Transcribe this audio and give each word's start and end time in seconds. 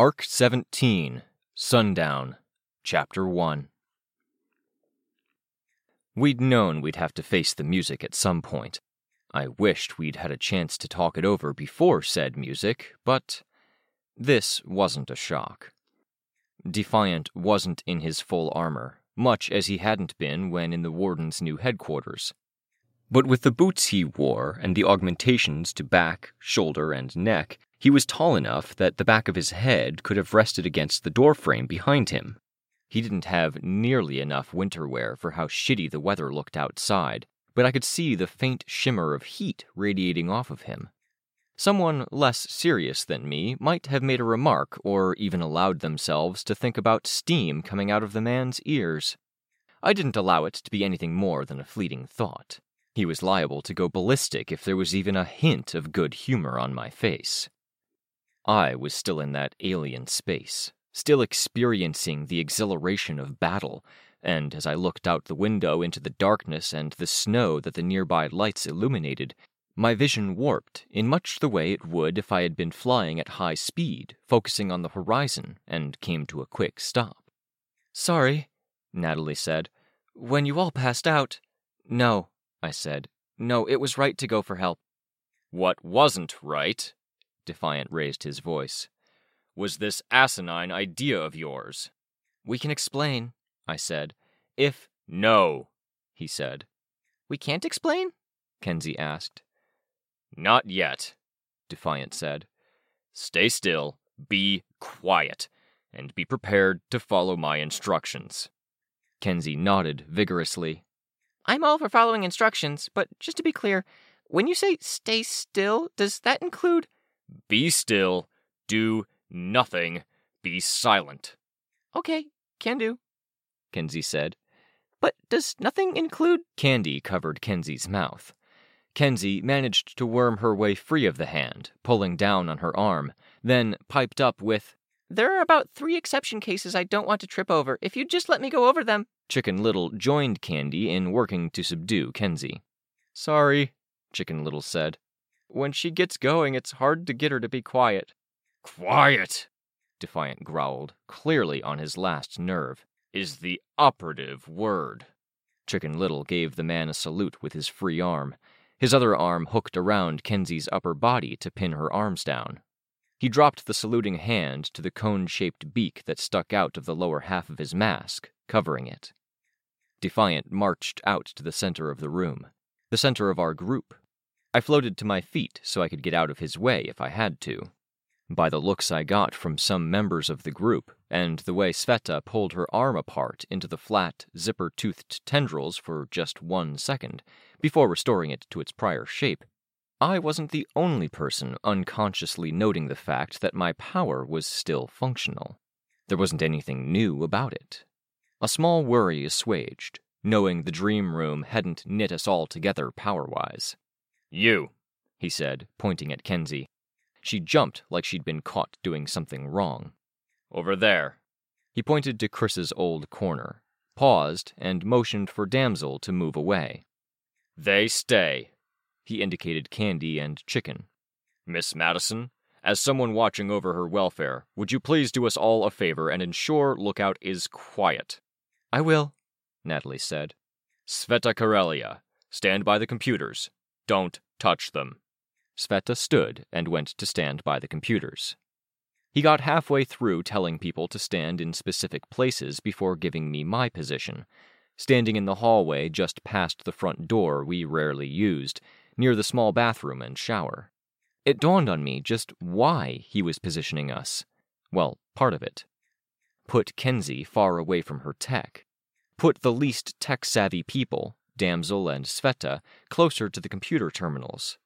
Arc 0.00 0.22
17 0.22 1.20
Sundown, 1.54 2.36
Chapter 2.82 3.28
1 3.28 3.68
We'd 6.16 6.40
known 6.40 6.80
we'd 6.80 6.96
have 6.96 7.12
to 7.12 7.22
face 7.22 7.52
the 7.52 7.64
music 7.64 8.02
at 8.02 8.14
some 8.14 8.40
point. 8.40 8.80
I 9.34 9.48
wished 9.48 9.98
we'd 9.98 10.16
had 10.16 10.30
a 10.30 10.38
chance 10.38 10.78
to 10.78 10.88
talk 10.88 11.18
it 11.18 11.26
over 11.26 11.52
before 11.52 12.00
said 12.00 12.34
music, 12.34 12.94
but 13.04 13.42
this 14.16 14.64
wasn't 14.64 15.10
a 15.10 15.14
shock. 15.14 15.74
Defiant 16.66 17.28
wasn't 17.34 17.82
in 17.84 18.00
his 18.00 18.22
full 18.22 18.50
armor, 18.54 19.02
much 19.14 19.50
as 19.50 19.66
he 19.66 19.76
hadn't 19.76 20.16
been 20.16 20.48
when 20.48 20.72
in 20.72 20.80
the 20.80 20.90
Warden's 20.90 21.42
new 21.42 21.58
headquarters. 21.58 22.32
But 23.10 23.26
with 23.26 23.42
the 23.42 23.52
boots 23.52 23.88
he 23.88 24.04
wore 24.04 24.58
and 24.62 24.74
the 24.74 24.84
augmentations 24.84 25.74
to 25.74 25.84
back, 25.84 26.32
shoulder, 26.38 26.90
and 26.90 27.14
neck, 27.14 27.58
he 27.80 27.88
was 27.88 28.04
tall 28.04 28.36
enough 28.36 28.76
that 28.76 28.98
the 28.98 29.04
back 29.06 29.26
of 29.26 29.34
his 29.34 29.52
head 29.52 30.02
could 30.02 30.18
have 30.18 30.34
rested 30.34 30.66
against 30.66 31.02
the 31.02 31.10
doorframe 31.10 31.66
behind 31.66 32.10
him. 32.10 32.38
He 32.90 33.00
didn't 33.00 33.24
have 33.24 33.62
nearly 33.62 34.20
enough 34.20 34.52
winter 34.52 34.86
wear 34.86 35.16
for 35.16 35.30
how 35.32 35.46
shitty 35.46 35.90
the 35.90 35.98
weather 35.98 36.30
looked 36.30 36.58
outside, 36.58 37.26
but 37.54 37.64
I 37.64 37.72
could 37.72 37.84
see 37.84 38.14
the 38.14 38.26
faint 38.26 38.64
shimmer 38.66 39.14
of 39.14 39.22
heat 39.22 39.64
radiating 39.74 40.28
off 40.28 40.50
of 40.50 40.62
him. 40.62 40.90
Someone 41.56 42.04
less 42.10 42.38
serious 42.50 43.04
than 43.04 43.28
me 43.28 43.56
might 43.58 43.86
have 43.86 44.02
made 44.02 44.20
a 44.20 44.24
remark 44.24 44.78
or 44.84 45.14
even 45.14 45.40
allowed 45.40 45.80
themselves 45.80 46.44
to 46.44 46.54
think 46.54 46.76
about 46.76 47.06
steam 47.06 47.62
coming 47.62 47.90
out 47.90 48.02
of 48.02 48.12
the 48.12 48.20
man's 48.20 48.60
ears. 48.62 49.16
I 49.82 49.94
didn't 49.94 50.16
allow 50.16 50.44
it 50.44 50.54
to 50.54 50.70
be 50.70 50.84
anything 50.84 51.14
more 51.14 51.46
than 51.46 51.60
a 51.60 51.64
fleeting 51.64 52.06
thought. 52.06 52.60
He 52.94 53.06
was 53.06 53.22
liable 53.22 53.62
to 53.62 53.72
go 53.72 53.88
ballistic 53.88 54.52
if 54.52 54.64
there 54.64 54.76
was 54.76 54.94
even 54.94 55.16
a 55.16 55.24
hint 55.24 55.74
of 55.74 55.92
good 55.92 56.12
humor 56.12 56.58
on 56.58 56.74
my 56.74 56.90
face. 56.90 57.48
I 58.46 58.74
was 58.74 58.94
still 58.94 59.20
in 59.20 59.32
that 59.32 59.54
alien 59.60 60.06
space, 60.06 60.72
still 60.92 61.20
experiencing 61.20 62.26
the 62.26 62.40
exhilaration 62.40 63.18
of 63.18 63.40
battle, 63.40 63.84
and 64.22 64.54
as 64.54 64.66
I 64.66 64.74
looked 64.74 65.06
out 65.06 65.26
the 65.26 65.34
window 65.34 65.82
into 65.82 66.00
the 66.00 66.10
darkness 66.10 66.72
and 66.72 66.92
the 66.92 67.06
snow 67.06 67.60
that 67.60 67.74
the 67.74 67.82
nearby 67.82 68.26
lights 68.26 68.66
illuminated, 68.66 69.34
my 69.76 69.94
vision 69.94 70.36
warped 70.36 70.86
in 70.90 71.08
much 71.08 71.38
the 71.38 71.48
way 71.48 71.72
it 71.72 71.86
would 71.86 72.18
if 72.18 72.32
I 72.32 72.42
had 72.42 72.56
been 72.56 72.70
flying 72.70 73.18
at 73.18 73.40
high 73.40 73.54
speed, 73.54 74.16
focusing 74.26 74.70
on 74.70 74.82
the 74.82 74.90
horizon, 74.90 75.58
and 75.66 76.00
came 76.00 76.26
to 76.26 76.42
a 76.42 76.46
quick 76.46 76.80
stop. 76.80 77.16
Sorry, 77.92 78.48
Natalie 78.92 79.34
said. 79.34 79.70
When 80.14 80.44
you 80.44 80.58
all 80.58 80.70
passed 80.70 81.06
out. 81.06 81.40
No, 81.88 82.28
I 82.62 82.72
said. 82.72 83.08
No, 83.38 83.64
it 83.64 83.76
was 83.76 83.96
right 83.96 84.18
to 84.18 84.26
go 84.26 84.42
for 84.42 84.56
help. 84.56 84.78
What 85.50 85.84
wasn't 85.84 86.42
right, 86.42 86.92
Defiant 87.50 87.88
raised 87.90 88.22
his 88.22 88.38
voice, 88.38 88.88
was 89.56 89.78
this 89.78 90.02
asinine 90.08 90.70
idea 90.70 91.20
of 91.20 91.34
yours. 91.34 91.90
We 92.46 92.60
can 92.60 92.70
explain, 92.70 93.32
I 93.66 93.74
said. 93.74 94.14
If. 94.56 94.88
No, 95.08 95.70
he 96.14 96.28
said. 96.28 96.66
We 97.28 97.36
can't 97.36 97.64
explain? 97.64 98.10
Kenzie 98.62 98.96
asked. 98.96 99.42
Not 100.36 100.70
yet, 100.70 101.16
Defiant 101.68 102.14
said. 102.14 102.46
Stay 103.12 103.48
still, 103.48 103.98
be 104.28 104.62
quiet, 104.78 105.48
and 105.92 106.14
be 106.14 106.24
prepared 106.24 106.80
to 106.92 107.00
follow 107.00 107.36
my 107.36 107.56
instructions. 107.56 108.48
Kenzie 109.20 109.56
nodded 109.56 110.04
vigorously. 110.08 110.84
I'm 111.46 111.64
all 111.64 111.78
for 111.78 111.88
following 111.88 112.22
instructions, 112.22 112.88
but 112.94 113.08
just 113.18 113.36
to 113.38 113.42
be 113.42 113.50
clear, 113.50 113.84
when 114.28 114.46
you 114.46 114.54
say 114.54 114.76
stay 114.80 115.24
still, 115.24 115.88
does 115.96 116.20
that 116.20 116.40
include 116.40 116.86
be 117.48 117.70
still, 117.70 118.28
do 118.68 119.04
nothing, 119.30 120.04
be 120.42 120.60
silent. 120.60 121.36
Okay, 121.94 122.26
can 122.58 122.78
do, 122.78 122.98
Kenzie 123.72 124.02
said. 124.02 124.36
But 125.00 125.14
does 125.28 125.54
nothing 125.58 125.96
include. 125.96 126.40
Candy 126.56 127.00
covered 127.00 127.40
Kenzie's 127.40 127.88
mouth. 127.88 128.34
Kenzie 128.94 129.40
managed 129.40 129.96
to 129.96 130.06
worm 130.06 130.38
her 130.38 130.54
way 130.54 130.74
free 130.74 131.06
of 131.06 131.16
the 131.16 131.26
hand, 131.26 131.70
pulling 131.82 132.16
down 132.16 132.48
on 132.48 132.58
her 132.58 132.76
arm, 132.76 133.12
then 133.42 133.76
piped 133.88 134.20
up 134.20 134.42
with, 134.42 134.76
There 135.08 135.36
are 135.36 135.40
about 135.40 135.70
three 135.70 135.96
exception 135.96 136.40
cases 136.40 136.74
I 136.74 136.84
don't 136.84 137.06
want 137.06 137.20
to 137.22 137.26
trip 137.26 137.50
over. 137.50 137.78
If 137.80 137.96
you'd 137.96 138.10
just 138.10 138.28
let 138.28 138.40
me 138.40 138.50
go 138.50 138.68
over 138.68 138.84
them. 138.84 139.06
Chicken 139.28 139.62
Little 139.62 139.90
joined 139.90 140.42
Candy 140.42 140.90
in 140.90 141.12
working 141.12 141.50
to 141.50 141.62
subdue 141.62 142.12
Kenzie. 142.12 142.62
Sorry, 143.14 143.72
Chicken 144.12 144.44
Little 144.44 144.62
said. 144.62 144.98
When 145.52 145.72
she 145.72 145.90
gets 145.90 146.16
going, 146.16 146.54
it's 146.54 146.72
hard 146.72 147.08
to 147.08 147.12
get 147.12 147.32
her 147.32 147.40
to 147.40 147.48
be 147.48 147.60
quiet. 147.60 148.14
Quiet, 148.62 149.48
Defiant 149.98 150.44
growled, 150.44 150.94
clearly 151.08 151.60
on 151.62 151.78
his 151.78 151.98
last 151.98 152.38
nerve, 152.38 152.86
is 153.12 153.38
the 153.38 153.60
operative 153.76 154.46
word. 154.46 155.06
Chicken 155.66 155.98
Little 155.98 156.22
gave 156.22 156.54
the 156.54 156.62
man 156.62 156.88
a 156.88 156.94
salute 156.94 157.42
with 157.42 157.52
his 157.52 157.66
free 157.66 158.00
arm, 158.00 158.36
his 158.78 158.94
other 158.94 159.16
arm 159.16 159.46
hooked 159.46 159.76
around 159.76 160.22
Kenzie's 160.22 160.68
upper 160.70 160.94
body 160.94 161.36
to 161.36 161.50
pin 161.50 161.72
her 161.72 161.92
arms 161.92 162.22
down. 162.22 162.60
He 163.18 163.28
dropped 163.28 163.66
the 163.66 163.74
saluting 163.74 164.16
hand 164.16 164.64
to 164.72 164.80
the 164.80 164.90
cone 164.90 165.26
shaped 165.26 165.74
beak 165.74 166.02
that 166.06 166.18
stuck 166.18 166.52
out 166.52 166.76
of 166.76 166.86
the 166.86 166.94
lower 166.94 167.20
half 167.20 167.50
of 167.50 167.58
his 167.58 167.74
mask, 167.74 168.30
covering 168.48 168.86
it. 168.86 169.12
Defiant 170.00 170.50
marched 170.50 171.00
out 171.04 171.26
to 171.26 171.42
the 171.42 171.52
center 171.52 171.90
of 171.90 171.98
the 171.98 172.08
room, 172.08 172.46
the 172.90 172.96
center 172.96 173.28
of 173.28 173.38
our 173.38 173.52
group, 173.52 173.94
I 174.52 174.60
floated 174.60 174.96
to 174.98 175.04
my 175.04 175.20
feet 175.20 175.60
so 175.62 175.80
I 175.80 175.88
could 175.88 176.02
get 176.02 176.14
out 176.14 176.30
of 176.30 176.40
his 176.40 176.58
way 176.58 176.82
if 176.82 177.00
I 177.00 177.08
had 177.08 177.40
to. 177.42 177.70
By 178.28 178.48
the 178.48 178.60
looks 178.60 178.90
I 178.90 179.02
got 179.02 179.34
from 179.34 179.58
some 179.58 179.90
members 179.90 180.30
of 180.30 180.44
the 180.44 180.50
group, 180.50 180.92
and 181.10 181.40
the 181.40 181.54
way 181.54 181.72
Sveta 181.72 182.24
pulled 182.24 182.52
her 182.52 182.72
arm 182.74 182.96
apart 182.96 183.44
into 183.50 183.66
the 183.66 183.78
flat, 183.78 184.26
zipper 184.36 184.70
toothed 184.76 185.24
tendrils 185.26 185.76
for 185.76 186.08
just 186.10 186.42
one 186.42 186.78
second, 186.78 187.22
before 187.60 187.88
restoring 187.88 188.30
it 188.30 188.46
to 188.50 188.60
its 188.60 188.72
prior 188.72 189.04
shape, 189.04 189.44
I 190.00 190.18
wasn't 190.18 190.50
the 190.50 190.66
only 190.74 191.08
person 191.08 191.56
unconsciously 191.62 192.50
noting 192.50 192.88
the 192.88 192.94
fact 192.94 193.40
that 193.42 193.52
my 193.52 193.72
power 193.72 194.24
was 194.24 194.46
still 194.46 194.86
functional. 194.86 195.58
There 196.08 196.16
wasn't 196.16 196.40
anything 196.40 196.90
new 196.90 197.22
about 197.22 197.52
it. 197.52 197.84
A 198.40 198.48
small 198.48 198.84
worry 198.84 199.24
assuaged, 199.24 200.00
knowing 200.24 200.62
the 200.62 200.72
dream 200.72 201.14
room 201.14 201.42
hadn't 201.42 201.84
knit 201.84 202.12
us 202.12 202.26
all 202.26 202.46
together 202.46 202.90
power 202.90 203.24
wise. 203.24 203.76
You, 204.30 204.70
he 205.18 205.28
said, 205.28 205.66
pointing 205.78 206.12
at 206.12 206.22
Kenzie. 206.22 206.68
She 207.20 207.40
jumped 207.40 207.82
like 207.90 208.04
she'd 208.04 208.24
been 208.24 208.40
caught 208.40 208.76
doing 208.82 209.06
something 209.06 209.48
wrong. 209.48 209.92
Over 210.50 210.74
there. 210.74 211.18
He 211.72 211.82
pointed 211.82 212.18
to 212.20 212.28
Chris's 212.28 212.72
old 212.76 213.10
corner, 213.10 213.62
paused, 213.94 214.52
and 214.56 214.84
motioned 214.84 215.30
for 215.30 215.46
Damsel 215.46 215.98
to 216.00 216.12
move 216.12 216.36
away. 216.36 216.86
They 217.56 217.88
stay. 217.88 218.50
He 219.04 219.22
indicated 219.22 219.70
Candy 219.70 220.18
and 220.18 220.44
Chicken. 220.46 220.84
Miss 221.46 221.74
Madison, 221.74 222.30
as 222.62 222.80
someone 222.80 223.14
watching 223.14 223.50
over 223.50 223.74
her 223.74 223.86
welfare, 223.86 224.46
would 224.56 224.72
you 224.72 224.80
please 224.80 225.12
do 225.12 225.26
us 225.26 225.36
all 225.36 225.64
a 225.64 225.70
favor 225.70 226.08
and 226.08 226.22
ensure 226.22 226.76
Lookout 226.76 227.18
is 227.20 227.46
quiet? 227.46 228.20
I 228.72 228.80
will, 228.80 229.14
Natalie 229.64 229.98
said. 229.98 230.34
Sveta 230.86 231.34
Karelia, 231.34 232.00
stand 232.30 232.64
by 232.64 232.78
the 232.78 232.86
computers. 232.86 233.50
Don't 233.90 234.20
touch 234.38 234.70
them. 234.70 235.00
Sveta 235.58 235.96
stood 235.96 236.46
and 236.52 236.68
went 236.68 236.86
to 236.96 237.04
stand 237.04 237.42
by 237.42 237.58
the 237.58 237.66
computers. 237.66 238.36
He 239.10 239.20
got 239.20 239.40
halfway 239.40 239.82
through 239.82 240.22
telling 240.22 240.60
people 240.60 240.86
to 240.86 240.96
stand 240.96 241.40
in 241.40 241.52
specific 241.52 242.08
places 242.08 242.60
before 242.60 242.94
giving 242.94 243.32
me 243.32 243.42
my 243.42 243.68
position, 243.68 244.26
standing 244.76 245.16
in 245.16 245.24
the 245.24 245.34
hallway 245.42 245.88
just 245.88 246.22
past 246.22 246.62
the 246.62 246.70
front 246.70 247.08
door 247.08 247.44
we 247.44 247.64
rarely 247.64 248.06
used, 248.06 248.60
near 248.96 249.16
the 249.16 249.24
small 249.24 249.50
bathroom 249.50 250.02
and 250.02 250.16
shower. 250.16 250.70
It 251.24 251.40
dawned 251.40 251.68
on 251.68 251.82
me 251.82 252.00
just 252.00 252.32
why 252.38 253.00
he 253.08 253.22
was 253.22 253.40
positioning 253.40 253.90
us. 253.90 254.24
Well, 254.70 254.98
part 255.16 255.34
of 255.34 255.42
it. 255.42 255.64
Put 256.46 256.76
Kenzie 256.76 257.24
far 257.24 257.58
away 257.58 257.82
from 257.82 258.02
her 258.02 258.14
tech. 258.20 258.66
Put 259.18 259.42
the 259.42 259.52
least 259.52 259.98
tech 259.98 260.24
savvy 260.24 260.62
people, 260.62 261.16
Damsel 261.36 261.88
and 261.88 262.04
Sveta 262.04 262.60
closer 262.88 263.28
to 263.28 263.40
the 263.40 263.48
computer 263.48 263.90
terminals. 263.90 264.58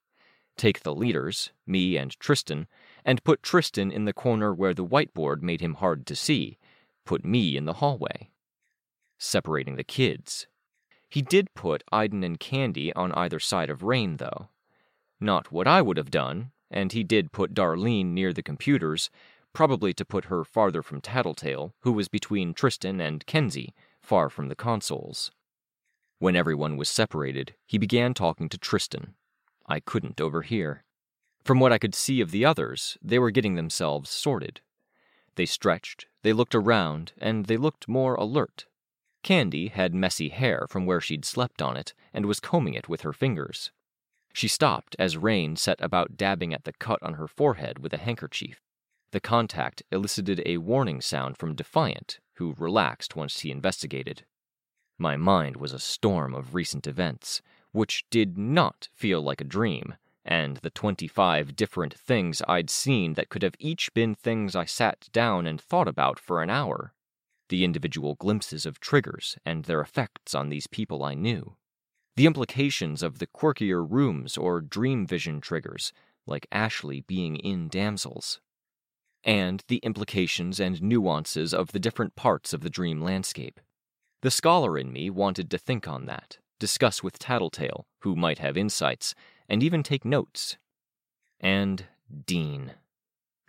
take 0.57 0.81
the 0.81 0.95
leaders, 0.95 1.51
me 1.67 1.97
and 1.97 2.17
Tristan, 2.19 2.67
and 3.03 3.23
put 3.23 3.43
Tristan 3.43 3.91
in 3.91 4.05
the 4.05 4.13
corner 4.13 4.53
where 4.53 4.73
the 4.73 4.85
whiteboard 4.85 5.41
made 5.41 5.61
him 5.61 5.75
hard 5.75 6.05
to 6.07 6.15
see, 6.15 6.57
put 7.05 7.25
me 7.25 7.57
in 7.57 7.65
the 7.65 7.73
hallway. 7.73 8.29
Separating 9.17 9.75
the 9.75 9.83
kids. 9.83 10.47
He 11.09 11.21
did 11.21 11.53
put 11.53 11.83
Iden 11.91 12.23
and 12.23 12.39
Candy 12.39 12.93
on 12.93 13.11
either 13.13 13.39
side 13.39 13.69
of 13.69 13.83
Rain, 13.83 14.17
though. 14.17 14.49
Not 15.19 15.51
what 15.51 15.67
I 15.67 15.81
would 15.81 15.97
have 15.97 16.11
done, 16.11 16.51
and 16.71 16.91
he 16.91 17.03
did 17.03 17.31
put 17.31 17.53
Darlene 17.53 18.07
near 18.07 18.33
the 18.33 18.43
computers, 18.43 19.09
probably 19.53 19.93
to 19.93 20.03
put 20.03 20.25
her 20.25 20.43
farther 20.43 20.81
from 20.81 20.99
Tattletale, 20.99 21.73
who 21.81 21.93
was 21.93 22.09
between 22.09 22.53
Tristan 22.53 22.99
and 22.99 23.25
Kenzie, 23.25 23.73
far 24.01 24.29
from 24.29 24.49
the 24.49 24.55
consoles. 24.55 25.31
When 26.25 26.35
everyone 26.35 26.75
was 26.75 26.89
separated, 26.89 27.53
he 27.67 27.77
began 27.77 28.15
talking 28.15 28.49
to 28.49 28.57
Tristan. 28.57 29.13
I 29.67 29.79
couldn't 29.79 30.19
overhear. 30.19 30.83
From 31.43 31.59
what 31.59 31.71
I 31.71 31.77
could 31.77 31.93
see 31.93 32.19
of 32.19 32.31
the 32.31 32.43
others, 32.43 32.97
they 32.99 33.19
were 33.19 33.29
getting 33.29 33.53
themselves 33.53 34.09
sorted. 34.09 34.61
They 35.35 35.45
stretched, 35.45 36.07
they 36.23 36.33
looked 36.33 36.55
around, 36.55 37.13
and 37.19 37.45
they 37.45 37.57
looked 37.57 37.87
more 37.87 38.15
alert. 38.15 38.65
Candy 39.21 39.67
had 39.67 39.93
messy 39.93 40.29
hair 40.29 40.65
from 40.67 40.87
where 40.87 40.99
she'd 40.99 41.25
slept 41.25 41.61
on 41.61 41.77
it 41.77 41.93
and 42.11 42.25
was 42.25 42.39
combing 42.39 42.73
it 42.73 42.89
with 42.89 43.01
her 43.01 43.13
fingers. 43.13 43.71
She 44.33 44.47
stopped 44.47 44.95
as 44.97 45.17
Rain 45.17 45.55
set 45.55 45.79
about 45.79 46.17
dabbing 46.17 46.55
at 46.55 46.63
the 46.63 46.73
cut 46.73 47.03
on 47.03 47.13
her 47.13 47.27
forehead 47.27 47.77
with 47.77 47.93
a 47.93 47.99
handkerchief. 47.99 48.63
The 49.11 49.19
contact 49.19 49.83
elicited 49.91 50.41
a 50.43 50.57
warning 50.57 51.01
sound 51.01 51.37
from 51.37 51.53
Defiant, 51.53 52.19
who 52.37 52.55
relaxed 52.57 53.15
once 53.15 53.41
he 53.41 53.51
investigated. 53.51 54.25
My 54.97 55.17
mind 55.17 55.57
was 55.57 55.73
a 55.73 55.79
storm 55.79 56.33
of 56.33 56.55
recent 56.55 56.87
events, 56.87 57.41
which 57.71 58.05
did 58.09 58.37
not 58.37 58.87
feel 58.93 59.21
like 59.21 59.41
a 59.41 59.45
dream, 59.45 59.95
and 60.23 60.57
the 60.57 60.69
25 60.69 61.55
different 61.55 61.93
things 61.93 62.41
I'd 62.47 62.69
seen 62.69 63.13
that 63.13 63.29
could 63.29 63.43
have 63.43 63.55
each 63.59 63.93
been 63.93 64.15
things 64.15 64.55
I 64.55 64.65
sat 64.65 65.09
down 65.11 65.45
and 65.45 65.59
thought 65.59 65.87
about 65.87 66.17
for 66.17 66.41
an 66.41 66.49
hour. 66.49 66.93
The 67.49 67.63
individual 67.63 68.15
glimpses 68.15 68.65
of 68.65 68.79
triggers 68.79 69.37
and 69.45 69.65
their 69.65 69.81
effects 69.81 70.33
on 70.33 70.49
these 70.49 70.65
people 70.65 71.03
I 71.03 71.13
knew. 71.13 71.57
The 72.15 72.25
implications 72.25 73.03
of 73.03 73.19
the 73.19 73.27
quirkier 73.27 73.83
rooms 73.83 74.37
or 74.37 74.61
dream 74.61 75.05
vision 75.05 75.41
triggers, 75.41 75.91
like 76.25 76.47
Ashley 76.51 77.01
being 77.01 77.35
in 77.35 77.67
damsels. 77.67 78.39
And 79.23 79.63
the 79.67 79.77
implications 79.77 80.59
and 80.59 80.81
nuances 80.81 81.53
of 81.53 81.71
the 81.71 81.79
different 81.79 82.15
parts 82.15 82.53
of 82.53 82.61
the 82.61 82.69
dream 82.69 83.01
landscape. 83.01 83.59
The 84.25 84.31
scholar 84.31 84.75
in 84.75 84.91
me 84.91 85.11
wanted 85.11 85.51
to 85.51 85.59
think 85.59 85.87
on 85.87 86.07
that, 86.07 86.39
discuss 86.57 87.03
with 87.03 87.19
Tattletale, 87.19 87.85
who 87.99 88.15
might 88.15 88.39
have 88.39 88.57
insights, 88.57 89.13
and 89.47 89.61
even 89.61 89.83
take 89.83 90.03
notes. 90.03 90.57
And 91.39 91.85
Dean, 92.25 92.73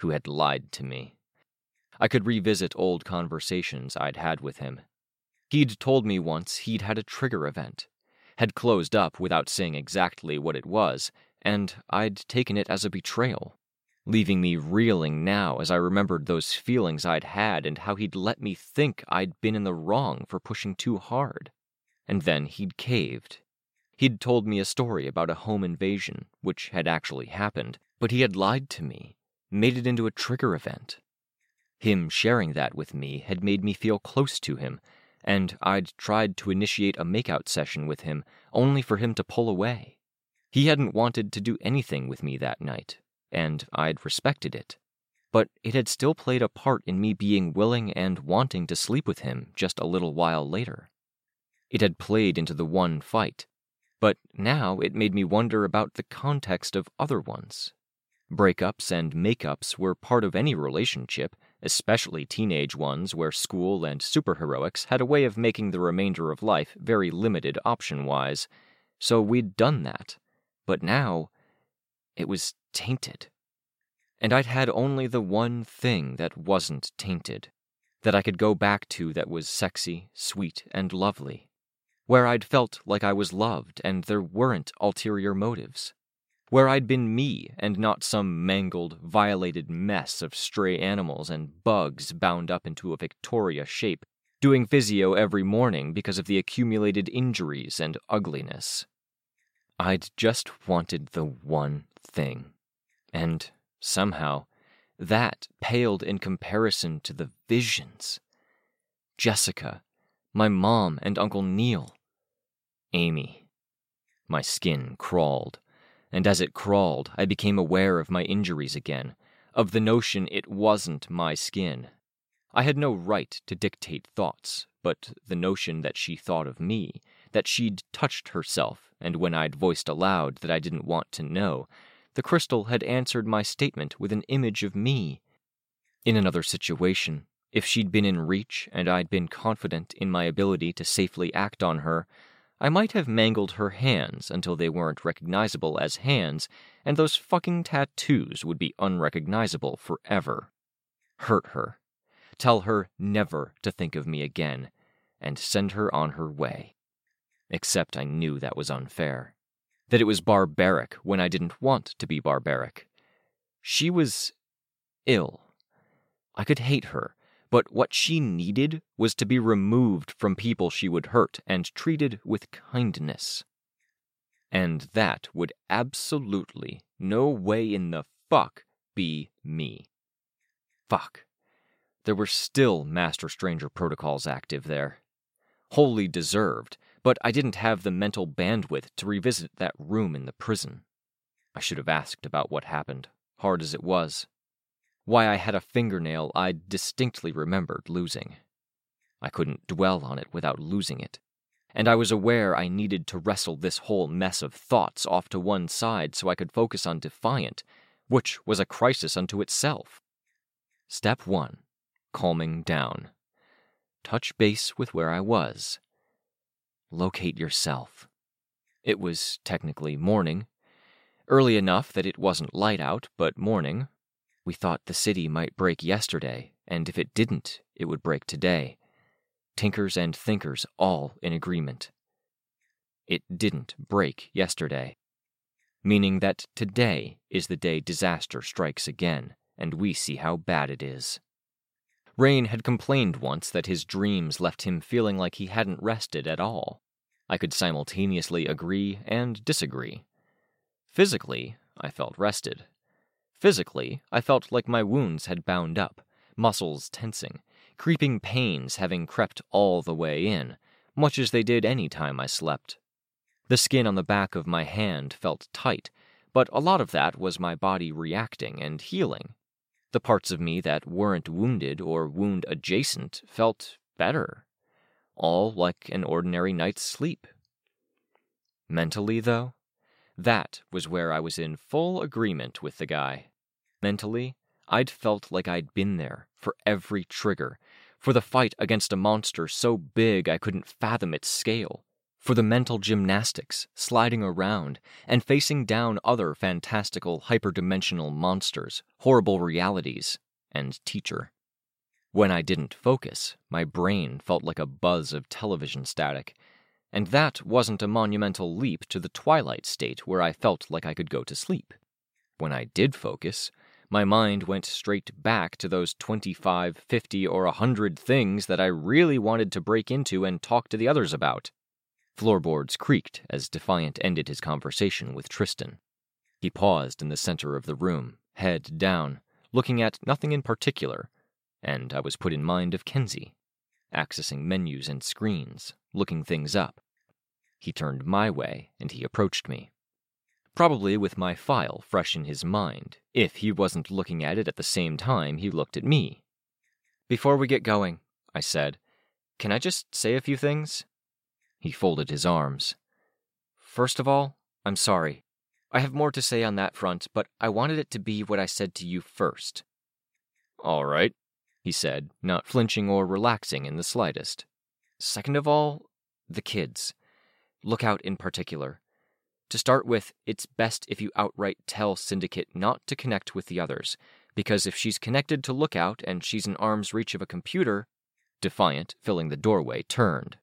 who 0.01 0.11
had 0.11 0.27
lied 0.27 0.71
to 0.73 0.85
me. 0.85 1.15
I 1.99 2.09
could 2.09 2.27
revisit 2.27 2.75
old 2.77 3.07
conversations 3.07 3.97
I'd 3.97 4.19
had 4.19 4.43
with 4.43 4.59
him. 4.59 4.83
He'd 5.49 5.81
told 5.81 6.05
me 6.05 6.19
once 6.19 6.59
he'd 6.59 6.83
had 6.83 6.99
a 6.99 7.03
trigger 7.03 7.47
event, 7.47 7.87
had 8.37 8.55
closed 8.55 8.95
up 8.95 9.19
without 9.19 9.49
saying 9.49 9.77
exactly 9.77 10.39
what 10.39 10.57
it 10.57 10.67
was, 10.67 11.11
and 11.41 11.73
I'd 11.89 12.17
taken 12.29 12.59
it 12.59 12.69
as 12.69 12.85
a 12.85 12.91
betrayal 12.91 13.56
leaving 14.07 14.41
me 14.41 14.55
reeling 14.57 15.25
now 15.25 15.59
as 15.59 15.71
I 15.71 15.77
remembered 15.77 16.27
those 16.27 16.53
feelings 16.53 17.05
I'd 17.05 17.25
had 17.25 17.67
and 17.67 17.79
how 17.79 17.97
he'd 17.97 18.15
let 18.15 18.41
me 18.41 18.55
think 18.55 19.05
I'd 19.09 19.39
been 19.41 19.57
in 19.57 19.65
the 19.65 19.75
wrong 19.75 20.25
for 20.29 20.39
pushing 20.39 20.77
too 20.77 20.97
hard. 20.99 21.51
And 22.07 22.23
then 22.23 22.47
he'd 22.47 22.77
caved. 22.77 23.41
He'd 23.97 24.21
told 24.21 24.47
me 24.47 24.61
a 24.61 24.65
story 24.65 25.09
about 25.09 25.31
a 25.31 25.35
home 25.35 25.65
invasion, 25.65 26.27
which 26.41 26.69
had 26.69 26.87
actually 26.87 27.27
happened, 27.27 27.79
but 27.99 28.13
he 28.13 28.21
had 28.21 28.37
lied 28.37 28.71
to 28.71 28.85
me, 28.85 29.17
made 29.51 29.77
it 29.77 29.87
into 29.87 30.07
a 30.07 30.13
trigger 30.13 30.55
event. 30.55 30.99
Him 31.79 32.09
sharing 32.09 32.53
that 32.53 32.75
with 32.75 32.95
me 32.95 33.19
had 33.19 33.43
made 33.43 33.65
me 33.65 33.73
feel 33.73 33.99
close 33.99 34.39
to 34.41 34.57
him, 34.57 34.81
and 35.25 35.59
I'd 35.61 35.93
tried 35.99 36.37
to 36.39 36.51
initiate 36.51 36.97
a 36.99 37.05
makeout 37.05 37.49
session 37.49 37.87
with 37.87 38.03
him 38.03 38.25
only 38.53 38.83
for 38.83 38.99
him 38.99 39.15
to 39.15 39.25
pull 39.25 39.49
away. 39.49 39.99
He 40.51 40.69
hadn't 40.69 40.95
wanted 40.95 41.33
to 41.33 41.41
do 41.41 41.59
anything 41.61 42.07
with 42.07 42.23
me 42.23 42.37
that 42.39 42.61
night, 42.61 42.99
and 43.31 43.67
I'd 43.73 44.05
respected 44.05 44.55
it. 44.55 44.79
But 45.33 45.49
it 45.63 45.75
had 45.75 45.89
still 45.89 46.15
played 46.15 46.43
a 46.43 46.49
part 46.49 46.83
in 46.87 47.01
me 47.01 47.13
being 47.13 47.53
willing 47.53 47.93
and 47.93 48.21
wanting 48.21 48.67
to 48.69 48.77
sleep 48.77 49.07
with 49.07 49.21
him 49.21 49.53
just 49.55 49.79
a 49.79 49.87
little 49.87 50.15
while 50.15 50.49
later. 50.49 50.91
It 51.71 51.81
had 51.81 51.99
played 51.99 52.39
into 52.39 52.55
the 52.55 52.65
one 52.65 53.01
fight, 53.01 53.47
but 54.01 54.19
now 54.35 54.79
it 54.79 54.95
made 54.95 55.15
me 55.15 55.25
wonder 55.25 55.65
about 55.65 55.95
the 55.95 56.05
context 56.05 56.77
of 56.77 56.89
other 56.99 57.21
ones. 57.21 57.73
Breakups 58.31 58.91
and 58.91 59.15
makeups 59.15 59.79
were 59.79 59.95
part 59.95 60.25
of 60.25 60.35
any 60.35 60.55
relationship, 60.55 61.37
especially 61.63 62.25
teenage 62.25 62.75
ones 62.75 63.15
where 63.15 63.33
school 63.33 63.85
and 63.85 64.01
superheroics 64.01 64.87
had 64.87 65.01
a 65.01 65.07
way 65.07 65.25
of 65.25 65.39
making 65.39 65.71
the 65.71 65.81
remainder 65.81 66.31
of 66.31 66.43
life 66.43 66.77
very 66.77 67.11
limited 67.11 67.59
option 67.65 68.05
wise. 68.05 68.49
So 68.99 69.21
we'd 69.21 69.57
done 69.57 69.85
that. 69.85 70.17
But 70.67 70.83
now, 70.83 71.31
it 72.17 72.29
was 72.29 72.55
tainted. 72.73 73.29
And 74.21 74.33
I'd 74.33 74.47
had 74.47 74.71
only 74.71 75.07
the 75.07 75.21
one 75.21 75.63
thing 75.65 76.17
that 76.17 76.37
wasn't 76.37 76.91
tainted, 76.97 77.51
that 78.03 78.15
I 78.15 78.23
could 78.23 78.39
go 78.39 78.55
back 78.55 78.89
to 78.91 79.13
that 79.13 79.29
was 79.29 79.49
sexy, 79.49 80.09
sweet, 80.15 80.65
and 80.73 80.93
lovely, 80.93 81.49
where 82.07 82.27
I'd 82.27 82.45
felt 82.45 82.81
like 82.87 83.05
I 83.05 83.13
was 83.13 83.33
loved 83.33 83.81
and 83.85 84.05
there 84.05 84.23
weren't 84.23 84.73
ulterior 84.81 85.35
motives, 85.35 85.93
where 86.49 86.69
I'd 86.69 86.87
been 86.87 87.15
me 87.15 87.51
and 87.59 87.79
not 87.79 88.05
some 88.05 88.47
mangled, 88.47 88.99
violated 89.03 89.69
mess 89.69 90.23
of 90.23 90.35
stray 90.35 90.79
animals 90.79 91.29
and 91.29 91.63
bugs 91.65 92.13
bound 92.13 92.51
up 92.51 92.67
into 92.67 92.93
a 92.93 92.97
Victoria 92.97 93.65
shape, 93.65 94.07
doing 94.41 94.67
physio 94.67 95.15
every 95.15 95.43
morning 95.43 95.93
because 95.93 96.19
of 96.19 96.27
the 96.27 96.39
accumulated 96.39 97.09
injuries 97.09 97.81
and 97.81 97.99
ugliness. 98.09 98.87
I'd 99.79 100.09
just 100.17 100.69
wanted 100.69 101.09
the 101.09 101.25
one 101.25 101.85
thing. 102.07 102.53
And 103.13 103.51
somehow, 103.81 104.47
that 104.99 105.49
paled 105.61 106.03
in 106.03 106.19
comparison 106.19 107.01
to 107.01 107.13
the 107.13 107.31
visions. 107.49 108.21
Jessica, 109.19 109.83
my 110.33 110.49
mom 110.49 110.99
and 111.03 111.19
Uncle 111.19 111.43
Neil, 111.43 111.95
Amy. 112.93 113.47
My 114.29 114.41
skin 114.41 114.97
crawled, 114.99 115.59
and 116.11 116.27
as 116.27 116.41
it 116.41 116.55
crawled, 116.55 117.11
I 117.17 117.25
became 117.25 117.59
aware 117.59 118.01
of 118.01 118.11
my 118.11 118.23
injuries 118.23 118.77
again, 118.77 119.15
of 119.55 119.71
the 119.71 119.81
notion 119.81 120.29
it 120.31 120.49
wasn't 120.49 121.11
my 121.11 121.35
skin. 121.35 121.89
I 122.53 122.63
had 122.63 122.79
no 122.79 122.93
right 122.93 123.41
to 123.47 123.55
dictate 123.55 124.09
thoughts, 124.15 124.67
but 124.83 125.13
the 125.27 125.37
notion 125.37 125.83
that 125.83 125.97
she 125.97 126.17
thought 126.17 126.47
of 126.47 126.61
me, 126.61 127.03
that 127.33 127.47
she'd 127.47 127.83
touched 127.93 128.29
herself, 128.31 128.95
and 129.01 129.17
when 129.17 129.35
I'd 129.35 129.55
voiced 129.55 129.89
aloud 129.89 130.37
that 130.37 130.51
I 130.51 130.59
didn't 130.59 130.87
want 130.87 131.13
to 131.13 131.23
know, 131.23 131.69
the 132.17 132.23
crystal 132.23 132.65
had 132.65 132.83
answered 132.85 133.27
my 133.27 133.43
statement 133.43 134.01
with 134.01 134.11
an 134.11 134.23
image 134.23 134.63
of 134.63 134.75
me. 134.75 135.21
In 136.07 136.17
another 136.17 136.43
situation, 136.43 137.27
if 137.53 137.67
she'd 137.67 137.93
been 137.93 138.07
in 138.07 138.27
reach 138.27 138.71
and 138.73 138.89
I'd 138.89 139.11
been 139.11 139.29
confident 139.29 139.93
in 139.95 140.11
my 140.11 140.25
ability 140.25 140.73
to 140.73 140.85
safely 140.85 141.33
act 141.35 141.63
on 141.63 141.81
her, 141.81 142.07
I 142.59 142.71
might 142.71 142.93
have 142.93 143.07
mangled 143.07 143.53
her 143.53 143.71
hands 143.71 144.31
until 144.31 144.57
they 144.57 144.71
weren't 144.71 145.05
recognizable 145.05 145.79
as 145.79 145.97
hands, 145.97 146.49
and 146.87 146.97
those 146.97 147.17
fucking 147.17 147.65
tattoos 147.65 148.47
would 148.47 148.59
be 148.59 148.75
unrecognizable 148.79 149.77
forever. 149.77 150.53
Hurt 151.19 151.49
her. 151.49 151.79
Tell 152.39 152.63
her 152.63 152.89
never 152.99 153.53
to 153.61 153.71
think 153.71 153.95
of 153.95 154.07
me 154.07 154.23
again, 154.23 154.71
and 155.21 155.39
send 155.39 155.73
her 155.73 155.95
on 155.95 156.13
her 156.13 156.31
way. 156.31 156.77
Except 157.51 157.95
I 157.95 158.05
knew 158.05 158.39
that 158.39 158.57
was 158.57 158.71
unfair 158.71 159.36
that 159.89 160.01
it 160.01 160.05
was 160.05 160.21
barbaric 160.21 160.95
when 161.03 161.21
I 161.21 161.29
didn't 161.29 161.61
want 161.63 161.87
to 161.99 162.07
be 162.07 162.21
barbaric. 162.21 162.87
She 163.63 163.91
was 163.91 164.33
ill. 165.07 165.41
I 166.35 166.45
could 166.45 166.61
hate 166.61 166.87
her, 166.87 167.17
but 167.51 167.73
what 167.73 167.95
she 167.95 168.21
needed 168.21 168.83
was 168.97 169.15
to 169.17 169.27
be 169.27 169.39
removed 169.39 170.15
from 170.19 170.37
people 170.37 170.71
she 170.71 170.89
would 170.89 171.07
hurt 171.07 171.41
and 171.47 171.75
treated 171.75 172.21
with 172.25 172.51
kindness. 172.51 173.45
And 174.51 174.89
that 174.93 175.29
would 175.35 175.53
absolutely 175.71 176.81
no 176.99 177.29
way 177.29 177.73
in 177.73 177.91
the 177.91 178.05
fuck 178.29 178.65
be 178.95 179.31
me. 179.45 179.87
Fuck. 180.89 181.25
There 182.05 182.15
were 182.15 182.27
still 182.27 182.85
Master 182.85 183.29
Stranger 183.29 183.69
protocols 183.69 184.27
active 184.27 184.65
there. 184.65 185.01
Wholly 185.73 186.07
deserved, 186.07 186.79
but 187.07 187.19
I 187.23 187.31
didn't 187.31 187.55
have 187.55 187.85
the 187.85 187.93
mental 187.93 188.27
bandwidth 188.27 188.89
to 188.97 189.07
revisit 189.07 189.53
that 189.59 189.77
room 189.79 190.17
in 190.17 190.27
the 190.27 190.33
prison. 190.33 190.81
I 191.55 191.61
should 191.61 191.79
have 191.79 191.89
asked 191.89 192.27
about 192.27 192.51
what 192.51 192.65
happened, 192.65 193.07
hard 193.39 193.63
as 193.63 193.75
it 193.75 193.85
was. 193.85 194.27
Why 195.05 195.29
I 195.29 195.37
had 195.37 195.55
a 195.55 195.61
fingernail 195.61 196.33
I 196.35 196.57
distinctly 196.67 197.31
remembered 197.31 197.89
losing. 197.89 198.35
I 199.23 199.31
couldn't 199.31 199.69
dwell 199.69 200.05
on 200.05 200.19
it 200.19 200.27
without 200.33 200.59
losing 200.59 200.99
it. 200.99 201.21
and 201.73 201.87
I 201.87 201.95
was 201.95 202.11
aware 202.11 202.57
I 202.57 202.67
needed 202.67 203.07
to 203.07 203.19
wrestle 203.19 203.55
this 203.55 203.79
whole 203.87 204.09
mess 204.09 204.43
of 204.43 204.53
thoughts 204.53 205.07
off 205.07 205.29
to 205.29 205.39
one 205.39 205.69
side 205.69 206.17
so 206.17 206.29
I 206.29 206.35
could 206.35 206.51
focus 206.51 206.89
on 206.89 206.99
Defiant, 206.99 207.63
which 208.09 208.45
was 208.45 208.59
a 208.59 208.67
crisis 208.67 209.17
unto 209.17 209.41
itself. 209.41 210.03
Step 210.89 211.25
1 211.25 211.59
Calming 212.13 212.65
down. 212.65 213.11
Touch 214.03 214.37
base 214.39 214.77
with 214.77 214.93
where 214.93 215.11
I 215.11 215.21
was. 215.21 215.79
Locate 216.91 217.39
yourself. 217.39 218.09
It 218.83 219.01
was 219.01 219.41
technically 219.45 219.97
morning. 219.97 220.47
Early 221.29 221.57
enough 221.57 221.93
that 221.93 222.07
it 222.07 222.19
wasn't 222.19 222.55
light 222.55 222.81
out, 222.81 223.09
but 223.19 223.37
morning. 223.37 223.89
We 224.45 224.55
thought 224.55 224.83
the 224.87 224.95
city 224.95 225.27
might 225.27 225.57
break 225.57 225.83
yesterday, 225.83 226.53
and 226.69 226.89
if 226.89 226.97
it 226.97 227.13
didn't, 227.15 227.61
it 227.75 227.87
would 227.87 228.03
break 228.03 228.27
today. 228.27 228.79
Tinkers 229.57 229.97
and 229.97 230.15
thinkers 230.15 230.65
all 230.79 231.15
in 231.21 231.33
agreement. 231.33 231.91
It 233.09 233.23
didn't 233.35 233.75
break 233.89 234.31
yesterday, 234.33 234.97
meaning 235.83 236.21
that 236.21 236.45
today 236.55 237.19
is 237.31 237.49
the 237.49 237.57
day 237.57 237.81
disaster 237.81 238.43
strikes 238.43 238.87
again, 238.87 239.35
and 239.59 239.75
we 239.75 239.93
see 239.93 240.17
how 240.17 240.37
bad 240.37 240.71
it 240.71 240.83
is. 240.83 241.19
Rain 242.17 242.47
had 242.47 242.65
complained 242.65 243.17
once 243.17 243.51
that 243.51 243.67
his 243.67 243.85
dreams 243.85 244.41
left 244.41 244.63
him 244.63 244.81
feeling 244.81 245.19
like 245.19 245.35
he 245.35 245.47
hadn't 245.47 245.83
rested 245.83 246.27
at 246.27 246.41
all. 246.41 246.81
I 247.29 247.37
could 247.37 247.53
simultaneously 247.53 248.47
agree 248.47 249.01
and 249.05 249.45
disagree. 249.45 250.05
Physically, 250.91 251.57
I 251.79 251.91
felt 251.91 252.15
rested. 252.17 252.65
Physically, 253.39 254.01
I 254.11 254.23
felt 254.23 254.51
like 254.51 254.67
my 254.67 254.83
wounds 254.83 255.27
had 255.27 255.45
bound 255.45 255.79
up, 255.79 256.01
muscles 256.37 256.89
tensing, 256.89 257.41
creeping 257.77 258.21
pains 258.21 258.77
having 258.77 259.07
crept 259.07 259.43
all 259.51 259.83
the 259.83 259.95
way 259.95 260.27
in, 260.27 260.57
much 260.95 261.19
as 261.19 261.33
they 261.33 261.43
did 261.43 261.67
any 261.67 261.89
time 261.89 262.19
I 262.19 262.27
slept. 262.27 262.79
The 263.49 263.59
skin 263.59 263.87
on 263.87 263.95
the 263.95 264.03
back 264.03 264.35
of 264.35 264.47
my 264.47 264.65
hand 264.65 265.13
felt 265.13 265.49
tight, 265.53 265.91
but 266.33 266.49
a 266.53 266.61
lot 266.61 266.81
of 266.81 266.93
that 266.93 267.19
was 267.19 267.39
my 267.39 267.55
body 267.55 267.93
reacting 267.93 268.63
and 268.63 268.81
healing. 268.81 269.35
The 269.93 270.01
parts 270.01 270.31
of 270.31 270.41
me 270.41 270.61
that 270.61 270.87
weren't 270.87 271.29
wounded 271.29 271.81
or 271.81 272.09
wound 272.09 272.45
adjacent 272.49 273.23
felt 273.27 273.79
better, 273.97 274.47
all 275.15 275.53
like 275.53 275.89
an 275.91 276.05
ordinary 276.05 276.53
night's 276.53 276.83
sleep. 276.83 277.27
Mentally, 278.69 279.21
though, 279.21 279.55
that 280.19 280.63
was 280.73 280.89
where 280.89 281.13
I 281.13 281.21
was 281.21 281.39
in 281.39 281.57
full 281.57 282.03
agreement 282.03 282.63
with 282.63 282.79
the 282.79 282.87
guy. 282.87 283.29
Mentally, 283.83 284.35
I'd 284.69 284.91
felt 284.91 285.31
like 285.31 285.47
I'd 285.47 285.73
been 285.75 285.97
there 285.97 286.29
for 286.35 286.57
every 286.65 287.05
trigger, 287.05 287.59
for 287.99 288.13
the 288.13 288.21
fight 288.21 288.55
against 288.59 288.93
a 288.93 288.97
monster 288.97 289.47
so 289.47 289.77
big 289.77 290.29
I 290.29 290.39
couldn't 290.39 290.67
fathom 290.67 291.15
its 291.15 291.29
scale, 291.29 291.85
for 292.27 292.35
the 292.35 292.43
mental 292.43 292.79
gymnastics, 292.79 293.69
sliding 293.77 294.21
around, 294.21 294.81
and 295.07 295.23
facing 295.23 295.65
down 295.65 296.01
other 296.03 296.35
fantastical 296.35 297.21
hyperdimensional 297.29 298.13
monsters, 298.13 298.83
horrible 298.99 299.39
realities, 299.39 300.19
and 300.51 300.85
teacher. 300.85 301.31
When 302.11 302.33
I 302.33 302.43
didn't 302.43 302.75
focus, 302.75 303.37
my 303.49 303.63
brain 303.63 304.19
felt 304.19 304.43
like 304.43 304.59
a 304.59 304.67
buzz 304.67 305.13
of 305.13 305.29
television 305.29 305.85
static, 305.85 306.35
and 306.93 307.07
that 307.09 307.47
wasn't 307.47 307.83
a 307.83 307.87
monumental 307.87 308.57
leap 308.57 308.87
to 308.87 308.99
the 308.99 309.09
twilight 309.11 309.65
state 309.65 310.05
where 310.05 310.21
I 310.21 310.33
felt 310.33 310.67
like 310.69 310.85
I 310.85 310.95
could 310.95 311.11
go 311.11 311.23
to 311.23 311.37
sleep. 311.37 311.75
When 312.39 312.53
I 312.53 312.65
did 312.65 312.97
focus, 312.97 313.53
my 313.89 314.05
mind 314.05 314.45
went 314.45 314.65
straight 314.65 315.13
back 315.17 315.57
to 315.59 315.69
those 315.69 315.95
25, 315.95 316.77
50, 316.89 317.25
or 317.25 317.45
a 317.45 317.51
100 317.51 317.97
things 317.97 318.47
that 318.47 318.61
I 318.61 318.67
really 318.67 319.17
wanted 319.17 319.53
to 319.53 319.61
break 319.61 319.93
into 319.93 320.25
and 320.25 320.43
talk 320.43 320.69
to 320.71 320.77
the 320.77 320.89
others 320.89 321.15
about. 321.15 321.53
Floorboards 322.17 322.77
creaked 322.77 323.23
as 323.29 323.49
Defiant 323.49 323.99
ended 324.03 324.29
his 324.29 324.41
conversation 324.41 325.15
with 325.15 325.29
Tristan. 325.29 325.79
He 326.41 326.51
paused 326.51 327.03
in 327.03 327.09
the 327.09 327.17
center 327.17 327.57
of 327.57 327.67
the 327.67 327.75
room, 327.75 328.19
head 328.35 328.79
down, 328.79 329.21
looking 329.53 329.83
at 329.83 329.99
nothing 330.07 330.33
in 330.33 330.43
particular, 330.43 331.09
and 331.63 331.93
I 331.93 332.01
was 332.01 332.17
put 332.17 332.33
in 332.33 332.43
mind 332.43 332.75
of 332.75 332.85
Kenzie, 332.85 333.35
accessing 333.95 334.41
menus 334.41 334.89
and 334.89 335.03
screens, 335.03 335.75
looking 335.93 336.25
things 336.25 336.57
up. 336.57 336.81
He 337.59 337.73
turned 337.73 338.05
my 338.05 338.31
way 338.31 338.71
and 338.81 338.93
he 338.93 339.05
approached 339.05 339.49
me 339.49 339.71
probably 340.57 340.97
with 340.97 341.19
my 341.19 341.35
file 341.37 341.85
fresh 341.87 342.17
in 342.17 342.25
his 342.25 342.45
mind, 342.45 342.97
if 343.15 343.37
he 343.37 343.53
wasn't 343.53 343.91
looking 343.91 344.25
at 344.25 344.39
it 344.39 344.49
at 344.49 344.57
the 344.57 344.63
same 344.63 344.97
time 344.97 345.37
he 345.37 345.51
looked 345.51 345.77
at 345.77 345.85
me. 345.85 346.23
Before 347.09 347.37
we 347.37 347.47
get 347.47 347.63
going, 347.63 348.01
I 348.35 348.41
said, 348.41 348.79
can 349.39 349.53
I 349.53 349.59
just 349.59 349.95
say 349.95 350.17
a 350.17 350.21
few 350.21 350.37
things? 350.37 350.85
He 351.67 351.73
folded 351.73 352.11
his 352.11 352.25
arms. 352.25 352.77
First 353.59 353.99
of 353.99 354.07
all, 354.07 354.37
I'm 354.65 354.77
sorry. 354.77 355.25
I 355.73 355.81
have 355.81 355.93
more 355.93 356.13
to 356.13 356.23
say 356.23 356.45
on 356.45 356.55
that 356.55 356.77
front, 356.77 357.09
but 357.13 357.27
I 357.41 357.49
wanted 357.49 357.81
it 357.81 357.91
to 357.91 357.99
be 357.99 358.23
what 358.23 358.39
I 358.39 358.47
said 358.47 358.73
to 358.77 358.87
you 358.87 359.01
first. 359.01 359.65
All 360.61 360.85
right, 360.85 361.13
he 361.61 361.73
said, 361.73 362.11
not 362.23 362.47
flinching 362.47 362.89
or 362.89 363.05
relaxing 363.05 363.67
in 363.67 363.75
the 363.75 363.83
slightest. 363.83 364.47
Second 365.01 365.35
of 365.37 365.49
all, 365.49 365.87
the 366.31 366.41
kids. 366.41 366.95
Lookout 367.65 368.01
in 368.03 368.17
particular. 368.17 368.81
To 369.51 369.59
start 369.59 369.87
with, 369.87 370.13
it's 370.25 370.47
best 370.47 370.87
if 370.89 371.01
you 371.01 371.11
outright 371.17 371.59
tell 371.67 371.97
Syndicate 371.97 372.51
not 372.55 372.81
to 372.87 372.95
connect 372.95 373.35
with 373.35 373.47
the 373.47 373.59
others, 373.59 373.97
because 374.37 374.67
if 374.67 374.77
she's 374.77 375.01
connected 375.01 375.43
to 375.43 375.53
Lookout 375.53 376.01
and 376.07 376.23
she's 376.23 376.47
in 376.47 376.55
arm's 376.59 376.95
reach 376.95 377.17
of 377.17 377.23
a 377.23 377.27
computer. 377.27 377.89
Defiant, 378.41 378.95
filling 379.03 379.31
the 379.31 379.37
doorway, 379.37 379.83
turned. 379.83 380.37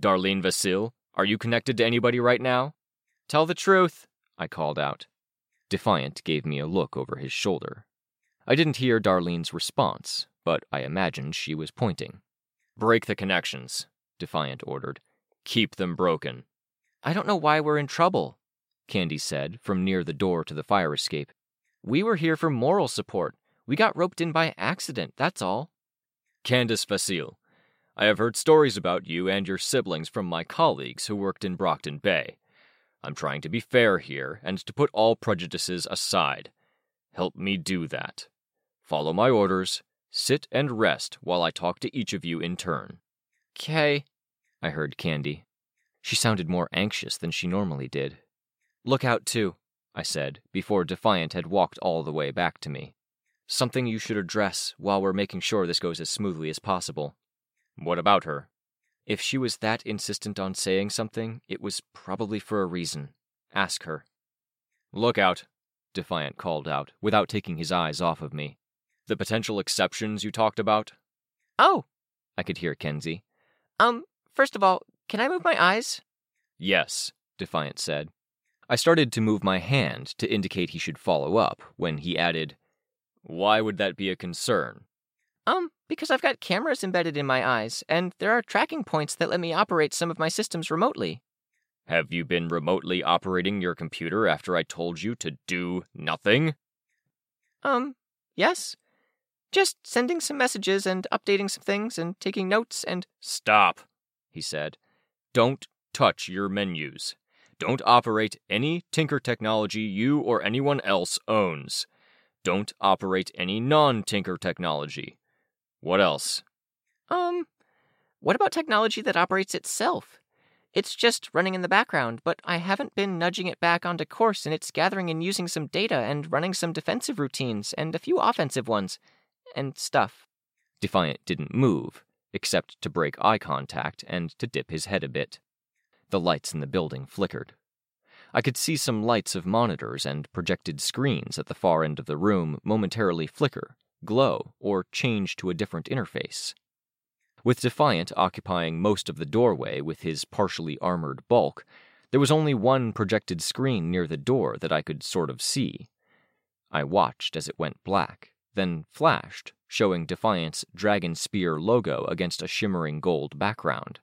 Darlene 0.00 0.42
Vasil, 0.42 0.92
are 1.14 1.24
you 1.24 1.36
connected 1.36 1.76
to 1.76 1.84
anybody 1.84 2.20
right 2.20 2.40
now? 2.40 2.74
Tell 3.28 3.46
the 3.46 3.54
truth, 3.54 4.06
I 4.38 4.46
called 4.46 4.78
out. 4.78 5.06
Defiant 5.68 6.22
gave 6.24 6.46
me 6.46 6.60
a 6.60 6.66
look 6.66 6.96
over 6.96 7.16
his 7.16 7.32
shoulder. 7.32 7.84
I 8.46 8.54
didn't 8.54 8.76
hear 8.76 9.00
Darlene's 9.00 9.52
response, 9.52 10.26
but 10.44 10.62
I 10.72 10.80
imagined 10.80 11.34
she 11.34 11.54
was 11.54 11.70
pointing. 11.70 12.20
Break 12.76 13.06
the 13.06 13.16
connections, 13.16 13.88
Defiant 14.18 14.62
ordered. 14.66 15.00
Keep 15.44 15.76
them 15.76 15.96
broken. 15.96 16.44
I 17.02 17.12
don't 17.12 17.26
know 17.26 17.36
why 17.36 17.60
we're 17.60 17.78
in 17.78 17.88
trouble, 17.88 18.38
Candy 18.86 19.18
said 19.18 19.58
from 19.60 19.84
near 19.84 20.04
the 20.04 20.14
door 20.14 20.44
to 20.44 20.54
the 20.54 20.62
fire 20.62 20.94
escape. 20.94 21.32
We 21.84 22.02
were 22.02 22.16
here 22.16 22.36
for 22.36 22.50
moral 22.50 22.88
support. 22.88 23.34
We 23.66 23.76
got 23.76 23.96
roped 23.96 24.20
in 24.20 24.30
by 24.32 24.54
accident, 24.56 25.14
that's 25.16 25.42
all. 25.42 25.70
Candace 26.44 26.86
Vasil, 26.86 27.34
I 28.00 28.04
have 28.04 28.18
heard 28.18 28.36
stories 28.36 28.76
about 28.76 29.08
you 29.08 29.28
and 29.28 29.48
your 29.48 29.58
siblings 29.58 30.08
from 30.08 30.24
my 30.26 30.44
colleagues 30.44 31.08
who 31.08 31.16
worked 31.16 31.44
in 31.44 31.56
Brockton 31.56 31.98
Bay. 31.98 32.36
I'm 33.02 33.16
trying 33.16 33.40
to 33.40 33.48
be 33.48 33.58
fair 33.58 33.98
here 33.98 34.38
and 34.44 34.56
to 34.58 34.72
put 34.72 34.90
all 34.92 35.16
prejudices 35.16 35.84
aside. 35.90 36.52
Help 37.14 37.34
me 37.34 37.56
do 37.56 37.88
that. 37.88 38.28
Follow 38.84 39.12
my 39.12 39.28
orders, 39.28 39.82
sit 40.12 40.46
and 40.52 40.78
rest 40.78 41.18
while 41.22 41.42
I 41.42 41.50
talk 41.50 41.80
to 41.80 41.96
each 41.96 42.12
of 42.12 42.24
you 42.24 42.38
in 42.38 42.56
turn. 42.56 42.98
Kay, 43.56 44.04
I 44.62 44.70
heard 44.70 44.96
Candy. 44.96 45.44
She 46.00 46.14
sounded 46.14 46.48
more 46.48 46.68
anxious 46.72 47.18
than 47.18 47.32
she 47.32 47.48
normally 47.48 47.88
did. 47.88 48.18
Lookout, 48.84 49.26
too, 49.26 49.56
I 49.92 50.04
said, 50.04 50.38
before 50.52 50.84
Defiant 50.84 51.32
had 51.32 51.48
walked 51.48 51.80
all 51.82 52.04
the 52.04 52.12
way 52.12 52.30
back 52.30 52.60
to 52.60 52.70
me. 52.70 52.94
Something 53.48 53.88
you 53.88 53.98
should 53.98 54.16
address 54.16 54.76
while 54.78 55.02
we're 55.02 55.12
making 55.12 55.40
sure 55.40 55.66
this 55.66 55.80
goes 55.80 56.00
as 56.00 56.08
smoothly 56.08 56.48
as 56.48 56.60
possible. 56.60 57.16
What 57.80 57.98
about 57.98 58.24
her? 58.24 58.48
If 59.06 59.20
she 59.20 59.38
was 59.38 59.58
that 59.58 59.82
insistent 59.84 60.38
on 60.38 60.54
saying 60.54 60.90
something, 60.90 61.40
it 61.48 61.60
was 61.62 61.82
probably 61.94 62.38
for 62.38 62.60
a 62.60 62.66
reason. 62.66 63.10
Ask 63.54 63.84
her. 63.84 64.04
Lookout, 64.92 65.44
Defiant 65.94 66.36
called 66.36 66.68
out, 66.68 66.92
without 67.00 67.28
taking 67.28 67.56
his 67.56 67.72
eyes 67.72 68.00
off 68.00 68.20
of 68.20 68.34
me. 68.34 68.58
The 69.06 69.16
potential 69.16 69.58
exceptions 69.58 70.24
you 70.24 70.30
talked 70.30 70.58
about? 70.58 70.92
Oh, 71.58 71.86
I 72.36 72.42
could 72.42 72.58
hear 72.58 72.74
Kenzie. 72.74 73.24
Um, 73.80 74.04
first 74.34 74.54
of 74.54 74.62
all, 74.62 74.82
can 75.08 75.20
I 75.20 75.28
move 75.28 75.44
my 75.44 75.60
eyes? 75.60 76.02
Yes, 76.58 77.12
Defiant 77.38 77.78
said. 77.78 78.10
I 78.68 78.76
started 78.76 79.12
to 79.12 79.22
move 79.22 79.42
my 79.42 79.58
hand 79.58 80.08
to 80.18 80.30
indicate 80.30 80.70
he 80.70 80.78
should 80.78 80.98
follow 80.98 81.38
up 81.38 81.62
when 81.76 81.98
he 81.98 82.18
added, 82.18 82.56
Why 83.22 83.62
would 83.62 83.78
that 83.78 83.96
be 83.96 84.10
a 84.10 84.16
concern? 84.16 84.84
Um, 85.46 85.70
because 85.88 86.10
I've 86.10 86.22
got 86.22 86.40
cameras 86.40 86.84
embedded 86.84 87.16
in 87.16 87.26
my 87.26 87.46
eyes, 87.46 87.82
and 87.88 88.14
there 88.18 88.32
are 88.32 88.42
tracking 88.42 88.84
points 88.84 89.14
that 89.16 89.30
let 89.30 89.40
me 89.40 89.52
operate 89.52 89.94
some 89.94 90.10
of 90.10 90.18
my 90.18 90.28
systems 90.28 90.70
remotely. 90.70 91.22
Have 91.86 92.12
you 92.12 92.24
been 92.24 92.48
remotely 92.48 93.02
operating 93.02 93.62
your 93.62 93.74
computer 93.74 94.28
after 94.28 94.54
I 94.54 94.62
told 94.62 95.02
you 95.02 95.14
to 95.16 95.38
do 95.46 95.84
nothing? 95.94 96.54
Um, 97.62 97.96
yes. 98.36 98.76
Just 99.50 99.78
sending 99.84 100.20
some 100.20 100.36
messages 100.36 100.86
and 100.86 101.06
updating 101.10 101.50
some 101.50 101.62
things 101.62 101.98
and 101.98 102.20
taking 102.20 102.48
notes 102.48 102.84
and. 102.84 103.06
Stop, 103.20 103.80
he 104.30 104.42
said. 104.42 104.76
Don't 105.32 105.66
touch 105.94 106.28
your 106.28 106.48
menus. 106.48 107.16
Don't 107.58 107.82
operate 107.84 108.36
any 108.48 108.84
Tinker 108.92 109.18
technology 109.18 109.80
you 109.80 110.20
or 110.20 110.42
anyone 110.42 110.80
else 110.82 111.18
owns. 111.26 111.86
Don't 112.44 112.72
operate 112.80 113.30
any 113.34 113.58
non 113.58 114.02
Tinker 114.02 114.36
technology. 114.36 115.17
What 115.80 116.00
else? 116.00 116.42
Um, 117.08 117.46
what 118.20 118.36
about 118.36 118.52
technology 118.52 119.00
that 119.02 119.16
operates 119.16 119.54
itself? 119.54 120.18
It's 120.74 120.94
just 120.94 121.30
running 121.32 121.54
in 121.54 121.62
the 121.62 121.68
background, 121.68 122.20
but 122.24 122.40
I 122.44 122.58
haven't 122.58 122.94
been 122.94 123.18
nudging 123.18 123.46
it 123.46 123.60
back 123.60 123.86
onto 123.86 124.04
course, 124.04 124.44
and 124.44 124.54
it's 124.54 124.70
gathering 124.70 125.08
and 125.08 125.22
using 125.22 125.48
some 125.48 125.66
data 125.66 125.94
and 125.94 126.30
running 126.30 126.52
some 126.52 126.72
defensive 126.72 127.18
routines 127.18 127.72
and 127.74 127.94
a 127.94 127.98
few 127.98 128.18
offensive 128.18 128.68
ones. 128.68 128.98
And 129.56 129.78
stuff. 129.78 130.26
Defiant 130.80 131.20
didn't 131.24 131.54
move, 131.54 132.04
except 132.32 132.80
to 132.82 132.90
break 132.90 133.14
eye 133.24 133.38
contact 133.38 134.04
and 134.06 134.30
to 134.38 134.46
dip 134.46 134.70
his 134.70 134.86
head 134.86 135.02
a 135.02 135.08
bit. 135.08 135.40
The 136.10 136.20
lights 136.20 136.52
in 136.52 136.60
the 136.60 136.66
building 136.66 137.06
flickered. 137.06 137.54
I 138.34 138.42
could 138.42 138.58
see 138.58 138.76
some 138.76 139.02
lights 139.02 139.34
of 139.34 139.46
monitors 139.46 140.04
and 140.04 140.30
projected 140.32 140.80
screens 140.82 141.38
at 141.38 141.46
the 141.46 141.54
far 141.54 141.82
end 141.82 141.98
of 141.98 142.06
the 142.06 142.18
room 142.18 142.58
momentarily 142.62 143.26
flicker, 143.26 143.76
glow, 144.04 144.54
or 144.60 144.86
change 144.92 145.36
to 145.36 145.50
a 145.50 145.54
different 145.54 145.86
interface. 145.86 146.54
With 147.44 147.60
Defiant 147.60 148.12
occupying 148.16 148.80
most 148.80 149.08
of 149.08 149.16
the 149.16 149.24
doorway 149.24 149.80
with 149.80 150.02
his 150.02 150.24
partially 150.24 150.78
armored 150.80 151.22
bulk, 151.28 151.64
there 152.10 152.20
was 152.20 152.30
only 152.30 152.54
one 152.54 152.92
projected 152.92 153.40
screen 153.42 153.90
near 153.90 154.06
the 154.06 154.16
door 154.16 154.56
that 154.60 154.72
I 154.72 154.82
could 154.82 155.02
sort 155.02 155.30
of 155.30 155.42
see. 155.42 155.88
I 156.70 156.84
watched 156.84 157.36
as 157.36 157.48
it 157.48 157.58
went 157.58 157.82
black, 157.84 158.32
then 158.54 158.86
flashed, 158.92 159.52
showing 159.66 160.06
Defiant's 160.06 160.64
Dragon 160.74 161.14
Spear 161.14 161.60
logo 161.60 162.04
against 162.06 162.42
a 162.42 162.48
shimmering 162.48 163.00
gold 163.00 163.38
background. 163.38 164.00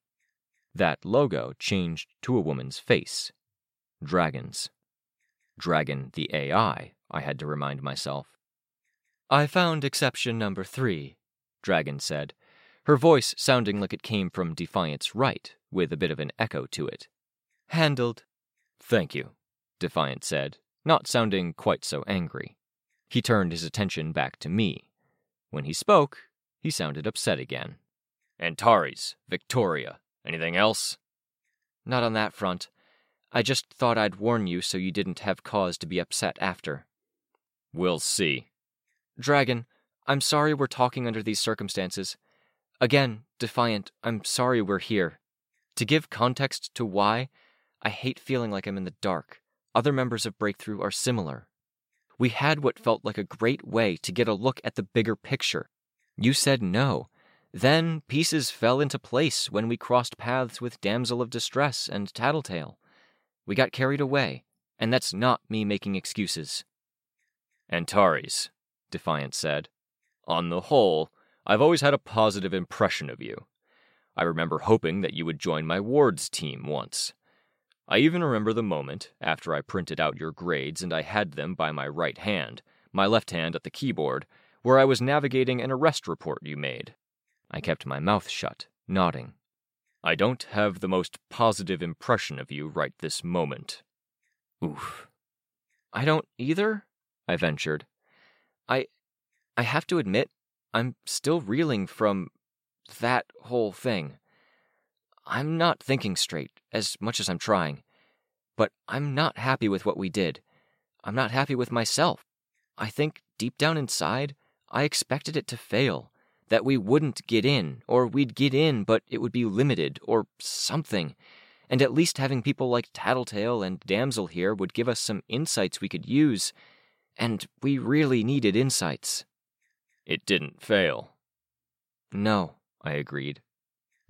That 0.73 1.05
logo 1.05 1.53
changed 1.59 2.13
to 2.23 2.37
a 2.37 2.41
woman's 2.41 2.79
face. 2.79 3.31
Dragons. 4.03 4.69
Dragon 5.57 6.11
the 6.13 6.29
AI, 6.33 6.93
I 7.09 7.21
had 7.21 7.39
to 7.39 7.47
remind 7.47 7.81
myself. 7.81 8.27
I 9.29 9.47
found 9.47 9.83
exception 9.83 10.37
number 10.37 10.63
three, 10.63 11.17
Dragon 11.63 11.99
said, 11.99 12.33
her 12.85 12.97
voice 12.97 13.33
sounding 13.37 13.79
like 13.79 13.93
it 13.93 14.03
came 14.03 14.29
from 14.29 14.53
Defiant's 14.53 15.15
right, 15.15 15.55
with 15.71 15.91
a 15.91 15.97
bit 15.97 16.11
of 16.11 16.19
an 16.19 16.31
echo 16.37 16.67
to 16.67 16.87
it. 16.87 17.07
Handled. 17.69 18.23
Thank 18.79 19.15
you, 19.15 19.31
Defiant 19.79 20.23
said, 20.23 20.59
not 20.83 21.07
sounding 21.07 21.53
quite 21.53 21.83
so 21.83 22.03
angry. 22.05 22.57
He 23.09 23.23
turned 23.23 23.51
his 23.51 23.63
attention 23.63 24.11
back 24.11 24.37
to 24.39 24.49
me. 24.49 24.91
When 25.49 25.65
he 25.65 25.73
spoke, 25.73 26.19
he 26.61 26.69
sounded 26.69 27.07
upset 27.07 27.39
again. 27.39 27.75
Antares, 28.39 29.15
Victoria, 29.27 29.99
anything 30.25 30.55
else? 30.55 30.97
Not 31.85 32.03
on 32.03 32.13
that 32.13 32.33
front. 32.33 32.69
I 33.31 33.41
just 33.41 33.73
thought 33.73 33.97
I'd 33.97 34.17
warn 34.17 34.45
you 34.45 34.61
so 34.61 34.77
you 34.77 34.91
didn't 34.91 35.19
have 35.19 35.43
cause 35.43 35.77
to 35.79 35.87
be 35.87 35.97
upset 35.97 36.37
after. 36.39 36.85
We'll 37.73 37.99
see. 37.99 38.49
Dragon, 39.19 39.65
I'm 40.07 40.21
sorry 40.21 40.53
we're 40.53 40.67
talking 40.67 41.07
under 41.07 41.23
these 41.23 41.39
circumstances. 41.39 42.17
Again, 42.81 43.23
Defiant, 43.39 43.91
I'm 44.03 44.23
sorry 44.23 44.61
we're 44.61 44.79
here. 44.79 45.19
To 45.77 45.85
give 45.85 46.09
context 46.09 46.73
to 46.75 46.85
why, 46.85 47.29
I 47.81 47.89
hate 47.89 48.19
feeling 48.19 48.51
like 48.51 48.67
I'm 48.67 48.77
in 48.77 48.83
the 48.83 48.93
dark. 49.01 49.41
Other 49.73 49.91
members 49.91 50.25
of 50.25 50.37
Breakthrough 50.37 50.81
are 50.81 50.91
similar. 50.91 51.47
We 52.17 52.29
had 52.29 52.61
what 52.61 52.79
felt 52.79 53.03
like 53.03 53.17
a 53.17 53.23
great 53.23 53.67
way 53.67 53.97
to 53.97 54.11
get 54.11 54.27
a 54.27 54.33
look 54.33 54.61
at 54.63 54.75
the 54.75 54.83
bigger 54.83 55.15
picture. 55.15 55.69
You 56.17 56.33
said 56.33 56.61
no. 56.61 57.09
Then 57.53 58.01
pieces 58.07 58.51
fell 58.51 58.79
into 58.81 58.99
place 58.99 59.49
when 59.49 59.67
we 59.67 59.77
crossed 59.77 60.17
paths 60.17 60.59
with 60.59 60.81
Damsel 60.81 61.21
of 61.21 61.29
Distress 61.29 61.89
and 61.91 62.13
Tattletale. 62.13 62.77
We 63.45 63.55
got 63.55 63.71
carried 63.71 64.01
away, 64.01 64.43
and 64.77 64.93
that's 64.93 65.13
not 65.13 65.41
me 65.49 65.63
making 65.63 65.95
excuses. 65.95 66.63
Antares, 67.69 68.49
Defiant 68.91 69.33
said. 69.33 69.69
On 70.27 70.49
the 70.49 70.61
whole, 70.61 71.11
I've 71.45 71.61
always 71.61 71.81
had 71.81 71.93
a 71.93 71.99
positive 71.99 72.53
impression 72.53 73.09
of 73.09 73.21
you. 73.21 73.45
I 74.17 74.23
remember 74.23 74.59
hoping 74.59 75.01
that 75.01 75.13
you 75.13 75.25
would 75.25 75.39
join 75.39 75.67
my 75.67 75.79
wards 75.79 76.29
team 76.29 76.65
once. 76.65 77.13
I 77.87 77.99
even 77.99 78.23
remember 78.23 78.53
the 78.53 78.63
moment, 78.63 79.11
after 79.21 79.53
I 79.53 79.61
printed 79.61 79.99
out 79.99 80.19
your 80.19 80.31
grades 80.31 80.81
and 80.81 80.91
I 80.91 81.03
had 81.03 81.33
them 81.33 81.53
by 81.53 81.71
my 81.71 81.87
right 81.87 82.17
hand, 82.17 82.63
my 82.91 83.05
left 83.05 83.31
hand 83.31 83.55
at 83.55 83.63
the 83.63 83.69
keyboard, 83.69 84.25
where 84.63 84.79
I 84.79 84.85
was 84.85 85.01
navigating 85.01 85.61
an 85.61 85.71
arrest 85.71 86.07
report 86.07 86.39
you 86.41 86.57
made. 86.57 86.95
I 87.51 87.61
kept 87.61 87.85
my 87.85 87.99
mouth 87.99 88.27
shut, 88.27 88.67
nodding. 88.87 89.33
I 90.03 90.15
don't 90.15 90.43
have 90.51 90.79
the 90.79 90.87
most 90.87 91.19
positive 91.29 91.83
impression 91.83 92.39
of 92.39 92.51
you 92.51 92.67
right 92.67 92.93
this 92.99 93.23
moment. 93.23 93.83
Oof. 94.63 95.07
I 95.93 96.05
don't 96.05 96.27
either, 96.37 96.85
I 97.27 97.35
ventured. 97.35 97.85
I 98.67 98.87
I 99.57 99.63
have 99.63 99.87
to 99.87 99.99
admit, 99.99 100.29
I'm 100.73 100.95
still 101.05 101.39
reeling 101.41 101.87
from 101.87 102.29
that 102.99 103.25
whole 103.43 103.71
thing. 103.71 104.17
I'm 105.25 105.57
not 105.57 105.81
thinking 105.81 106.15
straight, 106.15 106.51
as 106.71 106.97
much 106.99 107.19
as 107.19 107.29
I'm 107.29 107.39
trying. 107.39 107.83
But 108.57 108.71
I'm 108.87 109.15
not 109.15 109.37
happy 109.37 109.67
with 109.67 109.85
what 109.85 109.97
we 109.97 110.09
did. 110.09 110.41
I'm 111.03 111.15
not 111.15 111.31
happy 111.31 111.55
with 111.55 111.71
myself. 111.71 112.25
I 112.77 112.87
think 112.89 113.21
deep 113.37 113.57
down 113.57 113.77
inside, 113.77 114.35
I 114.69 114.83
expected 114.83 115.37
it 115.37 115.47
to 115.47 115.57
fail. 115.57 116.11
That 116.49 116.65
we 116.65 116.77
wouldn't 116.77 117.25
get 117.25 117.43
in, 117.43 117.81
or 117.87 118.05
we'd 118.05 118.35
get 118.35 118.53
in, 118.53 118.83
but 118.83 119.01
it 119.09 119.19
would 119.19 119.31
be 119.31 119.45
limited, 119.45 119.99
or 120.03 120.27
something. 120.39 121.15
And 121.69 121.81
at 121.81 121.93
least 121.93 122.19
having 122.19 122.43
people 122.43 122.69
like 122.69 122.89
Tattletale 122.93 123.63
and 123.63 123.79
Damsel 123.79 124.27
here 124.27 124.53
would 124.53 124.73
give 124.73 124.87
us 124.87 124.99
some 124.99 125.23
insights 125.27 125.81
we 125.81 125.89
could 125.89 126.07
use. 126.07 126.53
And 127.17 127.45
we 127.61 127.77
really 127.77 128.23
needed 128.23 128.55
insights. 128.55 129.25
It 130.05 130.25
didn't 130.25 130.61
fail. 130.61 131.11
No, 132.11 132.55
I 132.81 132.91
agreed. 132.93 133.41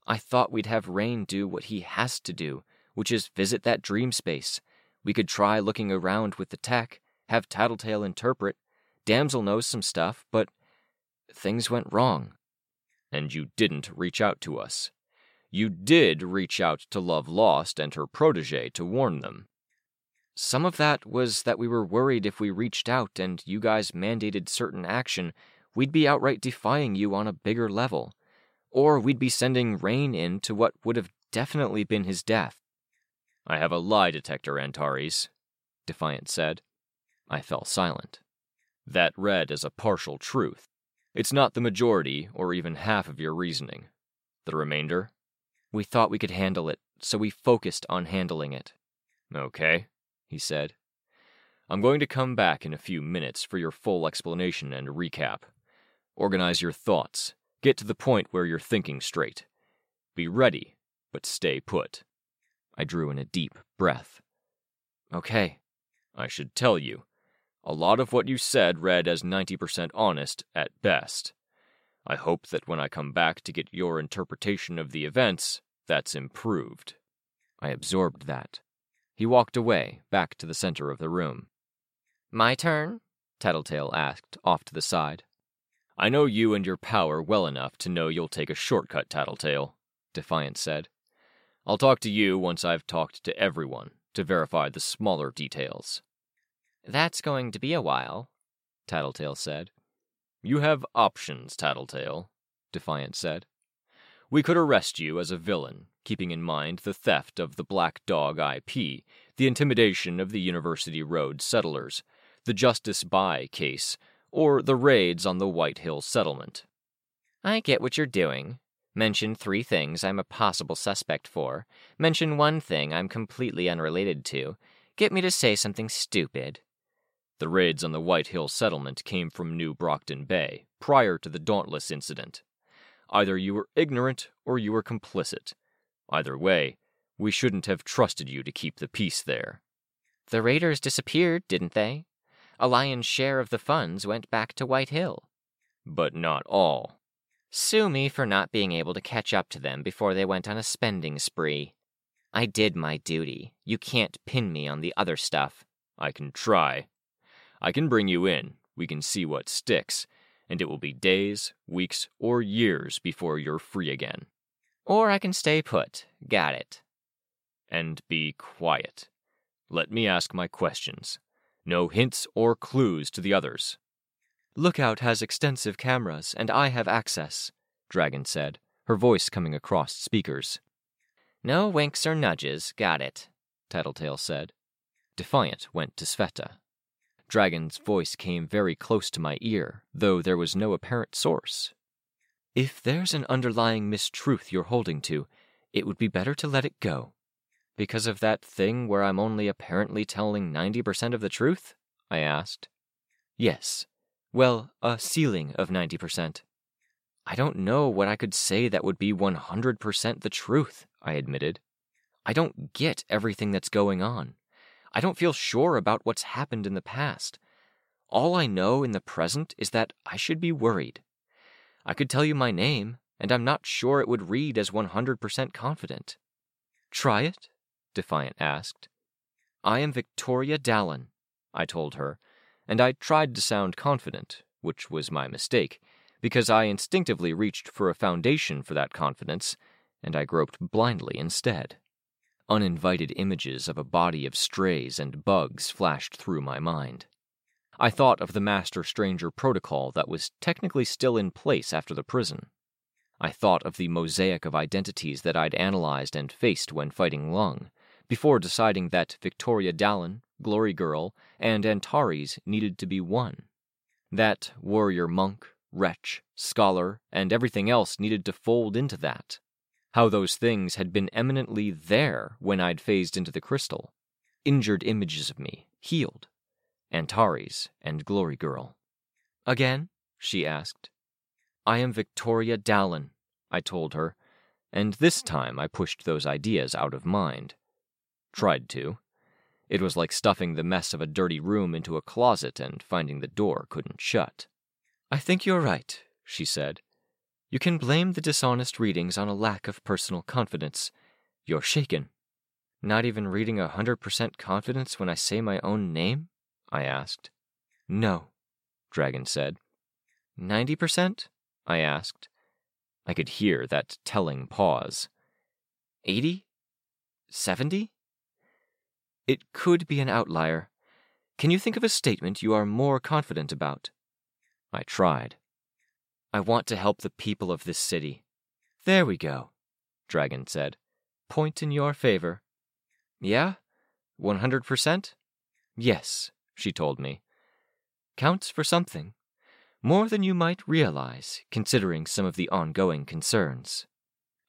I 0.07 0.17
thought 0.17 0.51
we'd 0.51 0.65
have 0.65 0.87
Rain 0.87 1.25
do 1.25 1.47
what 1.47 1.65
he 1.65 1.81
has 1.81 2.19
to 2.21 2.33
do, 2.33 2.63
which 2.93 3.11
is 3.11 3.31
visit 3.35 3.63
that 3.63 3.81
dream 3.81 4.11
space. 4.11 4.61
We 5.03 5.13
could 5.13 5.27
try 5.27 5.59
looking 5.59 5.91
around 5.91 6.35
with 6.35 6.49
the 6.49 6.57
tech, 6.57 6.99
have 7.29 7.49
Tattletale 7.49 8.03
interpret. 8.03 8.55
Damsel 9.05 9.41
knows 9.41 9.67
some 9.67 9.81
stuff, 9.81 10.25
but 10.31 10.49
things 11.33 11.69
went 11.69 11.91
wrong. 11.91 12.33
And 13.11 13.33
you 13.33 13.47
didn't 13.55 13.89
reach 13.95 14.19
out 14.19 14.41
to 14.41 14.59
us. 14.59 14.91
You 15.51 15.69
did 15.69 16.21
reach 16.21 16.59
out 16.59 16.81
to 16.89 16.99
Love 16.99 17.27
Lost 17.27 17.79
and 17.79 17.93
her 17.93 18.07
protege 18.07 18.69
to 18.71 18.83
warn 18.83 19.19
them. 19.19 19.47
Some 20.35 20.65
of 20.65 20.75
that 20.77 21.05
was 21.05 21.43
that 21.43 21.57
we 21.57 21.67
were 21.67 21.85
worried 21.85 22.25
if 22.25 22.41
we 22.41 22.51
reached 22.51 22.89
out 22.89 23.19
and 23.19 23.41
you 23.45 23.61
guys 23.61 23.91
mandated 23.91 24.49
certain 24.49 24.85
action, 24.85 25.33
we'd 25.73 25.93
be 25.93 26.07
outright 26.07 26.41
defying 26.41 26.93
you 26.95 27.15
on 27.15 27.27
a 27.27 27.33
bigger 27.33 27.69
level. 27.69 28.13
Or 28.69 28.99
we'd 28.99 29.19
be 29.19 29.29
sending 29.29 29.77
Rain 29.77 30.13
in 30.13 30.41
to 30.41 30.53
what 30.53 30.73
would 30.83 30.97
have 30.97 31.13
definitely 31.31 31.85
been 31.85 32.03
his 32.03 32.21
death. 32.21 32.57
I 33.47 33.57
have 33.59 33.71
a 33.71 33.77
lie 33.77 34.11
detector, 34.11 34.59
Antares, 34.59 35.29
Defiant 35.85 36.27
said. 36.27 36.61
I 37.29 37.41
fell 37.41 37.63
silent. 37.63 38.19
That 38.85 39.13
read 39.15 39.51
as 39.51 39.63
a 39.63 39.69
partial 39.69 40.17
truth. 40.17 40.67
It's 41.13 41.31
not 41.31 41.53
the 41.53 41.61
majority 41.61 42.27
or 42.33 42.53
even 42.53 42.75
half 42.75 43.07
of 43.07 43.19
your 43.19 43.33
reasoning. 43.33 43.85
The 44.45 44.55
remainder? 44.55 45.11
We 45.71 45.83
thought 45.83 46.11
we 46.11 46.19
could 46.19 46.31
handle 46.31 46.67
it, 46.69 46.79
so 46.99 47.17
we 47.17 47.29
focused 47.29 47.85
on 47.87 48.05
handling 48.05 48.51
it. 48.51 48.73
Okay, 49.33 49.87
he 50.35 50.39
said. 50.39 50.73
I'm 51.69 51.79
going 51.79 52.01
to 52.01 52.05
come 52.05 52.35
back 52.35 52.65
in 52.65 52.73
a 52.73 52.77
few 52.77 53.01
minutes 53.01 53.45
for 53.45 53.57
your 53.57 53.71
full 53.71 54.05
explanation 54.05 54.73
and 54.73 54.89
recap. 54.89 55.43
Organize 56.17 56.61
your 56.61 56.73
thoughts. 56.73 57.35
Get 57.63 57.77
to 57.77 57.85
the 57.85 57.95
point 57.95 58.27
where 58.31 58.45
you're 58.45 58.59
thinking 58.59 58.99
straight. 58.99 59.45
Be 60.13 60.27
ready, 60.27 60.75
but 61.13 61.25
stay 61.25 61.61
put. 61.61 62.03
I 62.77 62.83
drew 62.83 63.09
in 63.09 63.17
a 63.17 63.23
deep 63.23 63.57
breath. 63.79 64.19
Okay. 65.13 65.59
I 66.13 66.27
should 66.27 66.53
tell 66.53 66.77
you. 66.77 67.03
A 67.63 67.73
lot 67.73 68.01
of 68.01 68.11
what 68.11 68.27
you 68.27 68.37
said 68.37 68.79
read 68.79 69.07
as 69.07 69.23
90% 69.23 69.89
honest 69.93 70.43
at 70.53 70.69
best. 70.81 71.31
I 72.05 72.15
hope 72.17 72.47
that 72.47 72.67
when 72.67 72.81
I 72.81 72.89
come 72.89 73.13
back 73.13 73.39
to 73.41 73.53
get 73.53 73.69
your 73.71 74.01
interpretation 74.01 74.77
of 74.77 74.91
the 74.91 75.05
events, 75.05 75.61
that's 75.87 76.13
improved. 76.13 76.95
I 77.61 77.69
absorbed 77.69 78.27
that. 78.27 78.59
He 79.15 79.25
walked 79.25 79.55
away, 79.55 80.01
back 80.11 80.35
to 80.35 80.45
the 80.45 80.53
center 80.53 80.91
of 80.91 80.97
the 80.97 81.09
room. 81.09 81.47
My 82.31 82.53
turn? 82.53 82.99
Tattletale 83.39 83.91
asked, 83.93 84.37
off 84.43 84.65
to 84.65 84.73
the 84.73 84.81
side. 84.81 85.23
I 85.97 86.09
know 86.09 86.25
you 86.25 86.53
and 86.53 86.65
your 86.65 86.75
power 86.75 87.21
well 87.21 87.47
enough 87.47 87.77
to 87.77 87.89
know 87.89 88.09
you'll 88.09 88.27
take 88.27 88.49
a 88.49 88.55
shortcut, 88.55 89.09
Tattletale, 89.09 89.77
Defiant 90.13 90.57
said. 90.57 90.89
I'll 91.65 91.77
talk 91.77 92.01
to 92.01 92.11
you 92.11 92.37
once 92.37 92.65
I've 92.65 92.85
talked 92.85 93.23
to 93.23 93.37
everyone 93.39 93.91
to 94.13 94.25
verify 94.25 94.69
the 94.69 94.81
smaller 94.81 95.31
details. 95.31 96.01
That's 96.85 97.21
going 97.21 97.51
to 97.51 97.59
be 97.59 97.73
a 97.73 97.81
while, 97.81 98.29
Tattletale 98.87 99.35
said. 99.35 99.71
You 100.43 100.59
have 100.59 100.85
options, 100.93 101.55
Tattletale, 101.55 102.29
Defiant 102.73 103.15
said. 103.15 103.45
We 104.29 104.43
could 104.43 104.57
arrest 104.57 104.99
you 104.99 105.19
as 105.19 105.31
a 105.31 105.37
villain, 105.37 105.87
keeping 106.05 106.31
in 106.31 106.41
mind 106.41 106.79
the 106.79 106.93
theft 106.93 107.39
of 107.39 107.57
the 107.57 107.63
Black 107.65 107.99
Dog 108.05 108.39
IP, 108.39 109.03
the 109.35 109.47
intimidation 109.47 110.21
of 110.21 110.31
the 110.31 110.39
University 110.39 111.03
Road 111.03 111.41
settlers, 111.41 112.03
the 112.45 112.53
Justice 112.53 113.03
Buy 113.03 113.47
case, 113.51 113.97
or 114.31 114.61
the 114.61 114.77
raids 114.77 115.25
on 115.25 115.39
the 115.39 115.47
White 115.47 115.79
Hill 115.79 116.01
settlement. 116.01 116.63
I 117.43 117.59
get 117.59 117.81
what 117.81 117.97
you're 117.97 118.07
doing, 118.07 118.59
Mention 118.97 119.35
three 119.35 119.61
things 119.61 120.05
I'm 120.05 120.19
a 120.19 120.23
possible 120.23 120.75
suspect 120.77 121.27
for. 121.27 121.65
Mention 121.99 122.37
one 122.37 122.61
thing 122.61 122.93
I'm 122.93 123.09
completely 123.09 123.69
unrelated 123.69 124.23
to. 124.25 124.55
Get 124.95 125.11
me 125.11 125.19
to 125.19 125.29
say 125.29 125.57
something 125.57 125.89
stupid. 125.89 126.61
The 127.39 127.49
raids 127.49 127.83
on 127.83 127.91
the 127.91 127.99
White 127.99 128.27
Hill 128.27 128.47
settlement 128.47 129.03
came 129.03 129.29
from 129.29 129.57
New 129.57 129.73
Brockton 129.73 130.23
Bay, 130.23 130.67
prior 130.79 131.17
to 131.17 131.27
the 131.27 131.39
Dauntless 131.39 131.91
incident. 131.91 132.41
Either 133.09 133.37
you 133.37 133.53
were 133.53 133.67
ignorant 133.75 134.29
or 134.45 134.57
you 134.57 134.71
were 134.71 134.81
complicit. 134.81 135.53
Either 136.09 136.37
way, 136.37 136.77
we 137.17 137.31
shouldn't 137.31 137.65
have 137.65 137.83
trusted 137.83 138.29
you 138.29 138.43
to 138.43 138.51
keep 138.51 138.77
the 138.77 138.87
peace 138.87 139.21
there. 139.23 139.61
The 140.27 140.41
raiders 140.41 140.79
disappeared, 140.79 141.43
didn't 141.47 141.73
they? 141.73 142.05
A 142.59 142.67
lion's 142.67 143.05
share 143.05 143.39
of 143.39 143.49
the 143.49 143.59
funds 143.59 144.07
went 144.07 144.29
back 144.29 144.53
to 144.53 144.65
White 144.65 144.89
Hill. 144.89 145.23
But 145.85 146.15
not 146.15 146.43
all. 146.45 146.99
Sue 147.51 147.89
me 147.89 148.09
for 148.09 148.25
not 148.25 148.51
being 148.51 148.71
able 148.71 148.93
to 148.93 149.01
catch 149.01 149.33
up 149.33 149.49
to 149.49 149.59
them 149.59 149.83
before 149.83 150.13
they 150.13 150.25
went 150.25 150.47
on 150.47 150.57
a 150.57 150.63
spending 150.63 151.19
spree. 151.19 151.73
I 152.33 152.45
did 152.45 152.75
my 152.75 152.97
duty. 152.97 153.53
You 153.63 153.77
can't 153.77 154.17
pin 154.25 154.51
me 154.51 154.67
on 154.67 154.81
the 154.81 154.93
other 154.97 155.15
stuff. 155.15 155.63
I 155.97 156.11
can 156.11 156.31
try. 156.31 156.87
I 157.61 157.71
can 157.71 157.87
bring 157.87 158.07
you 158.09 158.25
in. 158.25 158.55
We 158.75 158.87
can 158.87 159.01
see 159.01 159.25
what 159.25 159.47
sticks. 159.47 160.05
And 160.49 160.61
it 160.61 160.67
will 160.67 160.77
be 160.77 160.91
days, 160.91 161.53
weeks, 161.65 162.09
or 162.19 162.41
years 162.41 162.99
before 162.99 163.39
you're 163.39 163.59
free 163.59 163.89
again. 163.89 164.25
Or 164.85 165.09
I 165.09 165.19
can 165.19 165.33
stay 165.33 165.61
put. 165.61 166.05
Got 166.27 166.53
it. 166.53 166.81
And 167.69 168.01
be 168.07 168.33
quiet. 168.37 169.09
Let 169.69 169.91
me 169.91 170.07
ask 170.07 170.33
my 170.33 170.47
questions. 170.47 171.19
No 171.65 171.87
hints 171.87 172.27
or 172.35 172.55
clues 172.55 173.09
to 173.11 173.21
the 173.21 173.33
others. 173.33 173.77
Lookout 174.55 174.99
has 174.99 175.21
extensive 175.21 175.77
cameras, 175.77 176.33
and 176.37 176.49
I 176.51 176.67
have 176.69 176.87
access, 176.87 177.51
Dragon 177.89 178.23
said, 178.23 178.59
her 178.85 178.95
voice 178.95 179.29
coming 179.29 179.55
across 179.55 179.93
speakers. 179.93 180.59
No 181.43 181.67
winks 181.67 182.05
or 182.05 182.15
nudges, 182.15 182.73
got 182.77 183.01
it, 183.01 183.27
Tattletale 183.69 184.17
said. 184.17 184.53
Defiant 185.17 185.67
went 185.73 185.97
to 185.97 186.05
Sveta. 186.05 186.51
Dragon's 187.27 187.77
voice 187.77 188.15
came 188.15 188.47
very 188.47 188.75
close 188.75 189.09
to 189.11 189.19
my 189.19 189.37
ear, 189.41 189.83
though 189.93 190.21
there 190.21 190.37
was 190.37 190.55
no 190.55 190.73
apparent 190.73 191.15
source. 191.15 191.73
If 192.55 192.81
there's 192.81 193.13
an 193.13 193.25
underlying 193.27 193.91
mistruth 193.91 194.53
you're 194.53 194.63
holding 194.63 195.01
to, 195.01 195.27
it 195.73 195.85
would 195.85 195.97
be 195.97 196.07
better 196.07 196.33
to 196.35 196.47
let 196.47 196.63
it 196.63 196.79
go. 196.79 197.11
Because 197.75 198.07
of 198.07 198.21
that 198.21 198.45
thing 198.45 198.87
where 198.87 199.03
I'm 199.03 199.19
only 199.19 199.49
apparently 199.49 200.05
telling 200.05 200.53
90% 200.53 201.13
of 201.13 201.19
the 201.19 201.27
truth? 201.27 201.75
I 202.09 202.19
asked. 202.19 202.69
Yes, 203.37 203.87
well, 204.31 204.71
a 204.81 204.97
ceiling 204.97 205.53
of 205.55 205.69
90%. 205.69 206.43
I 207.27 207.35
don't 207.35 207.57
know 207.57 207.89
what 207.89 208.07
I 208.07 208.15
could 208.15 208.33
say 208.33 208.69
that 208.69 208.85
would 208.85 208.97
be 208.97 209.11
100% 209.11 210.21
the 210.21 210.29
truth, 210.29 210.85
I 211.01 211.13
admitted. 211.13 211.59
I 212.25 212.31
don't 212.31 212.71
get 212.71 213.03
everything 213.09 213.51
that's 213.51 213.67
going 213.67 214.01
on. 214.01 214.35
I 214.93 215.01
don't 215.01 215.17
feel 215.17 215.33
sure 215.33 215.75
about 215.75 216.05
what's 216.05 216.23
happened 216.23 216.65
in 216.65 216.73
the 216.73 216.81
past. 216.81 217.37
All 218.07 218.33
I 218.33 218.47
know 218.47 218.81
in 218.81 218.91
the 218.91 219.01
present 219.01 219.53
is 219.57 219.71
that 219.71 219.91
I 220.05 220.15
should 220.15 220.39
be 220.39 220.53
worried. 220.53 221.01
I 221.85 221.93
could 221.93 222.09
tell 222.09 222.25
you 222.25 222.35
my 222.35 222.51
name, 222.51 222.97
and 223.19 223.31
I'm 223.31 223.43
not 223.43 223.65
sure 223.65 224.01
it 224.01 224.07
would 224.07 224.29
read 224.29 224.57
as 224.57 224.71
100% 224.71 225.53
confident. 225.53 226.17
Try 226.91 227.21
it? 227.21 227.49
Defiant 227.93 228.35
asked. 228.39 228.89
I 229.63 229.79
am 229.79 229.91
Victoria 229.91 230.57
Dallin, 230.57 231.07
I 231.53 231.65
told 231.65 231.95
her, 231.95 232.19
and 232.67 232.81
I 232.81 232.93
tried 232.93 233.35
to 233.35 233.41
sound 233.41 233.77
confident, 233.77 234.43
which 234.61 234.89
was 234.89 235.11
my 235.11 235.27
mistake, 235.27 235.79
because 236.21 236.49
I 236.49 236.63
instinctively 236.63 237.33
reached 237.33 237.69
for 237.69 237.89
a 237.89 237.95
foundation 237.95 238.63
for 238.63 238.73
that 238.73 238.93
confidence, 238.93 239.55
and 240.01 240.15
I 240.15 240.25
groped 240.25 240.57
blindly 240.59 241.17
instead. 241.17 241.77
Uninvited 242.49 243.13
images 243.15 243.67
of 243.67 243.77
a 243.77 243.83
body 243.83 244.25
of 244.25 244.35
strays 244.35 244.99
and 244.99 245.23
bugs 245.25 245.69
flashed 245.71 246.15
through 246.17 246.41
my 246.41 246.59
mind. 246.59 247.05
I 247.79 247.89
thought 247.89 248.21
of 248.21 248.33
the 248.33 248.39
Master 248.39 248.83
Stranger 248.83 249.31
protocol 249.31 249.91
that 249.91 250.07
was 250.07 250.31
technically 250.41 250.85
still 250.85 251.17
in 251.17 251.31
place 251.31 251.73
after 251.73 251.93
the 251.93 252.03
prison. 252.03 252.47
I 253.19 253.31
thought 253.31 253.63
of 253.63 253.77
the 253.77 253.87
mosaic 253.87 254.45
of 254.45 254.55
identities 254.55 255.21
that 255.23 255.35
I'd 255.35 255.55
analyzed 255.55 256.15
and 256.15 256.31
faced 256.31 256.73
when 256.73 256.91
fighting 256.91 257.31
Lung, 257.31 257.69
before 258.07 258.39
deciding 258.39 258.89
that 258.89 259.17
Victoria 259.21 259.73
Dallin 259.73 260.21
Glory 260.41 260.73
Girl, 260.73 261.15
and 261.39 261.65
Antares 261.65 262.39
needed 262.45 262.77
to 262.79 262.85
be 262.85 262.99
one. 262.99 263.43
That 264.11 264.51
warrior 264.61 265.07
monk, 265.07 265.47
wretch, 265.71 266.23
scholar, 266.35 266.99
and 267.11 267.31
everything 267.31 267.69
else 267.69 267.99
needed 267.99 268.25
to 268.25 268.33
fold 268.33 268.75
into 268.75 268.97
that. 268.97 269.39
How 269.93 270.09
those 270.09 270.35
things 270.35 270.75
had 270.75 270.91
been 270.91 271.09
eminently 271.13 271.71
there 271.71 272.35
when 272.39 272.59
I'd 272.59 272.81
phased 272.81 273.15
into 273.15 273.31
the 273.31 273.41
crystal. 273.41 273.93
Injured 274.43 274.83
images 274.83 275.29
of 275.29 275.39
me, 275.39 275.67
healed. 275.79 276.27
Antares 276.91 277.69
and 277.81 278.05
Glory 278.05 278.35
Girl. 278.35 278.75
Again? 279.45 279.89
she 280.17 280.45
asked. 280.45 280.89
I 281.65 281.79
am 281.79 281.91
Victoria 281.91 282.57
Dallin, 282.57 283.09
I 283.51 283.59
told 283.59 283.93
her, 283.93 284.15
and 284.71 284.93
this 284.93 285.21
time 285.21 285.59
I 285.59 285.67
pushed 285.67 286.05
those 286.05 286.25
ideas 286.25 286.75
out 286.75 286.93
of 286.93 287.05
mind. 287.05 287.55
Tried 288.33 288.69
to. 288.69 288.97
It 289.67 289.81
was 289.81 289.97
like 289.97 290.11
stuffing 290.11 290.53
the 290.53 290.63
mess 290.63 290.93
of 290.93 291.01
a 291.01 291.07
dirty 291.07 291.39
room 291.39 291.73
into 291.73 291.97
a 291.97 292.01
closet 292.01 292.59
and 292.59 292.83
finding 292.83 293.19
the 293.19 293.27
door 293.27 293.65
couldn't 293.69 294.01
shut. 294.01 294.47
I 295.11 295.17
think 295.17 295.45
you're 295.45 295.61
right, 295.61 295.99
she 296.23 296.45
said. 296.45 296.81
You 297.49 297.59
can 297.59 297.77
blame 297.77 298.13
the 298.13 298.21
dishonest 298.21 298.79
readings 298.79 299.17
on 299.17 299.27
a 299.27 299.33
lack 299.33 299.67
of 299.67 299.83
personal 299.83 300.21
confidence. 300.21 300.91
You're 301.45 301.61
shaken. 301.61 302.09
Not 302.81 303.05
even 303.05 303.27
reading 303.27 303.59
a 303.59 303.67
hundred 303.67 303.97
percent 303.97 304.37
confidence 304.37 304.99
when 304.99 305.09
I 305.09 305.15
say 305.15 305.41
my 305.41 305.59
own 305.63 305.93
name? 305.93 306.29
I 306.71 306.83
asked. 306.83 307.29
No, 307.87 308.29
Dragon 308.91 309.25
said. 309.25 309.59
Ninety 310.37 310.75
percent? 310.75 311.29
I 311.67 311.79
asked. 311.79 312.29
I 313.05 313.13
could 313.13 313.29
hear 313.29 313.67
that 313.67 313.97
telling 314.03 314.47
pause. 314.47 315.09
Eighty? 316.03 316.45
Seventy? 317.29 317.91
It 319.27 319.51
could 319.53 319.87
be 319.87 319.99
an 319.99 320.09
outlier. 320.09 320.69
Can 321.37 321.51
you 321.51 321.59
think 321.59 321.75
of 321.75 321.83
a 321.83 321.89
statement 321.89 322.41
you 322.43 322.53
are 322.53 322.65
more 322.65 322.99
confident 322.99 323.51
about? 323.51 323.89
I 324.71 324.83
tried. 324.83 325.35
I 326.33 326.39
want 326.39 326.67
to 326.67 326.75
help 326.75 326.99
the 326.99 327.09
people 327.09 327.51
of 327.51 327.63
this 327.63 327.79
city. 327.79 328.23
There 328.85 329.05
we 329.05 329.17
go, 329.17 329.51
Dragon 330.07 330.47
said. 330.47 330.77
Point 331.29 331.63
in 331.63 331.71
your 331.71 331.93
favor. 331.93 332.41
Yeah? 333.19 333.55
100%? 334.21 335.13
Yes, 335.75 336.31
she 336.55 336.71
told 336.71 336.99
me. 336.99 337.21
Counts 338.17 338.49
for 338.49 338.63
something. 338.63 339.13
More 339.83 340.09
than 340.09 340.23
you 340.23 340.33
might 340.33 340.67
realize, 340.67 341.41
considering 341.51 342.07
some 342.07 342.25
of 342.25 342.35
the 342.35 342.49
ongoing 342.49 343.05
concerns. 343.05 343.85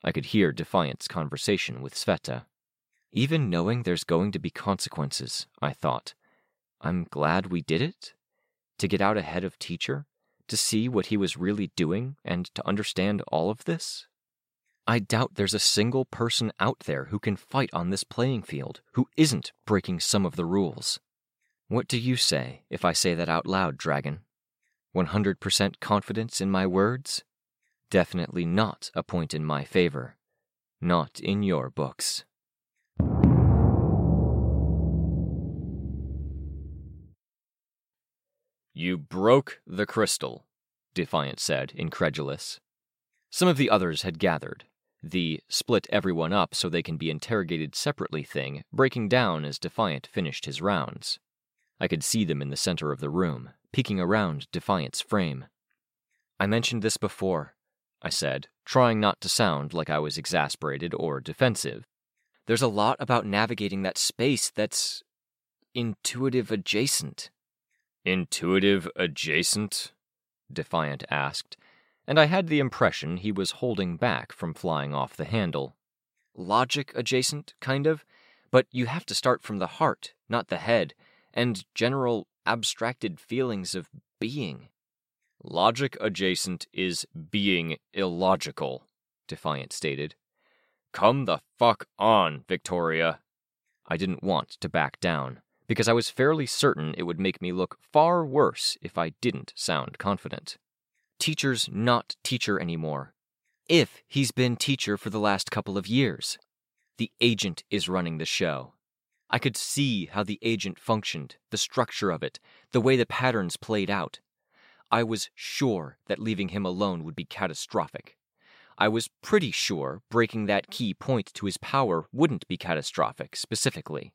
I 0.03 0.13
could 0.13 0.27
hear 0.27 0.53
Defiant's 0.53 1.09
conversation 1.09 1.83
with 1.83 1.95
Sveta. 1.95 2.45
Even 3.13 3.51
knowing 3.51 3.83
there's 3.83 4.05
going 4.05 4.33
to 4.33 4.39
be 4.39 4.51
consequences, 4.51 5.47
I 5.61 5.73
thought. 5.73 6.15
I'm 6.81 7.07
glad 7.11 7.47
we 7.47 7.61
did 7.61 7.83
it. 7.83 8.15
To 8.79 8.89
get 8.89 9.01
out 9.01 9.17
ahead 9.17 9.43
of 9.43 9.59
teacher, 9.59 10.07
to 10.49 10.57
see 10.57 10.89
what 10.89 11.07
he 11.07 11.17
was 11.17 11.37
really 11.37 11.73
doing, 11.77 12.17
and 12.25 12.47
to 12.55 12.67
understand 12.67 13.23
all 13.29 13.51
of 13.51 13.65
this. 13.65 14.07
I 14.87 15.01
doubt 15.01 15.35
there's 15.35 15.55
a 15.55 15.59
single 15.59 16.05
person 16.05 16.53
out 16.61 16.81
there 16.81 17.07
who 17.07 17.19
can 17.19 17.37
fight 17.37 17.71
on 17.73 17.91
this 17.91 18.05
playing 18.05 18.43
field 18.43 18.81
who 18.93 19.09
isn't 19.17 19.53
breaking 19.67 20.01
some 20.01 20.25
of 20.25 20.37
the 20.37 20.45
rules. 20.45 21.01
What 21.69 21.89
do 21.89 21.99
you 21.99 22.15
say 22.15 22.63
if 22.71 22.85
I 22.85 22.93
say 22.93 23.15
that 23.15 23.29
out 23.29 23.45
loud, 23.45 23.77
Dragon? 23.77 24.21
100% 24.95 25.81
confidence 25.81 26.41
in 26.41 26.49
my 26.49 26.65
words? 26.65 27.25
Definitely 27.91 28.47
not 28.47 28.93
a 28.95 29.03
point 29.03 29.35
in 29.35 29.45
my 29.45 29.65
favor. 29.65 30.17
Not 30.81 31.19
in 31.19 31.43
your 31.43 31.69
books. 31.69 32.25
You 38.73 38.97
broke 38.97 39.61
the 39.67 39.87
crystal, 39.87 40.47
Defiant 40.95 41.41
said, 41.41 41.73
incredulous. 41.75 42.61
Some 43.29 43.49
of 43.49 43.57
the 43.57 43.71
others 43.71 44.03
had 44.03 44.21
gathered, 44.21 44.67
the 45.03 45.41
split 45.49 45.89
everyone 45.91 46.33
up 46.33 46.55
so 46.55 46.69
they 46.69 46.83
can 46.83 46.97
be 46.97 47.11
interrogated 47.11 47.75
separately 47.75 48.23
thing 48.23 48.63
breaking 48.73 49.09
down 49.09 49.45
as 49.45 49.59
Defiant 49.59 50.07
finished 50.07 50.47
his 50.47 50.63
rounds. 50.63 51.19
I 51.81 51.89
could 51.89 52.03
see 52.03 52.25
them 52.25 52.41
in 52.41 52.51
the 52.51 52.57
center 52.57 52.93
of 52.93 53.01
the 53.01 53.11
room, 53.11 53.51
peeking 53.73 54.01
around 54.01 54.51
Defiant's 54.53 55.01
frame. 55.01 55.47
I 56.41 56.47
mentioned 56.47 56.83
this 56.83 56.97
before, 56.97 57.55
I 58.03 58.09
said, 58.09 58.49
trying 58.65 59.01
not 59.01 59.21
to 59.23 59.29
sound 59.29 59.75
like 59.75 59.91
I 59.91 59.99
was 59.99 60.19
exasperated 60.19 60.95
or 60.95 61.21
defensive. 61.21 61.87
There's 62.47 62.63
a 62.63 62.69
lot 62.69 62.97
about 63.01 63.27
navigating 63.27 63.83
that 63.83 63.99
space 63.99 64.51
that's 64.51 65.03
intuitive 65.75 66.51
adjacent. 66.51 67.31
Intuitive 68.05 68.89
adjacent? 68.97 69.93
Defiant 70.53 71.05
asked, 71.11 71.57
and 72.07 72.21
I 72.21 72.27
had 72.27 72.47
the 72.47 72.61
impression 72.61 73.17
he 73.17 73.33
was 73.33 73.51
holding 73.53 73.97
back 73.97 74.33
from 74.33 74.55
flying 74.55 74.95
off 74.95 75.17
the 75.17 75.25
handle. 75.25 75.75
Logic 76.37 76.93
adjacent, 76.95 77.55
kind 77.61 77.87
of, 77.87 78.05
but 78.51 78.67
you 78.71 78.87
have 78.87 79.05
to 79.07 79.15
start 79.15 79.43
from 79.43 79.59
the 79.59 79.67
heart, 79.67 80.15
not 80.29 80.49
the 80.49 80.59
head, 80.59 80.95
and 81.37 81.65
general 81.75 82.27
abstracted 82.47 83.21
feelings 83.21 83.75
of 83.75 83.91
being. 84.19 84.69
Logic 85.45 85.97
adjacent 86.01 86.67
is 86.73 87.07
being 87.31 87.77
illogical, 87.93 88.87
Defiant 89.29 89.73
stated. 89.73 90.15
Come 90.93 91.27
the 91.27 91.41
fuck 91.59 91.87
on, 91.99 92.45
Victoria. 92.49 93.21
I 93.87 93.97
didn't 93.97 94.25
want 94.25 94.51
to 94.61 94.69
back 94.69 94.99
down, 94.99 95.43
because 95.69 95.89
I 95.89 95.93
was 95.93 96.09
fairly 96.09 96.47
certain 96.47 96.95
it 96.97 97.03
would 97.03 97.21
make 97.21 97.43
me 97.43 97.53
look 97.53 97.77
far 97.93 98.25
worse 98.25 98.79
if 98.81 98.97
I 98.97 99.11
didn't 99.21 99.53
sound 99.55 99.99
confident. 99.99 100.57
Teacher's 101.19 101.69
not 101.71 102.17
teacher 102.25 102.59
anymore. 102.59 103.13
If 103.69 104.03
he's 104.09 104.33
been 104.33 104.57
teacher 104.57 104.97
for 104.97 105.11
the 105.11 105.21
last 105.21 105.51
couple 105.51 105.77
of 105.77 105.87
years. 105.87 106.39
The 106.99 107.11
agent 107.21 107.63
is 107.71 107.91
running 107.91 108.17
the 108.17 108.25
show. 108.25 108.73
I 109.29 109.39
could 109.39 109.57
see 109.57 110.07
how 110.07 110.23
the 110.23 110.39
agent 110.43 110.79
functioned, 110.79 111.37
the 111.51 111.59
structure 111.59 112.11
of 112.11 112.23
it, 112.23 112.39
the 112.73 112.81
way 112.81 112.97
the 112.97 113.07
patterns 113.07 113.57
played 113.57 113.91
out. 113.91 114.21
I 114.91 115.03
was 115.03 115.31
sure 115.35 115.99
that 116.07 116.21
leaving 116.21 116.51
him 116.51 116.65
alone 116.65 117.03
would 117.05 117.17
be 117.17 117.25
catastrophic. 117.25 118.17
I 118.79 118.89
was 118.89 119.09
pretty 119.23 119.51
sure 119.51 120.03
breaking 120.11 120.47
that 120.47 120.71
key 120.71 120.95
point 120.95 121.33
to 121.35 121.47
his 121.47 121.57
power 121.57 122.07
wouldn't 122.13 122.47
be 122.47 122.57
catastrophic, 122.57 123.35
specifically. 123.35 124.13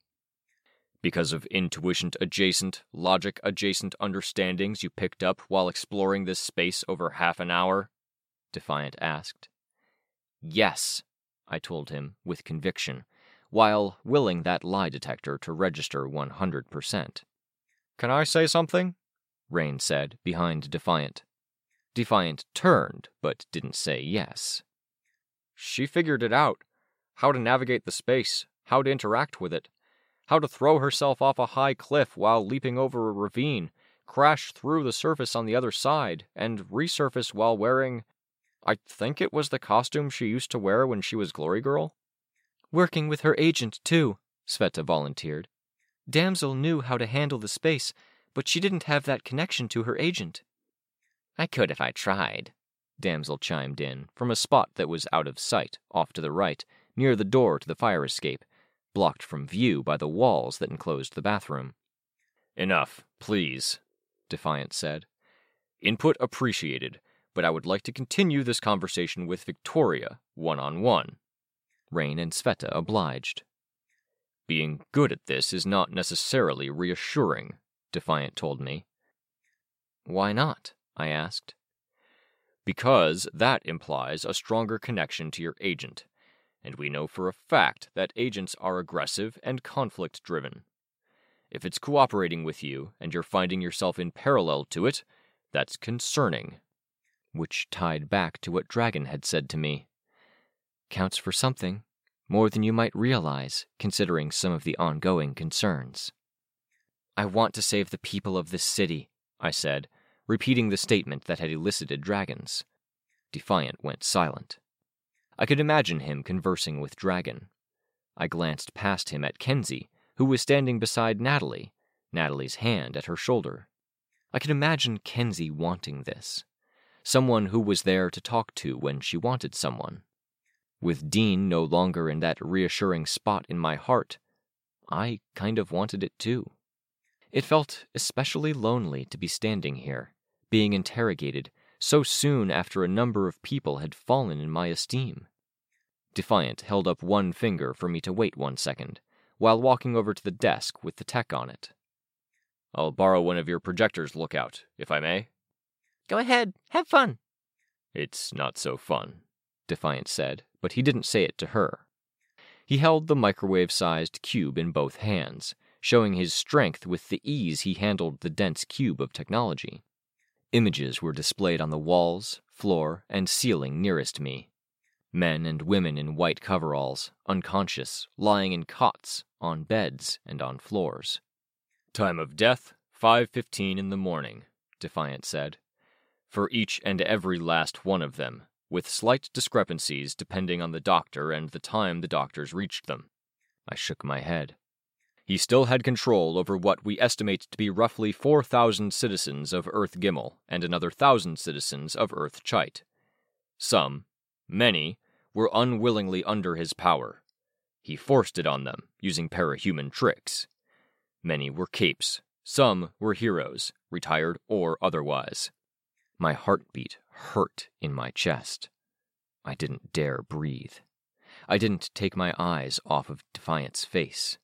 Because 1.01 1.33
of 1.33 1.45
intuition 1.47 2.11
adjacent, 2.21 2.83
logic 2.93 3.39
adjacent 3.43 3.95
understandings 3.99 4.83
you 4.83 4.91
picked 4.91 5.23
up 5.23 5.41
while 5.47 5.67
exploring 5.67 6.25
this 6.25 6.39
space 6.39 6.83
over 6.87 7.11
half 7.11 7.39
an 7.39 7.49
hour? 7.49 7.89
Defiant 8.53 8.95
asked. 9.01 9.49
Yes, 10.41 11.01
I 11.47 11.57
told 11.57 11.89
him 11.89 12.15
with 12.23 12.43
conviction, 12.43 13.03
while 13.51 13.97
willing 14.03 14.43
that 14.43 14.63
lie 14.63 14.89
detector 14.89 15.37
to 15.37 15.53
register 15.53 16.05
100%. 16.05 17.23
Can 17.97 18.09
I 18.09 18.23
say 18.23 18.47
something? 18.47 18.95
Rain 19.49 19.79
said, 19.79 20.17
behind 20.23 20.71
Defiant. 20.71 21.23
Defiant 21.93 22.45
turned, 22.55 23.09
but 23.21 23.45
didn't 23.51 23.75
say 23.75 24.01
yes. 24.01 24.63
She 25.53 25.85
figured 25.85 26.23
it 26.23 26.33
out 26.33 26.63
how 27.15 27.31
to 27.31 27.37
navigate 27.37 27.85
the 27.85 27.91
space, 27.91 28.47
how 28.65 28.81
to 28.81 28.89
interact 28.89 29.39
with 29.39 29.53
it, 29.53 29.67
how 30.27 30.39
to 30.39 30.47
throw 30.47 30.79
herself 30.79 31.21
off 31.21 31.37
a 31.37 31.47
high 31.47 31.73
cliff 31.73 32.15
while 32.15 32.45
leaping 32.45 32.77
over 32.77 33.09
a 33.09 33.13
ravine, 33.13 33.69
crash 34.07 34.53
through 34.53 34.83
the 34.83 34.93
surface 34.93 35.35
on 35.35 35.45
the 35.45 35.55
other 35.55 35.71
side, 35.71 36.25
and 36.35 36.69
resurface 36.69 37.33
while 37.33 37.57
wearing. 37.57 38.03
I 38.65 38.77
think 38.87 39.19
it 39.19 39.33
was 39.33 39.49
the 39.49 39.59
costume 39.59 40.09
she 40.09 40.27
used 40.27 40.49
to 40.51 40.59
wear 40.59 40.87
when 40.87 41.01
she 41.01 41.15
was 41.15 41.31
Glory 41.31 41.61
Girl. 41.61 41.95
Working 42.71 43.07
with 43.07 43.21
her 43.21 43.35
agent, 43.37 43.79
too, 43.83 44.17
Sveta 44.47 44.83
volunteered. 44.83 45.47
Damsel 46.09 46.55
knew 46.55 46.81
how 46.81 46.97
to 46.97 47.05
handle 47.05 47.39
the 47.39 47.47
space, 47.47 47.93
but 48.33 48.47
she 48.47 48.59
didn't 48.59 48.83
have 48.83 49.03
that 49.05 49.23
connection 49.23 49.67
to 49.69 49.83
her 49.83 49.97
agent. 49.97 50.41
I 51.37 51.47
could 51.47 51.71
if 51.71 51.81
I 51.81 51.91
tried, 51.91 52.53
Damsel 52.99 53.37
chimed 53.37 53.81
in, 53.81 54.07
from 54.15 54.31
a 54.31 54.35
spot 54.35 54.69
that 54.75 54.87
was 54.87 55.07
out 55.11 55.27
of 55.27 55.39
sight, 55.39 55.79
off 55.91 56.13
to 56.13 56.21
the 56.21 56.31
right, 56.31 56.63
near 56.95 57.15
the 57.15 57.25
door 57.25 57.59
to 57.59 57.67
the 57.67 57.75
fire 57.75 58.05
escape, 58.05 58.45
blocked 58.93 59.23
from 59.23 59.47
view 59.47 59.83
by 59.83 59.97
the 59.97 60.07
walls 60.07 60.59
that 60.59 60.69
enclosed 60.69 61.15
the 61.15 61.21
bathroom. 61.21 61.73
Enough, 62.55 63.03
please, 63.19 63.79
Defiant 64.29 64.73
said. 64.73 65.05
Input 65.81 66.15
appreciated, 66.19 66.99
but 67.33 67.43
I 67.43 67.49
would 67.49 67.65
like 67.65 67.81
to 67.83 67.91
continue 67.91 68.43
this 68.43 68.59
conversation 68.59 69.25
with 69.25 69.43
Victoria, 69.43 70.19
one 70.35 70.59
on 70.59 70.81
one. 70.81 71.15
Rain 71.91 72.19
and 72.19 72.31
Sveta 72.31 72.69
obliged. 72.71 73.43
Being 74.47 74.81
good 74.91 75.11
at 75.11 75.27
this 75.27 75.53
is 75.53 75.65
not 75.65 75.91
necessarily 75.91 76.69
reassuring, 76.69 77.53
Defiant 77.91 78.35
told 78.35 78.59
me. 78.59 78.85
Why 80.05 80.33
not? 80.33 80.73
I 80.97 81.09
asked. 81.09 81.53
Because 82.65 83.27
that 83.33 83.61
implies 83.65 84.23
a 84.23 84.33
stronger 84.33 84.79
connection 84.79 85.31
to 85.31 85.41
your 85.41 85.55
agent, 85.61 86.05
and 86.63 86.75
we 86.75 86.89
know 86.89 87.07
for 87.07 87.27
a 87.27 87.33
fact 87.33 87.89
that 87.95 88.13
agents 88.15 88.55
are 88.59 88.79
aggressive 88.79 89.37
and 89.43 89.63
conflict 89.63 90.23
driven. 90.23 90.63
If 91.49 91.65
it's 91.65 91.79
cooperating 91.79 92.43
with 92.43 92.63
you 92.63 92.93
and 92.99 93.13
you're 93.13 93.23
finding 93.23 93.61
yourself 93.61 93.99
in 93.99 94.11
parallel 94.11 94.65
to 94.65 94.85
it, 94.85 95.03
that's 95.51 95.75
concerning. 95.75 96.59
Which 97.33 97.69
tied 97.69 98.09
back 98.09 98.39
to 98.41 98.51
what 98.51 98.67
Dragon 98.67 99.05
had 99.05 99.25
said 99.25 99.49
to 99.49 99.57
me. 99.57 99.87
Counts 100.91 101.15
for 101.17 101.31
something, 101.31 101.83
more 102.27 102.49
than 102.49 102.63
you 102.63 102.73
might 102.73 102.93
realize, 102.93 103.65
considering 103.79 104.29
some 104.29 104.51
of 104.51 104.65
the 104.65 104.77
ongoing 104.77 105.33
concerns. 105.33 106.11
I 107.15 107.25
want 107.25 107.53
to 107.55 107.61
save 107.61 107.89
the 107.89 107.97
people 107.97 108.37
of 108.37 108.51
this 108.51 108.63
city, 108.63 109.09
I 109.39 109.51
said, 109.51 109.87
repeating 110.27 110.67
the 110.67 110.77
statement 110.77 111.25
that 111.25 111.39
had 111.39 111.49
elicited 111.49 112.01
dragons. 112.01 112.65
Defiant 113.31 113.81
went 113.81 114.03
silent. 114.03 114.59
I 115.39 115.45
could 115.45 115.61
imagine 115.61 116.01
him 116.01 116.23
conversing 116.23 116.81
with 116.81 116.97
Dragon. 116.97 117.47
I 118.17 118.27
glanced 118.27 118.73
past 118.73 119.11
him 119.11 119.23
at 119.23 119.39
Kenzie, 119.39 119.89
who 120.17 120.25
was 120.25 120.41
standing 120.41 120.77
beside 120.77 121.21
Natalie, 121.21 121.71
Natalie's 122.11 122.55
hand 122.55 122.97
at 122.97 123.05
her 123.05 123.15
shoulder. 123.15 123.69
I 124.33 124.39
could 124.39 124.51
imagine 124.51 124.99
Kenzie 124.99 125.51
wanting 125.51 126.03
this. 126.03 126.43
Someone 127.01 127.47
who 127.47 127.61
was 127.61 127.83
there 127.83 128.09
to 128.09 128.19
talk 128.19 128.53
to 128.55 128.77
when 128.77 128.99
she 128.99 129.15
wanted 129.15 129.55
someone. 129.55 130.01
With 130.81 131.11
Dean 131.11 131.47
no 131.47 131.63
longer 131.63 132.09
in 132.09 132.21
that 132.21 132.41
reassuring 132.41 133.05
spot 133.05 133.45
in 133.47 133.59
my 133.59 133.75
heart, 133.75 134.17
I 134.89 135.19
kind 135.35 135.59
of 135.59 135.71
wanted 135.71 136.03
it 136.03 136.17
too. 136.17 136.51
It 137.31 137.45
felt 137.45 137.85
especially 137.93 138.51
lonely 138.51 139.05
to 139.05 139.17
be 139.17 139.27
standing 139.27 139.75
here, 139.75 140.13
being 140.49 140.73
interrogated 140.73 141.51
so 141.79 142.03
soon 142.03 142.51
after 142.51 142.83
a 142.83 142.89
number 142.89 143.27
of 143.27 143.41
people 143.41 143.77
had 143.77 143.95
fallen 143.95 144.41
in 144.41 144.49
my 144.49 144.67
esteem. 144.67 145.27
Defiant 146.13 146.61
held 146.61 146.87
up 146.87 147.01
one 147.01 147.31
finger 147.31 147.73
for 147.73 147.87
me 147.87 148.01
to 148.01 148.11
wait 148.11 148.35
one 148.35 148.57
second, 148.57 148.99
while 149.37 149.61
walking 149.61 149.95
over 149.95 150.13
to 150.13 150.23
the 150.23 150.31
desk 150.31 150.83
with 150.83 150.97
the 150.97 151.03
tech 151.03 151.31
on 151.31 151.49
it. 151.49 151.71
I'll 152.75 152.91
borrow 152.91 153.21
one 153.21 153.37
of 153.37 153.47
your 153.47 153.59
projectors, 153.59 154.15
Lookout, 154.15 154.65
if 154.77 154.91
I 154.91 154.99
may. 154.99 155.29
Go 156.07 156.17
ahead, 156.17 156.53
have 156.71 156.87
fun. 156.87 157.19
It's 157.93 158.33
not 158.33 158.57
so 158.57 158.77
fun, 158.77 159.21
Defiant 159.67 160.07
said, 160.07 160.43
but 160.61 160.73
he 160.73 160.81
didn't 160.81 161.05
say 161.05 161.23
it 161.23 161.37
to 161.39 161.47
her. 161.47 161.85
He 162.65 162.77
held 162.77 163.07
the 163.07 163.15
microwave 163.15 163.71
sized 163.71 164.21
cube 164.21 164.57
in 164.57 164.71
both 164.71 164.97
hands, 164.97 165.55
showing 165.81 166.13
his 166.13 166.33
strength 166.33 166.87
with 166.87 167.09
the 167.09 167.19
ease 167.23 167.61
he 167.61 167.73
handled 167.73 168.21
the 168.21 168.29
dense 168.29 168.63
cube 168.63 169.01
of 169.01 169.11
technology. 169.11 169.83
Images 170.51 171.01
were 171.01 171.13
displayed 171.13 171.59
on 171.59 171.69
the 171.69 171.77
walls, 171.77 172.41
floor, 172.45 173.03
and 173.09 173.27
ceiling 173.27 173.81
nearest 173.81 174.19
me, 174.19 174.51
Men 175.13 175.45
and 175.45 175.61
women 175.63 175.97
in 175.97 176.15
white 176.15 176.39
coveralls, 176.39 177.11
unconscious, 177.27 178.07
lying 178.17 178.53
in 178.53 178.63
cots, 178.63 179.25
on 179.41 179.63
beds, 179.63 180.19
and 180.25 180.41
on 180.41 180.57
floors. 180.57 181.19
Time 181.91 182.17
of 182.17 182.37
death, 182.37 182.73
5:15 182.93 183.77
in 183.77 183.89
the 183.89 183.97
morning, 183.97 184.45
Defiant 184.79 185.25
said. 185.25 185.57
For 186.29 186.49
each 186.51 186.79
and 186.85 187.01
every 187.01 187.37
last 187.37 187.83
one 187.83 188.01
of 188.01 188.15
them, 188.15 188.43
with 188.71 188.89
slight 188.89 189.29
discrepancies 189.33 190.15
depending 190.15 190.61
on 190.61 190.71
the 190.71 190.79
doctor 190.79 191.31
and 191.31 191.49
the 191.49 191.59
time 191.59 192.01
the 192.01 192.07
doctors 192.07 192.53
reached 192.53 192.87
them. 192.87 193.09
I 193.69 193.75
shook 193.75 194.03
my 194.03 194.21
head. 194.21 194.55
He 195.25 195.37
still 195.37 195.65
had 195.65 195.83
control 195.83 196.37
over 196.37 196.57
what 196.57 196.83
we 196.83 196.99
estimate 196.99 197.41
to 197.51 197.57
be 197.57 197.69
roughly 197.69 198.11
4,000 198.11 198.93
citizens 198.93 199.53
of 199.53 199.69
Earth 199.71 199.99
Gimel 199.99 200.37
and 200.49 200.63
another 200.63 200.89
thousand 200.89 201.37
citizens 201.37 201.95
of 201.95 202.11
Earth 202.13 202.43
Cheit. 202.43 202.83
Some, 203.57 204.05
many, 204.49 204.97
were 205.33 205.51
unwillingly 205.53 206.23
under 206.23 206.55
his 206.55 206.73
power. 206.73 207.21
He 207.81 207.95
forced 207.95 208.37
it 208.39 208.47
on 208.47 208.63
them, 208.63 208.83
using 208.99 209.29
parahuman 209.29 209.91
tricks. 209.91 210.47
Many 211.23 211.49
were 211.49 211.67
capes, 211.67 212.21
some 212.43 212.89
were 212.99 213.13
heroes, 213.13 213.71
retired 213.89 214.39
or 214.47 214.77
otherwise. 214.81 215.51
My 216.17 216.33
heartbeat 216.33 216.97
hurt 217.11 217.69
in 217.81 217.93
my 217.93 218.11
chest. 218.11 218.69
I 219.45 219.55
didn't 219.55 219.93
dare 219.93 220.21
breathe. 220.21 220.73
I 221.47 221.57
didn't 221.57 221.89
take 221.93 222.15
my 222.15 222.33
eyes 222.37 222.79
off 222.85 223.09
of 223.09 223.23
Defiant's 223.33 223.85
face. 223.85 224.37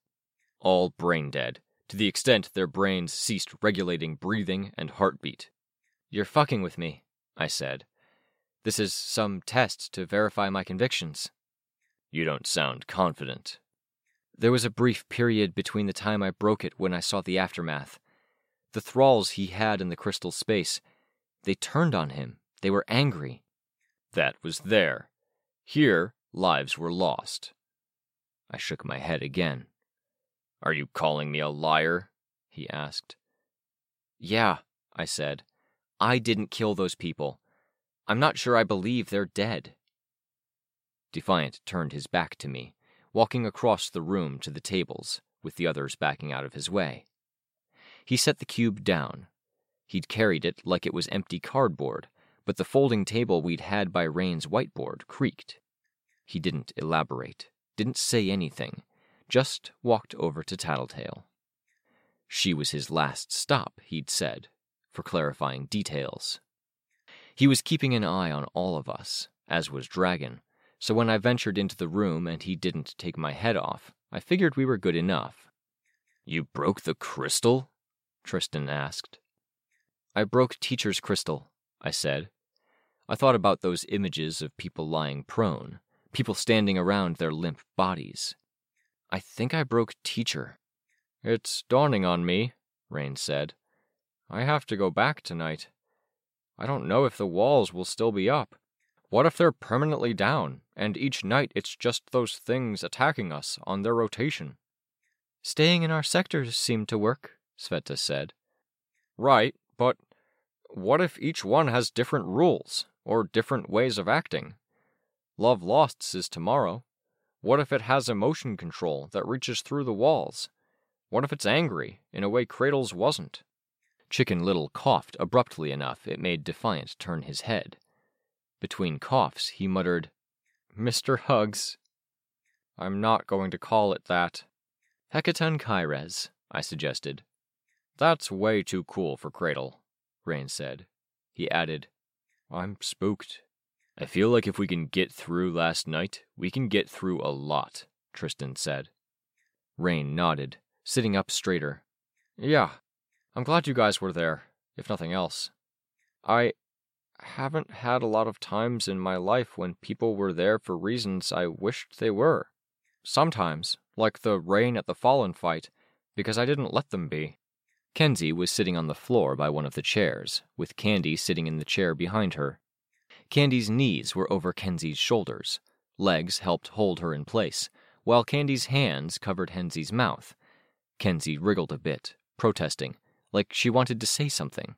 All 0.60 0.90
brain 0.90 1.30
dead, 1.30 1.60
to 1.90 1.98
the 1.98 2.08
extent 2.08 2.54
their 2.54 2.68
brains 2.68 3.14
ceased 3.14 3.54
regulating 3.62 4.16
breathing 4.16 4.72
and 4.78 4.90
heartbeat. 4.90 5.50
You're 6.10 6.26
fucking 6.26 6.62
with 6.62 6.78
me, 6.78 7.04
I 7.36 7.48
said, 7.48 7.86
this 8.68 8.80
is 8.80 8.94
some 8.94 9.42
test 9.46 9.94
to 9.94 10.06
verify 10.06 10.50
my 10.50 10.62
convictions. 10.62 11.32
You 12.12 12.26
don't 12.26 12.46
sound 12.46 12.86
confident. 12.86 13.60
There 14.38 14.52
was 14.52 14.66
a 14.66 14.70
brief 14.70 15.08
period 15.08 15.56
between 15.56 15.86
the 15.86 15.94
time 15.94 16.22
I 16.22 16.32
broke 16.32 16.66
it 16.66 16.74
when 16.76 16.94
I 16.94 17.00
saw 17.00 17.22
the 17.22 17.38
aftermath. 17.38 17.98
The 18.74 18.82
thralls 18.82 19.32
he 19.32 19.46
had 19.46 19.80
in 19.80 19.88
the 19.88 19.96
crystal 19.96 20.32
space, 20.32 20.82
they 21.44 21.56
turned 21.56 21.96
on 21.96 22.10
him, 22.10 22.40
They 22.62 22.70
were 22.70 22.86
angry. 22.88 23.44
That 24.14 24.36
was 24.42 24.60
there. 24.60 25.10
Here, 25.66 26.14
lives 26.34 26.78
were 26.78 26.92
lost. 26.92 27.54
I 28.50 28.58
shook 28.58 28.86
my 28.86 28.98
head 29.00 29.22
again. 29.22 29.68
Are 30.64 30.74
you 30.74 30.88
calling 30.88 31.32
me 31.32 31.40
a 31.40 31.50
liar? 31.50 32.10
he 32.50 32.70
asked. 32.70 33.16
Yeah, 34.20 34.60
I 34.96 35.06
said. 35.06 35.44
I 36.00 36.18
didn't 36.18 36.52
kill 36.52 36.74
those 36.74 36.96
people. 36.96 37.40
I'm 38.08 38.20
not 38.20 38.38
sure 38.38 38.56
I 38.56 38.64
believe 38.64 39.10
they're 39.10 39.26
dead. 39.26 39.76
Defiant 41.12 41.62
turned 41.66 41.94
his 41.94 42.08
back 42.08 42.36
to 42.38 42.48
me, 42.48 42.74
walking 43.14 43.46
across 43.46 43.90
the 43.90 44.02
room 44.02 44.40
to 44.40 44.50
the 44.50 44.62
tables, 44.62 45.22
with 45.44 45.56
the 45.56 45.68
others 45.68 45.96
backing 45.96 46.32
out 46.32 46.46
of 46.46 46.54
his 46.54 46.70
way. 46.70 47.06
He 48.06 48.18
set 48.18 48.40
the 48.40 48.46
cube 48.46 48.84
down. 48.84 49.28
He'd 49.86 50.08
carried 50.08 50.46
it 50.46 50.62
like 50.66 50.86
it 50.86 50.94
was 50.94 51.08
empty 51.10 51.40
cardboard, 51.40 52.08
but 52.48 52.56
the 52.56 52.64
folding 52.64 53.04
table 53.04 53.42
we'd 53.42 53.60
had 53.60 53.92
by 53.92 54.04
Rain's 54.04 54.46
whiteboard 54.48 55.06
creaked. 55.06 55.60
He 56.26 56.40
didn't 56.40 56.72
elaborate, 56.78 57.50
didn't 57.76 57.98
say 57.98 58.30
anything, 58.30 58.84
just 59.28 59.74
walked 59.84 60.16
over 60.16 60.44
to 60.44 60.56
Tattletale. 60.56 61.26
She 62.26 62.54
was 62.54 62.70
his 62.70 62.90
last 62.90 63.34
stop, 63.34 63.82
he'd 63.84 64.10
said, 64.10 64.48
for 64.94 65.04
clarifying 65.04 65.66
details. 65.66 66.40
He 67.36 67.48
was 67.48 67.62
keeping 67.62 67.94
an 67.94 68.06
eye 68.06 68.32
on 68.32 68.46
all 68.54 68.78
of 68.78 68.88
us, 68.88 69.28
as 69.50 69.70
was 69.70 69.86
Dragon, 69.86 70.40
so 70.80 70.94
when 70.94 71.10
I 71.10 71.18
ventured 71.18 71.58
into 71.58 71.76
the 71.76 71.90
room 71.90 72.28
and 72.28 72.42
he 72.42 72.56
didn't 72.56 72.96
take 72.98 73.18
my 73.18 73.34
head 73.34 73.58
off, 73.58 73.92
I 74.10 74.22
figured 74.22 74.56
we 74.56 74.66
were 74.66 74.78
good 74.78 74.96
enough. 74.96 75.48
You 76.24 76.46
broke 76.46 76.84
the 76.84 76.96
crystal? 76.96 77.72
Tristan 78.24 78.70
asked. 78.70 79.20
I 80.16 80.24
broke 80.24 80.58
Teacher's 80.62 81.02
crystal, 81.02 81.52
I 81.82 81.92
said. 81.92 82.30
I 83.10 83.16
thought 83.16 83.36
about 83.36 83.62
those 83.62 83.86
images 83.88 84.42
of 84.42 84.56
people 84.58 84.88
lying 84.88 85.24
prone, 85.24 85.80
people 86.12 86.34
standing 86.34 86.78
around 86.78 87.16
their 87.16 87.32
limp 87.32 87.62
bodies. 87.78 88.36
I 89.10 89.20
think 89.20 89.54
I 89.54 89.64
broke 89.64 89.94
Teacher. 90.04 90.60
It's 91.24 91.64
dawning 91.70 92.04
on 92.04 92.26
me, 92.26 92.54
Rain 92.90 93.16
said. 93.16 93.54
I 94.30 94.44
have 94.44 94.66
to 94.66 94.76
go 94.76 94.92
back 94.92 95.22
tonight. 95.22 95.70
I 96.60 96.66
don't 96.66 96.88
know 96.88 97.06
if 97.06 97.16
the 97.16 97.26
walls 97.26 97.72
will 97.72 97.86
still 97.86 98.12
be 98.12 98.30
up. 98.30 98.56
What 99.10 99.26
if 99.26 99.38
they're 99.38 99.54
permanently 99.54 100.14
down, 100.14 100.62
and 100.76 100.98
each 100.98 101.24
night 101.24 101.54
it's 101.56 101.78
just 101.78 102.12
those 102.12 102.34
things 102.34 102.84
attacking 102.84 103.32
us 103.32 103.58
on 103.66 103.84
their 103.84 103.96
rotation? 103.96 104.58
Staying 105.42 105.84
in 105.84 105.92
our 105.92 106.04
sectors 106.04 106.58
seemed 106.58 106.90
to 106.90 106.98
work, 106.98 107.38
Sveta 107.58 107.98
said. 107.98 108.34
Right, 109.18 109.56
but 109.78 109.96
what 110.70 111.00
if 111.00 111.18
each 111.20 111.46
one 111.46 111.70
has 111.70 111.90
different 111.90 112.26
rules, 112.26 112.86
or 113.08 113.24
different 113.24 113.70
ways 113.70 113.98
of 113.98 114.08
acting? 114.08 114.54
Love 115.38 115.64
Lost's 115.64 116.14
is 116.14 116.28
tomorrow. 116.28 116.84
What 117.42 117.62
if 117.62 117.72
it 117.72 117.84
has 117.84 118.10
emotion 118.10 118.58
control 118.58 119.08
that 119.14 119.26
reaches 119.26 119.62
through 119.62 119.86
the 119.86 119.94
walls? 119.94 120.50
What 121.10 121.24
if 121.24 121.32
it's 121.32 121.46
angry, 121.46 122.02
in 122.12 122.24
a 122.24 122.30
way 122.30 122.46
Cradle's 122.46 122.94
wasn't? 122.94 123.44
Chicken 124.10 124.44
Little 124.44 124.70
coughed 124.70 125.16
abruptly 125.20 125.72
enough 125.72 126.06
it 126.06 126.20
made 126.20 126.44
Defiant 126.44 127.00
turn 127.00 127.22
his 127.22 127.42
head. 127.42 127.78
Between 128.60 129.00
coughs, 129.00 129.50
he 129.50 129.68
muttered, 129.68 130.10
Mr. 130.78 131.18
Hugs. 131.18 131.78
I'm 132.78 133.00
not 133.00 133.26
going 133.26 133.52
to 133.52 133.58
call 133.58 133.94
it 133.94 134.06
that. 134.06 134.44
Hecatoncheires, 135.14 136.30
I 136.52 136.60
suggested. 136.60 137.24
That's 137.98 138.30
way 138.30 138.64
too 138.64 138.84
cool 138.84 139.16
for 139.16 139.32
Cradle, 139.32 139.80
Rain 140.26 140.50
said. 140.50 140.86
He 141.32 141.50
added, 141.50 141.88
I'm 142.52 142.78
spooked. 142.82 143.42
I 143.98 144.06
feel 144.06 144.30
like 144.30 144.48
if 144.48 144.58
we 144.58 144.68
can 144.68 144.86
get 144.86 145.12
through 145.12 145.54
last 145.54 145.88
night, 145.88 146.24
we 146.38 146.50
can 146.50 146.68
get 146.68 146.90
through 146.90 147.22
a 147.22 147.32
lot, 147.32 147.86
Tristan 148.14 148.56
said. 148.56 148.90
Rain 149.78 150.16
nodded, 150.16 150.58
sitting 150.84 151.16
up 151.16 151.30
straighter. 151.30 151.84
Yeah, 152.38 152.70
I'm 153.36 153.44
glad 153.44 153.68
you 153.68 153.74
guys 153.74 154.00
were 154.00 154.14
there, 154.14 154.44
if 154.78 154.90
nothing 154.90 155.14
else. 155.14 155.52
I 156.24 156.54
haven't 157.22 157.72
had 157.72 158.02
a 158.02 158.08
lot 158.08 158.28
of 158.28 158.40
times 158.40 158.88
in 158.88 159.00
my 159.00 159.18
life 159.18 159.58
when 159.58 159.76
people 159.76 160.16
were 160.16 160.34
there 160.34 160.60
for 160.60 160.78
reasons 160.78 161.32
I 161.32 161.48
wished 161.48 162.00
they 162.00 162.12
were. 162.12 162.48
Sometimes, 163.04 163.78
like 163.96 164.20
the 164.20 164.40
rain 164.40 164.78
at 164.78 164.86
the 164.86 164.96
Fallen 164.96 165.34
fight, 165.34 165.70
because 166.16 166.38
I 166.38 166.46
didn't 166.46 166.74
let 166.74 166.92
them 166.92 167.08
be. 167.08 167.40
Kenzie 167.94 168.34
was 168.34 168.52
sitting 168.52 168.78
on 168.78 168.88
the 168.88 168.96
floor 168.96 169.36
by 169.36 169.50
one 169.50 169.66
of 169.66 169.74
the 169.74 169.82
chairs, 169.82 170.44
with 170.56 170.76
Candy 170.76 171.16
sitting 171.16 171.48
in 171.48 171.58
the 171.58 171.66
chair 171.66 171.96
behind 171.96 172.36
her. 172.36 172.60
Candy's 173.30 173.70
knees 173.70 174.16
were 174.16 174.32
over 174.32 174.54
Kenzie's 174.54 174.98
shoulders, 174.98 175.60
legs 175.98 176.40
helped 176.40 176.70
hold 176.70 177.00
her 177.00 177.14
in 177.14 177.26
place, 177.26 177.70
while 178.04 178.24
Candy's 178.24 178.68
hands 178.68 179.18
covered 179.18 179.52
Kenzie's 179.52 179.92
mouth. 179.92 180.36
Kenzie 181.00 181.38
wriggled 181.38 181.72
a 181.72 181.78
bit, 181.78 182.16
protesting, 182.38 182.96
like 183.34 183.52
she 183.52 183.70
wanted 183.70 184.00
to 184.00 184.08
say 184.08 184.30
something. 184.30 184.76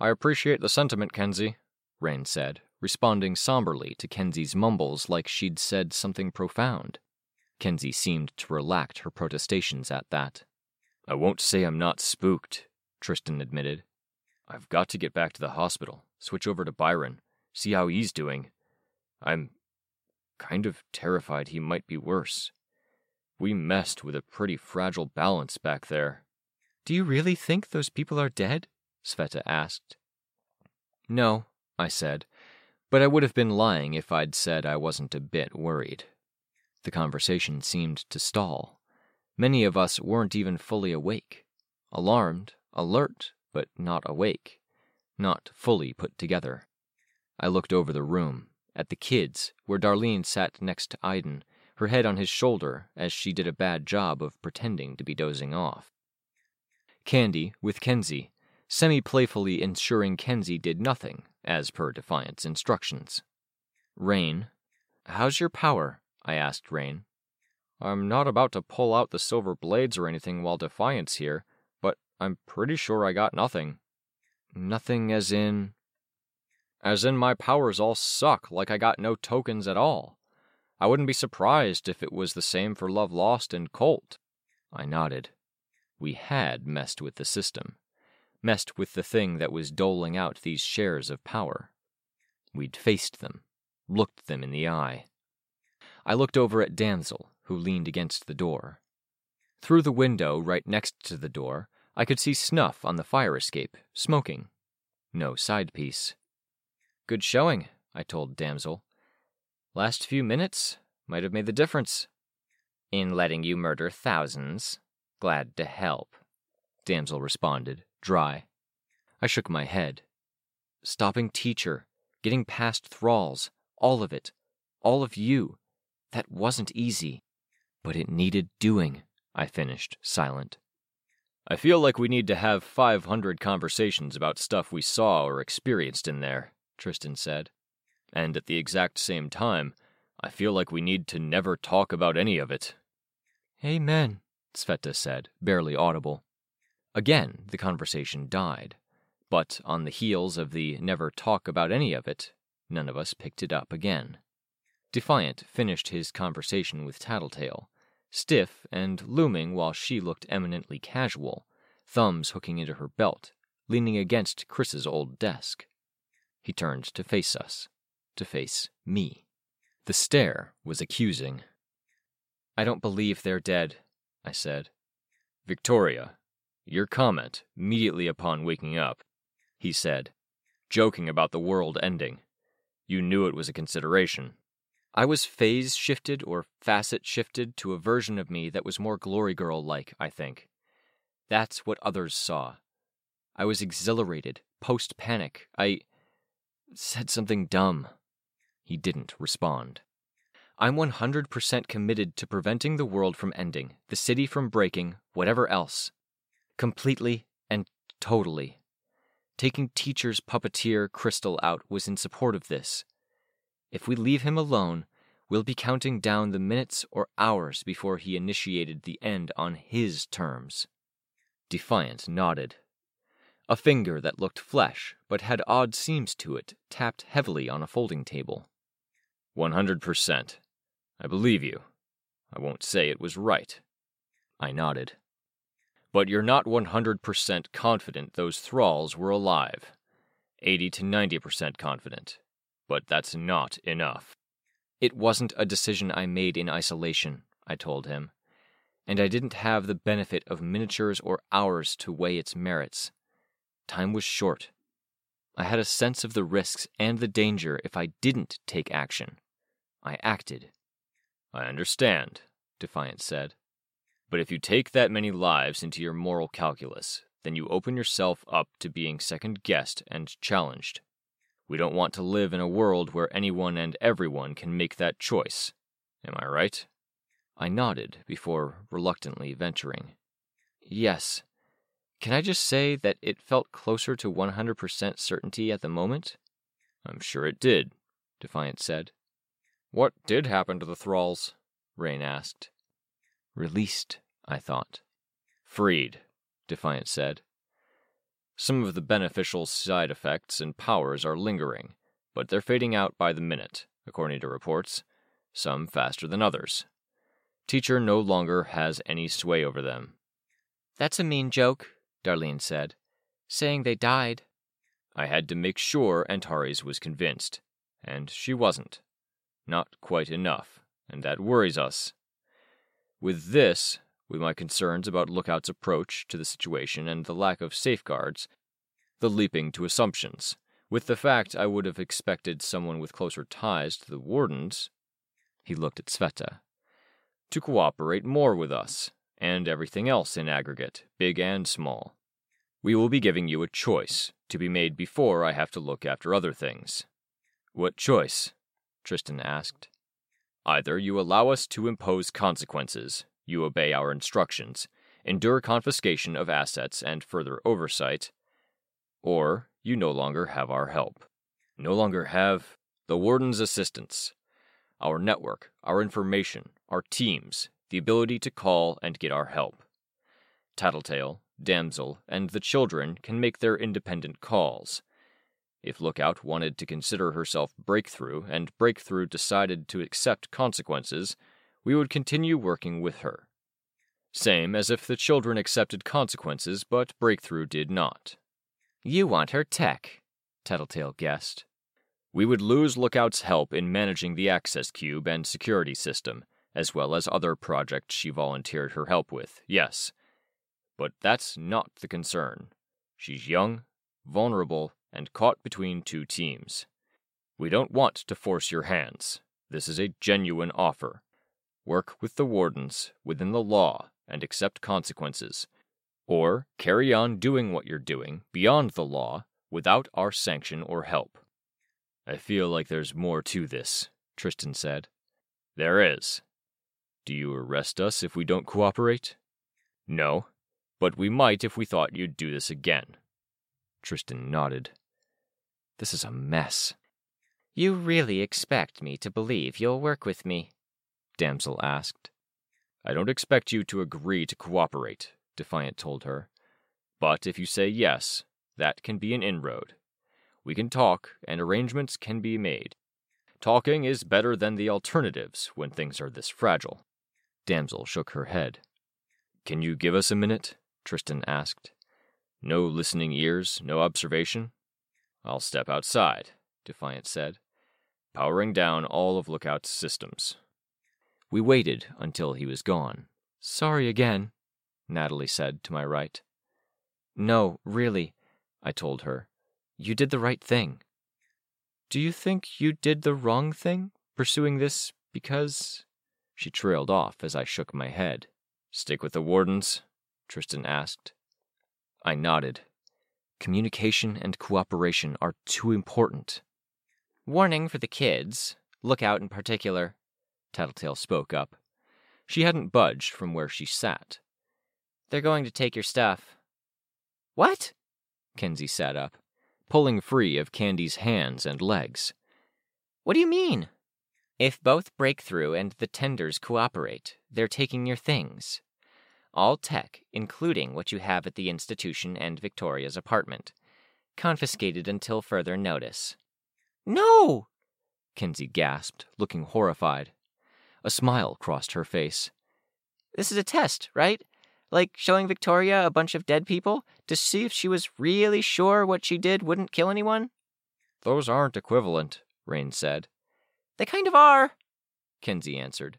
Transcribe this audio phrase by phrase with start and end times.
[0.00, 1.56] I appreciate the sentiment, Kenzie,
[2.00, 7.00] Rain said, responding somberly to Kenzie's mumbles like she'd said something profound.
[7.58, 10.44] Kenzie seemed to relax her protestations at that.
[11.08, 12.66] I won't say I'm not spooked,
[13.00, 13.82] Tristan admitted.
[14.46, 17.22] I've got to get back to the hospital, switch over to Byron,
[17.54, 18.50] see how he's doing.
[19.22, 19.50] I'm
[20.38, 22.52] kind of terrified he might be worse.
[23.38, 26.24] We messed with a pretty fragile balance back there.
[26.84, 28.68] Do you really think those people are dead?
[29.02, 29.96] Sveta asked.
[31.08, 31.46] No,
[31.78, 32.26] I said,
[32.90, 36.04] but I would have been lying if I'd said I wasn't a bit worried.
[36.84, 38.77] The conversation seemed to stall.
[39.40, 41.46] Many of us weren't even fully awake.
[41.92, 44.60] Alarmed, alert, but not awake.
[45.16, 46.66] Not fully put together.
[47.38, 51.42] I looked over the room, at the kids, where Darlene sat next to Aiden,
[51.76, 55.14] her head on his shoulder as she did a bad job of pretending to be
[55.14, 55.92] dozing off.
[57.04, 58.32] Candy, with Kenzie,
[58.66, 63.22] semi playfully ensuring Kenzie did nothing, as per Defiant's instructions.
[63.94, 64.48] Rain,
[65.06, 66.00] how's your power?
[66.24, 67.04] I asked Rain.
[67.80, 71.44] I'm not about to pull out the silver blades or anything while Defiant's here,
[71.80, 73.78] but I'm pretty sure I got nothing.
[74.54, 75.74] Nothing as in.
[76.82, 80.18] As in, my powers all suck, like I got no tokens at all.
[80.80, 84.18] I wouldn't be surprised if it was the same for Love Lost and Colt.
[84.72, 85.30] I nodded.
[85.98, 87.76] We had messed with the system,
[88.42, 91.70] messed with the thing that was doling out these shares of power.
[92.54, 93.42] We'd faced them,
[93.88, 95.06] looked them in the eye.
[96.06, 98.80] I looked over at Damsel, who leaned against the door.
[99.62, 103.36] Through the window right next to the door, I could see Snuff on the fire
[103.36, 104.48] escape, smoking.
[105.14, 106.14] No side piece.
[107.06, 108.84] Good showing, I told Damsel.
[109.74, 110.76] Last few minutes
[111.06, 112.06] might have made the difference.
[112.92, 114.78] In letting you murder thousands.
[115.18, 116.14] Glad to help,
[116.84, 118.44] Damsel responded, dry.
[119.22, 120.02] I shook my head.
[120.84, 121.86] Stopping teacher,
[122.22, 124.32] getting past thralls, all of it,
[124.82, 125.56] all of you.
[126.12, 127.22] That wasn't easy.
[127.88, 129.00] But it needed doing,
[129.34, 130.58] I finished, silent.
[131.46, 136.06] I feel like we need to have 500 conversations about stuff we saw or experienced
[136.06, 137.48] in there, Tristan said.
[138.12, 139.72] And at the exact same time,
[140.22, 142.74] I feel like we need to never talk about any of it.
[143.64, 144.20] Amen,
[144.52, 146.22] Sveta said, barely audible.
[146.94, 148.76] Again, the conversation died.
[149.30, 152.32] But on the heels of the never talk about any of it,
[152.68, 154.18] none of us picked it up again.
[154.92, 157.70] Defiant finished his conversation with Tattletale,
[158.10, 161.46] stiff and looming while she looked eminently casual,
[161.86, 163.32] thumbs hooking into her belt,
[163.68, 165.66] leaning against Chris's old desk.
[166.42, 167.68] He turned to face us,
[168.16, 169.26] to face me.
[169.86, 171.42] The stare was accusing.
[172.56, 173.76] I don't believe they're dead,
[174.24, 174.70] I said.
[175.46, 176.18] Victoria,
[176.66, 179.02] your comment, immediately upon waking up,
[179.58, 180.10] he said,
[180.68, 182.20] joking about the world ending.
[182.86, 184.34] You knew it was a consideration.
[184.94, 188.96] I was phase shifted or facet shifted to a version of me that was more
[188.96, 190.48] glory girl like, I think.
[191.28, 192.56] That's what others saw.
[193.36, 195.48] I was exhilarated, post panic.
[195.56, 195.80] I
[196.74, 197.88] said something dumb.
[198.64, 199.82] He didn't respond.
[200.58, 205.92] I'm 100% committed to preventing the world from ending, the city from breaking, whatever else.
[206.56, 207.68] Completely and
[208.00, 208.58] totally.
[209.36, 212.84] Taking teacher's puppeteer Crystal out was in support of this.
[213.70, 214.86] If we leave him alone,
[215.28, 220.06] we'll be counting down the minutes or hours before he initiated the end on his
[220.06, 220.66] terms.
[221.50, 222.56] Defiant nodded.
[223.48, 227.66] A finger that looked flesh but had odd seams to it tapped heavily on a
[227.66, 228.48] folding table.
[229.36, 230.36] 100%.
[231.00, 231.60] I believe you.
[232.32, 233.60] I won't say it was right.
[234.40, 234.92] I nodded.
[235.92, 239.72] But you're not 100% confident those thralls were alive.
[240.40, 242.18] 80 to 90% confident.
[242.68, 244.14] But that's not enough.
[244.80, 248.12] It wasn't a decision I made in isolation, I told him,
[248.86, 252.92] and I didn't have the benefit of miniatures or hours to weigh its merits.
[253.66, 254.50] Time was short.
[255.36, 259.18] I had a sense of the risks and the danger if I didn't take action.
[259.82, 260.50] I acted.
[261.32, 262.22] I understand,
[262.58, 263.34] Defiant said.
[264.10, 268.24] But if you take that many lives into your moral calculus, then you open yourself
[268.26, 270.80] up to being second guessed and challenged.
[271.48, 274.98] We don't want to live in a world where anyone and everyone can make that
[274.98, 275.52] choice.
[276.06, 276.66] Am I right?
[277.38, 279.92] I nodded before reluctantly venturing.
[280.60, 281.22] Yes.
[282.00, 286.16] Can I just say that it felt closer to 100% certainty at the moment?
[286.86, 287.72] I'm sure it did,
[288.20, 288.92] Defiant said.
[289.70, 291.34] What did happen to the thralls?
[291.76, 292.50] Rain asked.
[293.34, 294.80] Released, I thought.
[295.44, 296.00] Freed,
[296.46, 297.22] Defiant said.
[298.40, 301.74] Some of the beneficial side effects and powers are lingering,
[302.14, 304.84] but they're fading out by the minute, according to reports,
[305.32, 306.64] some faster than others.
[307.48, 309.94] Teacher no longer has any sway over them.
[310.76, 311.66] That's a mean joke,
[312.04, 312.76] Darlene said,
[313.26, 314.22] saying they died.
[314.94, 317.40] I had to make sure Antares was convinced,
[317.82, 318.80] and she wasn't.
[319.48, 321.92] Not quite enough, and that worries us.
[323.00, 327.54] With this, with my concerns about Lookout's approach to the situation and the lack of
[327.54, 328.28] safeguards,
[329.00, 330.36] the leaping to assumptions,
[330.70, 334.70] with the fact I would have expected someone with closer ties to the Wardens,
[335.42, 336.40] he looked at Sveta,
[337.30, 341.94] to cooperate more with us, and everything else in aggregate, big and small.
[342.62, 345.86] We will be giving you a choice, to be made before I have to look
[345.86, 346.84] after other things.
[347.52, 348.32] What choice?
[348.84, 349.68] Tristan asked.
[350.44, 354.66] Either you allow us to impose consequences, you obey our instructions,
[355.04, 358.10] endure confiscation of assets and further oversight,
[359.02, 361.04] or you no longer have our help.
[361.56, 362.56] No longer have
[362.86, 364.14] the Warden's assistance,
[364.80, 369.62] our network, our information, our teams, the ability to call and get our help.
[370.56, 374.82] Tattletale, Damsel, and the children can make their independent calls,
[375.62, 381.16] if Lookout wanted to consider herself Breakthrough and Breakthrough decided to accept consequences,
[381.64, 383.28] we would continue working with her.
[384.12, 388.16] Same as if the children accepted consequences but Breakthrough did not.
[388.82, 390.02] You want her tech,
[390.44, 391.44] Tattletale guessed.
[392.12, 396.94] We would lose Lookout's help in managing the access cube and security system, as well
[396.94, 399.92] as other projects she volunteered her help with, yes.
[400.78, 402.48] But that's not the concern.
[402.96, 403.62] She's young,
[404.06, 406.66] vulnerable, and caught between two teams.
[407.36, 409.20] We don't want to force your hands.
[409.50, 411.02] This is a genuine offer.
[411.68, 415.46] Work with the wardens within the law and accept consequences,
[416.06, 421.18] or carry on doing what you're doing beyond the law without our sanction or help.
[422.06, 424.88] I feel like there's more to this, Tristan said.
[425.58, 426.22] There is.
[427.04, 429.16] Do you arrest us if we don't cooperate?
[429.86, 430.24] No,
[430.80, 432.96] but we might if we thought you'd do this again.
[433.82, 434.70] Tristan nodded.
[435.80, 436.72] This is a mess.
[437.54, 440.48] You really expect me to believe you'll work with me?
[441.18, 442.10] Damsel asked.
[442.86, 446.30] I don't expect you to agree to cooperate, Defiant told her.
[447.00, 448.24] But if you say yes,
[448.56, 449.74] that can be an inroad.
[450.44, 452.76] We can talk, and arrangements can be made.
[453.40, 456.86] Talking is better than the alternatives when things are this fragile.
[457.46, 458.60] Damsel shook her head.
[459.44, 460.56] Can you give us a minute?
[460.84, 461.72] Tristan asked.
[462.40, 464.52] No listening ears, no observation?
[465.24, 466.30] I'll step outside,
[466.64, 467.38] Defiant said,
[468.14, 470.36] powering down all of Lookout's systems.
[471.30, 473.06] We waited until he was gone.
[473.40, 474.32] Sorry again,
[474.88, 476.20] Natalie said to my right.
[477.14, 478.14] No, really,
[478.62, 479.28] I told her.
[479.76, 480.82] You did the right thing.
[481.90, 485.84] Do you think you did the wrong thing, pursuing this because.
[486.34, 488.28] She trailed off as I shook my head.
[488.70, 489.82] Stick with the wardens?
[490.28, 491.12] Tristan asked.
[492.04, 492.60] I nodded.
[493.40, 496.42] Communication and cooperation are too important.
[497.26, 499.96] Warning for the kids, Lookout in particular,
[500.58, 501.54] Tattletale spoke up.
[502.26, 504.18] She hadn't budged from where she sat.
[505.08, 506.36] They're going to take your stuff.
[507.36, 507.74] What?
[508.36, 509.16] Kenzie sat up,
[509.68, 512.12] pulling free of Candy's hands and legs.
[513.04, 513.68] What do you mean?
[514.40, 518.60] If both Breakthrough and the tenders cooperate, they're taking your things.
[519.32, 523.52] All tech, including what you have at the institution and Victoria's apartment.
[524.16, 526.16] Confiscated until further notice.
[526.84, 527.46] No!
[528.16, 530.10] Kenzie gasped, looking horrified.
[530.88, 532.30] A smile crossed her face.
[533.14, 534.22] This is a test, right?
[534.70, 538.86] Like showing Victoria a bunch of dead people to see if she was really sure
[538.86, 540.30] what she did wouldn't kill anyone?
[541.02, 543.06] Those aren't equivalent, Rain said.
[543.76, 544.52] They kind of are,
[545.20, 545.98] Kenzie answered.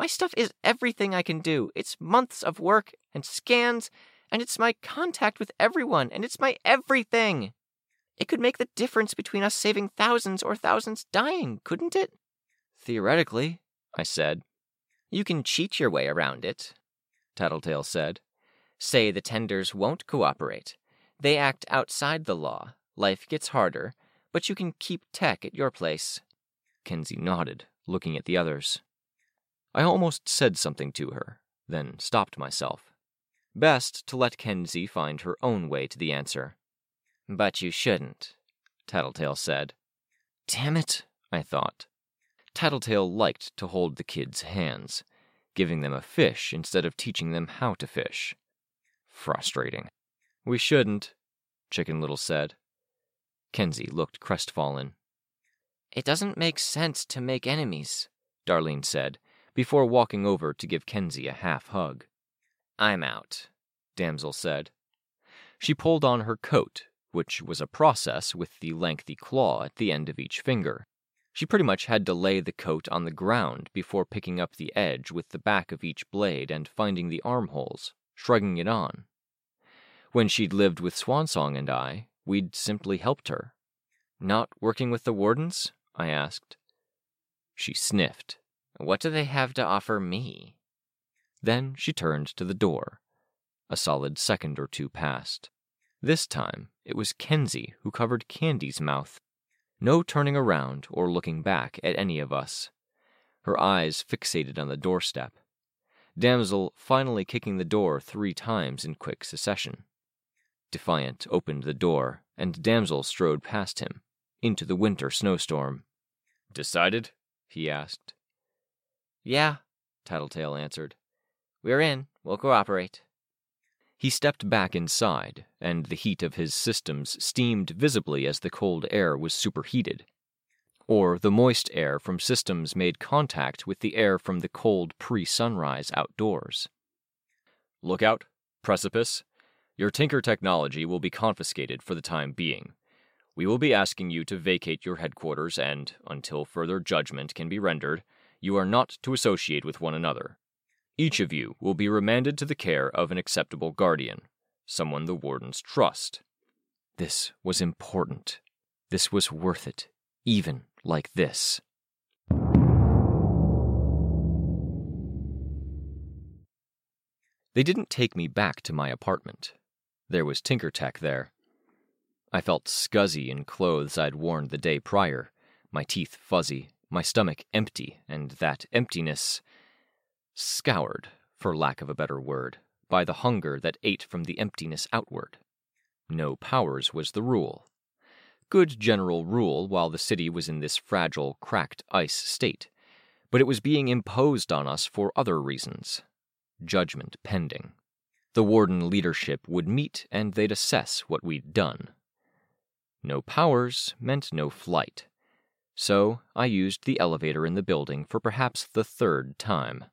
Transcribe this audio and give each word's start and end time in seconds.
My 0.00 0.08
stuff 0.08 0.34
is 0.36 0.52
everything 0.64 1.14
I 1.14 1.22
can 1.22 1.38
do. 1.38 1.70
It's 1.76 2.00
months 2.00 2.42
of 2.42 2.58
work 2.58 2.90
and 3.14 3.24
scans, 3.24 3.88
and 4.32 4.42
it's 4.42 4.58
my 4.58 4.74
contact 4.82 5.38
with 5.38 5.52
everyone, 5.60 6.10
and 6.10 6.24
it's 6.24 6.40
my 6.40 6.56
everything. 6.64 7.52
It 8.16 8.26
could 8.26 8.40
make 8.40 8.58
the 8.58 8.68
difference 8.74 9.14
between 9.14 9.44
us 9.44 9.54
saving 9.54 9.90
thousands 9.90 10.42
or 10.42 10.56
thousands 10.56 11.06
dying, 11.12 11.60
couldn't 11.62 11.94
it? 11.94 12.14
Theoretically, 12.80 13.60
I 13.96 14.02
said. 14.02 14.42
You 15.10 15.24
can 15.24 15.42
cheat 15.42 15.80
your 15.80 15.90
way 15.90 16.06
around 16.06 16.44
it, 16.44 16.74
Tattletale 17.34 17.82
said. 17.82 18.20
Say 18.78 19.10
the 19.10 19.20
tenders 19.20 19.74
won't 19.74 20.06
cooperate. 20.06 20.76
They 21.20 21.36
act 21.36 21.64
outside 21.68 22.24
the 22.24 22.36
law. 22.36 22.74
Life 22.96 23.26
gets 23.28 23.48
harder, 23.48 23.94
but 24.32 24.48
you 24.48 24.54
can 24.54 24.74
keep 24.78 25.02
tech 25.12 25.44
at 25.44 25.54
your 25.54 25.70
place. 25.70 26.20
Kenzie 26.84 27.16
nodded, 27.16 27.64
looking 27.86 28.16
at 28.16 28.24
the 28.24 28.36
others. 28.36 28.80
I 29.74 29.82
almost 29.82 30.28
said 30.28 30.56
something 30.56 30.92
to 30.92 31.10
her, 31.10 31.40
then 31.68 31.98
stopped 31.98 32.38
myself. 32.38 32.92
Best 33.54 34.06
to 34.06 34.16
let 34.16 34.38
Kenzie 34.38 34.86
find 34.86 35.22
her 35.22 35.36
own 35.42 35.68
way 35.68 35.86
to 35.88 35.98
the 35.98 36.12
answer. 36.12 36.56
But 37.28 37.60
you 37.60 37.70
shouldn't, 37.70 38.34
Tattletale 38.86 39.36
said. 39.36 39.74
Damn 40.46 40.76
it, 40.76 41.04
I 41.30 41.42
thought. 41.42 41.86
Tattletale 42.58 43.08
liked 43.08 43.56
to 43.58 43.68
hold 43.68 43.94
the 43.94 44.02
kids' 44.02 44.42
hands, 44.42 45.04
giving 45.54 45.82
them 45.82 45.92
a 45.92 46.02
fish 46.02 46.52
instead 46.52 46.84
of 46.84 46.96
teaching 46.96 47.30
them 47.30 47.46
how 47.46 47.74
to 47.74 47.86
fish. 47.86 48.34
Frustrating. 49.08 49.86
We 50.44 50.58
shouldn't, 50.58 51.14
Chicken 51.70 52.00
Little 52.00 52.16
said. 52.16 52.56
Kenzie 53.52 53.88
looked 53.92 54.18
crestfallen. 54.18 54.94
It 55.92 56.04
doesn't 56.04 56.36
make 56.36 56.58
sense 56.58 57.04
to 57.04 57.20
make 57.20 57.46
enemies, 57.46 58.08
Darlene 58.44 58.84
said, 58.84 59.20
before 59.54 59.86
walking 59.86 60.26
over 60.26 60.52
to 60.52 60.66
give 60.66 60.84
Kenzie 60.84 61.28
a 61.28 61.32
half 61.32 61.68
hug. 61.68 62.06
I'm 62.76 63.04
out, 63.04 63.50
Damsel 63.94 64.32
said. 64.32 64.72
She 65.60 65.74
pulled 65.74 66.04
on 66.04 66.22
her 66.22 66.36
coat, 66.36 66.86
which 67.12 67.40
was 67.40 67.60
a 67.60 67.68
process 67.68 68.34
with 68.34 68.58
the 68.58 68.72
lengthy 68.72 69.14
claw 69.14 69.62
at 69.62 69.76
the 69.76 69.92
end 69.92 70.08
of 70.08 70.18
each 70.18 70.40
finger. 70.40 70.87
She 71.38 71.46
pretty 71.46 71.64
much 71.64 71.86
had 71.86 72.04
to 72.06 72.14
lay 72.14 72.40
the 72.40 72.50
coat 72.50 72.88
on 72.88 73.04
the 73.04 73.12
ground 73.12 73.70
before 73.72 74.04
picking 74.04 74.40
up 74.40 74.56
the 74.56 74.74
edge 74.74 75.12
with 75.12 75.28
the 75.28 75.38
back 75.38 75.70
of 75.70 75.84
each 75.84 76.10
blade 76.10 76.50
and 76.50 76.66
finding 76.66 77.10
the 77.10 77.22
armholes, 77.24 77.94
shrugging 78.12 78.56
it 78.56 78.66
on. 78.66 79.04
When 80.10 80.26
she'd 80.26 80.52
lived 80.52 80.80
with 80.80 80.96
Swansong 80.96 81.56
and 81.56 81.70
I, 81.70 82.08
we'd 82.24 82.56
simply 82.56 82.96
helped 82.96 83.28
her. 83.28 83.54
Not 84.18 84.48
working 84.60 84.90
with 84.90 85.04
the 85.04 85.12
wardens? 85.12 85.70
I 85.94 86.08
asked. 86.08 86.56
She 87.54 87.72
sniffed. 87.72 88.38
What 88.78 88.98
do 88.98 89.08
they 89.08 89.22
have 89.22 89.54
to 89.54 89.64
offer 89.64 90.00
me? 90.00 90.56
Then 91.40 91.76
she 91.78 91.92
turned 91.92 92.26
to 92.36 92.44
the 92.44 92.52
door. 92.52 93.00
A 93.70 93.76
solid 93.76 94.18
second 94.18 94.58
or 94.58 94.66
two 94.66 94.88
passed. 94.88 95.50
This 96.02 96.26
time, 96.26 96.70
it 96.84 96.96
was 96.96 97.12
Kenzie 97.12 97.74
who 97.82 97.92
covered 97.92 98.26
Candy's 98.26 98.80
mouth. 98.80 99.20
No 99.80 100.02
turning 100.02 100.36
around 100.36 100.86
or 100.90 101.10
looking 101.10 101.42
back 101.42 101.78
at 101.82 101.98
any 101.98 102.18
of 102.18 102.32
us. 102.32 102.70
Her 103.42 103.58
eyes 103.60 104.04
fixated 104.06 104.58
on 104.58 104.68
the 104.68 104.76
doorstep. 104.76 105.34
Damsel 106.18 106.72
finally 106.76 107.24
kicking 107.24 107.58
the 107.58 107.64
door 107.64 108.00
three 108.00 108.34
times 108.34 108.84
in 108.84 108.96
quick 108.96 109.22
succession. 109.22 109.84
Defiant 110.72 111.26
opened 111.30 111.62
the 111.62 111.74
door, 111.74 112.24
and 112.36 112.60
Damsel 112.60 113.02
strode 113.02 113.42
past 113.42 113.78
him, 113.78 114.02
into 114.42 114.64
the 114.64 114.76
winter 114.76 115.10
snowstorm. 115.10 115.84
Decided? 116.52 117.10
he 117.46 117.70
asked. 117.70 118.14
Yeah, 119.22 119.56
Tattletale 120.04 120.56
answered. 120.56 120.96
We're 121.62 121.80
in. 121.80 122.06
We'll 122.24 122.36
cooperate. 122.36 123.02
He 123.98 124.10
stepped 124.10 124.48
back 124.48 124.76
inside, 124.76 125.44
and 125.60 125.86
the 125.86 125.96
heat 125.96 126.22
of 126.22 126.36
his 126.36 126.54
systems 126.54 127.22
steamed 127.22 127.70
visibly 127.70 128.28
as 128.28 128.38
the 128.38 128.50
cold 128.50 128.86
air 128.92 129.18
was 129.18 129.34
superheated. 129.34 130.06
Or 130.86 131.18
the 131.18 131.32
moist 131.32 131.68
air 131.74 131.98
from 131.98 132.20
systems 132.20 132.76
made 132.76 133.00
contact 133.00 133.66
with 133.66 133.80
the 133.80 133.96
air 133.96 134.16
from 134.16 134.38
the 134.38 134.48
cold 134.48 134.96
pre 134.98 135.24
sunrise 135.24 135.90
outdoors. 135.94 136.68
Lookout, 137.82 138.24
precipice. 138.62 139.24
Your 139.76 139.90
Tinker 139.90 140.22
technology 140.22 140.84
will 140.84 141.00
be 141.00 141.10
confiscated 141.10 141.82
for 141.82 141.96
the 141.96 142.00
time 142.00 142.32
being. 142.32 142.74
We 143.34 143.46
will 143.46 143.58
be 143.58 143.74
asking 143.74 144.10
you 144.10 144.24
to 144.26 144.36
vacate 144.36 144.86
your 144.86 144.96
headquarters, 144.96 145.58
and, 145.58 145.92
until 146.06 146.44
further 146.44 146.78
judgment 146.78 147.34
can 147.34 147.48
be 147.48 147.58
rendered, 147.58 148.04
you 148.40 148.56
are 148.56 148.64
not 148.64 148.96
to 149.02 149.12
associate 149.12 149.64
with 149.64 149.80
one 149.80 149.94
another. 149.94 150.38
Each 151.00 151.20
of 151.20 151.32
you 151.32 151.54
will 151.60 151.74
be 151.74 151.88
remanded 151.88 152.36
to 152.38 152.44
the 152.44 152.56
care 152.56 152.90
of 152.90 153.12
an 153.12 153.18
acceptable 153.18 153.70
guardian, 153.70 154.22
someone 154.66 155.04
the 155.04 155.14
wardens 155.14 155.62
trust. 155.62 156.22
This 156.96 157.30
was 157.44 157.60
important. 157.60 158.40
This 158.90 159.12
was 159.12 159.30
worth 159.30 159.68
it, 159.68 159.86
even 160.24 160.62
like 160.82 161.12
this. 161.12 161.60
They 167.54 167.62
didn't 167.62 167.90
take 167.90 168.16
me 168.16 168.26
back 168.26 168.60
to 168.62 168.72
my 168.72 168.88
apartment. 168.88 169.52
There 170.08 170.24
was 170.24 170.40
Tinker 170.40 170.72
Tech 170.72 170.98
there. 170.98 171.30
I 172.32 172.40
felt 172.40 172.64
scuzzy 172.64 173.28
in 173.28 173.44
clothes 173.44 173.96
I'd 173.96 174.16
worn 174.16 174.48
the 174.48 174.58
day 174.58 174.80
prior, 174.80 175.30
my 175.70 175.84
teeth 175.84 176.16
fuzzy, 176.20 176.70
my 176.90 177.02
stomach 177.02 177.44
empty, 177.54 178.00
and 178.08 178.32
that 178.32 178.64
emptiness 178.72 179.42
scoured, 180.40 181.08
for 181.36 181.56
lack 181.56 181.82
of 181.82 181.90
a 181.90 181.94
better 181.94 182.20
word, 182.20 182.58
by 182.88 183.04
the 183.04 183.24
hunger 183.24 183.58
that 183.60 183.76
ate 183.82 184.04
from 184.04 184.24
the 184.24 184.38
emptiness 184.38 184.86
outward. 184.92 185.38
No 186.08 186.36
powers 186.36 186.94
was 186.94 187.10
the 187.10 187.22
rule. 187.22 187.66
good 188.50 188.80
general 188.80 189.26
rule 189.26 189.68
while 189.68 189.90
the 189.90 189.98
city 189.98 190.30
was 190.30 190.48
in 190.48 190.60
this 190.60 190.76
fragile, 190.76 191.36
cracked 191.40 191.82
ice 191.90 192.14
state, 192.14 192.68
but 193.30 193.40
it 193.40 193.46
was 193.46 193.60
being 193.60 193.88
imposed 193.88 194.52
on 194.52 194.66
us 194.66 194.86
for 194.86 195.12
other 195.14 195.42
reasons. 195.42 196.02
Judgment 196.64 197.16
pending. 197.22 197.72
The 198.34 198.44
warden 198.44 198.88
leadership 198.88 199.46
would 199.48 199.68
meet 199.68 200.06
and 200.10 200.32
they'd 200.32 200.52
assess 200.52 201.00
what 201.00 201.24
we'd 201.24 201.52
done. 201.52 201.88
No 203.02 203.20
powers 203.20 203.94
meant 204.00 204.32
no 204.32 204.48
flight. 204.48 205.06
So 205.74 206.20
I 206.34 206.46
used 206.46 206.84
the 206.84 206.98
elevator 206.98 207.44
in 207.44 207.54
the 207.54 207.62
building 207.62 208.04
for 208.04 208.18
perhaps 208.18 208.66
the 208.66 208.84
third 208.84 209.38
time. 209.38 209.84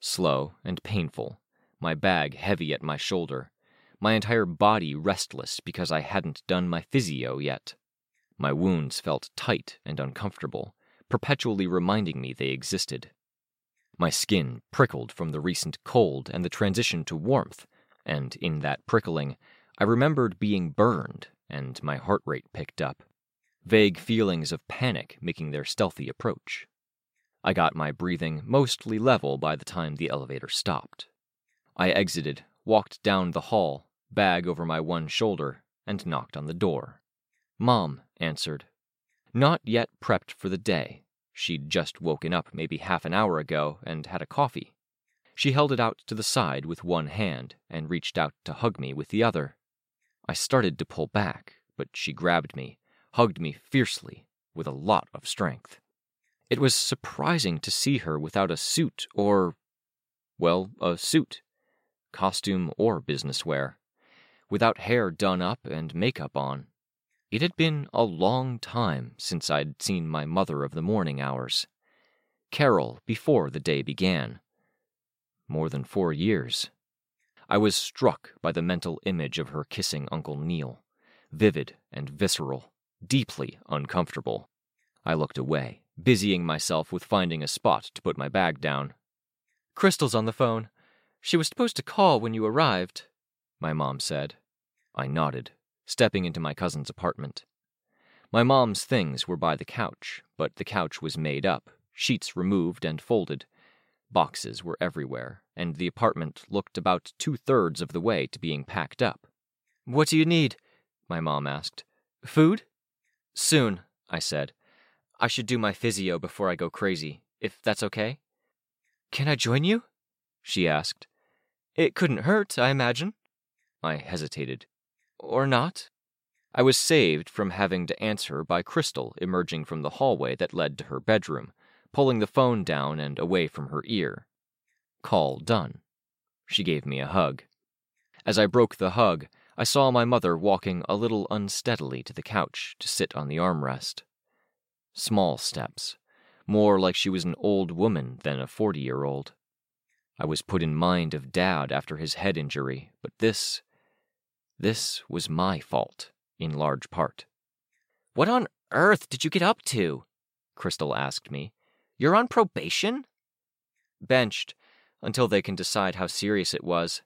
Slow 0.00 0.54
and 0.64 0.82
painful, 0.82 1.40
my 1.78 1.94
bag 1.94 2.34
heavy 2.34 2.72
at 2.72 2.82
my 2.82 2.96
shoulder, 2.96 3.52
my 4.00 4.14
entire 4.14 4.46
body 4.46 4.94
restless 4.94 5.60
because 5.60 5.92
I 5.92 6.00
hadn't 6.00 6.42
done 6.46 6.68
my 6.68 6.80
physio 6.80 7.38
yet. 7.38 7.74
My 8.38 8.50
wounds 8.50 8.98
felt 8.98 9.28
tight 9.36 9.78
and 9.84 10.00
uncomfortable, 10.00 10.74
perpetually 11.10 11.66
reminding 11.66 12.18
me 12.18 12.32
they 12.32 12.48
existed. 12.48 13.10
My 13.98 14.08
skin 14.08 14.62
prickled 14.70 15.12
from 15.12 15.32
the 15.32 15.40
recent 15.40 15.76
cold 15.84 16.30
and 16.32 16.42
the 16.42 16.48
transition 16.48 17.04
to 17.04 17.14
warmth, 17.16 17.66
and 18.06 18.34
in 18.36 18.60
that 18.60 18.86
prickling, 18.86 19.36
I 19.76 19.84
remembered 19.84 20.38
being 20.38 20.70
burned, 20.70 21.28
and 21.50 21.82
my 21.82 21.98
heart 21.98 22.22
rate 22.24 22.46
picked 22.54 22.80
up. 22.80 23.02
Vague 23.66 23.98
feelings 23.98 24.52
of 24.52 24.66
panic 24.68 25.18
making 25.20 25.50
their 25.50 25.66
stealthy 25.66 26.08
approach. 26.08 26.66
I 27.42 27.52
got 27.52 27.74
my 27.74 27.90
breathing 27.90 28.42
mostly 28.44 28.98
level 28.98 29.38
by 29.38 29.56
the 29.56 29.64
time 29.64 29.96
the 29.96 30.10
elevator 30.10 30.48
stopped. 30.48 31.08
I 31.76 31.90
exited, 31.90 32.44
walked 32.64 33.02
down 33.02 33.30
the 33.30 33.40
hall, 33.40 33.86
bag 34.10 34.46
over 34.46 34.66
my 34.66 34.80
one 34.80 35.08
shoulder, 35.08 35.62
and 35.86 36.04
knocked 36.04 36.36
on 36.36 36.46
the 36.46 36.54
door. 36.54 37.00
Mom 37.58 38.02
answered. 38.18 38.64
Not 39.32 39.60
yet 39.64 39.88
prepped 40.00 40.32
for 40.32 40.48
the 40.48 40.58
day. 40.58 41.04
She'd 41.32 41.70
just 41.70 42.00
woken 42.00 42.34
up 42.34 42.48
maybe 42.52 42.78
half 42.78 43.04
an 43.04 43.14
hour 43.14 43.38
ago 43.38 43.78
and 43.84 44.06
had 44.06 44.20
a 44.20 44.26
coffee. 44.26 44.74
She 45.34 45.52
held 45.52 45.72
it 45.72 45.80
out 45.80 46.02
to 46.06 46.14
the 46.14 46.22
side 46.22 46.66
with 46.66 46.84
one 46.84 47.06
hand 47.06 47.54
and 47.70 47.88
reached 47.88 48.18
out 48.18 48.34
to 48.44 48.52
hug 48.52 48.78
me 48.78 48.92
with 48.92 49.08
the 49.08 49.22
other. 49.22 49.56
I 50.28 50.34
started 50.34 50.78
to 50.78 50.84
pull 50.84 51.06
back, 51.06 51.54
but 51.76 51.88
she 51.94 52.12
grabbed 52.12 52.54
me, 52.54 52.78
hugged 53.12 53.40
me 53.40 53.56
fiercely, 53.70 54.26
with 54.54 54.66
a 54.66 54.72
lot 54.72 55.08
of 55.14 55.26
strength. 55.26 55.80
It 56.50 56.58
was 56.58 56.74
surprising 56.74 57.60
to 57.60 57.70
see 57.70 57.98
her 57.98 58.18
without 58.18 58.50
a 58.50 58.56
suit 58.56 59.06
or, 59.14 59.54
well, 60.36 60.70
a 60.80 60.98
suit, 60.98 61.42
costume 62.12 62.72
or 62.76 63.00
business 63.00 63.46
wear, 63.46 63.78
without 64.50 64.78
hair 64.78 65.12
done 65.12 65.40
up 65.40 65.60
and 65.64 65.94
makeup 65.94 66.36
on. 66.36 66.66
It 67.30 67.40
had 67.40 67.54
been 67.54 67.86
a 67.92 68.02
long 68.02 68.58
time 68.58 69.12
since 69.16 69.48
I'd 69.48 69.80
seen 69.80 70.08
my 70.08 70.24
mother 70.24 70.64
of 70.64 70.72
the 70.72 70.82
morning 70.82 71.20
hours. 71.20 71.68
Carol 72.50 72.98
before 73.06 73.48
the 73.48 73.60
day 73.60 73.82
began. 73.82 74.40
More 75.46 75.68
than 75.68 75.84
four 75.84 76.12
years. 76.12 76.70
I 77.48 77.58
was 77.58 77.76
struck 77.76 78.34
by 78.42 78.50
the 78.50 78.62
mental 78.62 79.00
image 79.06 79.38
of 79.38 79.50
her 79.50 79.62
kissing 79.62 80.08
Uncle 80.10 80.36
Neil, 80.36 80.82
vivid 81.30 81.76
and 81.92 82.10
visceral, 82.10 82.72
deeply 83.06 83.60
uncomfortable. 83.68 84.48
I 85.04 85.14
looked 85.14 85.38
away 85.38 85.82
busying 86.02 86.44
myself 86.44 86.92
with 86.92 87.04
finding 87.04 87.42
a 87.42 87.48
spot 87.48 87.84
to 87.94 88.02
put 88.02 88.18
my 88.18 88.28
bag 88.28 88.60
down. 88.60 88.94
Crystal's 89.74 90.14
on 90.14 90.26
the 90.26 90.32
phone. 90.32 90.68
She 91.20 91.36
was 91.36 91.48
supposed 91.48 91.76
to 91.76 91.82
call 91.82 92.20
when 92.20 92.34
you 92.34 92.44
arrived, 92.44 93.06
my 93.60 93.72
mom 93.72 94.00
said. 94.00 94.34
I 94.94 95.06
nodded, 95.06 95.52
stepping 95.86 96.24
into 96.24 96.40
my 96.40 96.54
cousin's 96.54 96.90
apartment. 96.90 97.44
My 98.32 98.42
mom's 98.42 98.84
things 98.84 99.26
were 99.26 99.36
by 99.36 99.56
the 99.56 99.64
couch, 99.64 100.22
but 100.36 100.56
the 100.56 100.64
couch 100.64 101.02
was 101.02 101.18
made 101.18 101.44
up, 101.44 101.70
sheets 101.92 102.36
removed 102.36 102.84
and 102.84 103.00
folded. 103.00 103.44
Boxes 104.10 104.64
were 104.64 104.78
everywhere, 104.80 105.42
and 105.56 105.76
the 105.76 105.86
apartment 105.86 106.42
looked 106.48 106.78
about 106.78 107.12
two 107.18 107.36
thirds 107.36 107.80
of 107.80 107.88
the 107.88 108.00
way 108.00 108.26
to 108.28 108.38
being 108.38 108.64
packed 108.64 109.02
up. 109.02 109.26
What 109.84 110.08
do 110.08 110.16
you 110.16 110.24
need? 110.24 110.56
my 111.08 111.20
mom 111.20 111.46
asked. 111.46 111.84
Food? 112.24 112.62
Soon, 113.34 113.80
I 114.08 114.18
said, 114.18 114.52
I 115.22 115.28
should 115.28 115.44
do 115.44 115.58
my 115.58 115.74
physio 115.74 116.18
before 116.18 116.48
I 116.48 116.54
go 116.56 116.70
crazy, 116.70 117.20
if 117.40 117.60
that's 117.62 117.82
okay. 117.82 118.18
Can 119.12 119.28
I 119.28 119.34
join 119.34 119.64
you? 119.64 119.82
She 120.42 120.66
asked. 120.66 121.06
It 121.76 121.94
couldn't 121.94 122.24
hurt, 122.24 122.58
I 122.58 122.70
imagine. 122.70 123.12
I 123.82 123.96
hesitated. 123.96 124.64
Or 125.18 125.46
not? 125.46 125.90
I 126.54 126.62
was 126.62 126.78
saved 126.78 127.28
from 127.28 127.50
having 127.50 127.86
to 127.86 128.02
answer 128.02 128.42
by 128.42 128.62
Crystal 128.62 129.14
emerging 129.18 129.66
from 129.66 129.82
the 129.82 129.90
hallway 129.90 130.36
that 130.36 130.54
led 130.54 130.78
to 130.78 130.84
her 130.84 131.00
bedroom, 131.00 131.52
pulling 131.92 132.20
the 132.20 132.26
phone 132.26 132.64
down 132.64 132.98
and 132.98 133.18
away 133.18 133.46
from 133.46 133.68
her 133.68 133.82
ear. 133.86 134.26
Call 135.02 135.38
done. 135.38 135.80
She 136.46 136.64
gave 136.64 136.86
me 136.86 136.98
a 136.98 137.06
hug. 137.06 137.44
As 138.24 138.38
I 138.38 138.46
broke 138.46 138.76
the 138.76 138.90
hug, 138.90 139.26
I 139.58 139.64
saw 139.64 139.90
my 139.90 140.06
mother 140.06 140.36
walking 140.36 140.82
a 140.88 140.96
little 140.96 141.26
unsteadily 141.30 142.02
to 142.04 142.14
the 142.14 142.22
couch 142.22 142.74
to 142.78 142.88
sit 142.88 143.14
on 143.14 143.28
the 143.28 143.36
armrest. 143.36 144.02
Small 144.92 145.38
steps, 145.38 145.96
more 146.46 146.80
like 146.80 146.96
she 146.96 147.08
was 147.08 147.24
an 147.24 147.34
old 147.38 147.70
woman 147.70 148.18
than 148.22 148.40
a 148.40 148.46
40 148.46 148.80
year 148.80 149.04
old. 149.04 149.32
I 150.18 150.26
was 150.26 150.42
put 150.42 150.62
in 150.62 150.74
mind 150.74 151.14
of 151.14 151.32
Dad 151.32 151.72
after 151.72 151.96
his 151.96 152.14
head 152.14 152.36
injury, 152.36 152.90
but 153.02 153.12
this. 153.18 153.62
this 154.58 155.02
was 155.08 155.30
my 155.30 155.60
fault, 155.60 156.10
in 156.38 156.52
large 156.52 156.90
part. 156.90 157.24
What 158.14 158.28
on 158.28 158.48
earth 158.72 159.08
did 159.08 159.24
you 159.24 159.30
get 159.30 159.42
up 159.42 159.62
to? 159.62 160.04
Crystal 160.56 160.94
asked 160.94 161.30
me. 161.30 161.52
You're 161.96 162.16
on 162.16 162.28
probation? 162.28 163.06
Benched, 164.00 164.54
until 165.02 165.28
they 165.28 165.42
can 165.42 165.54
decide 165.54 165.94
how 165.94 166.06
serious 166.06 166.52
it 166.52 166.64
was. 166.64 167.02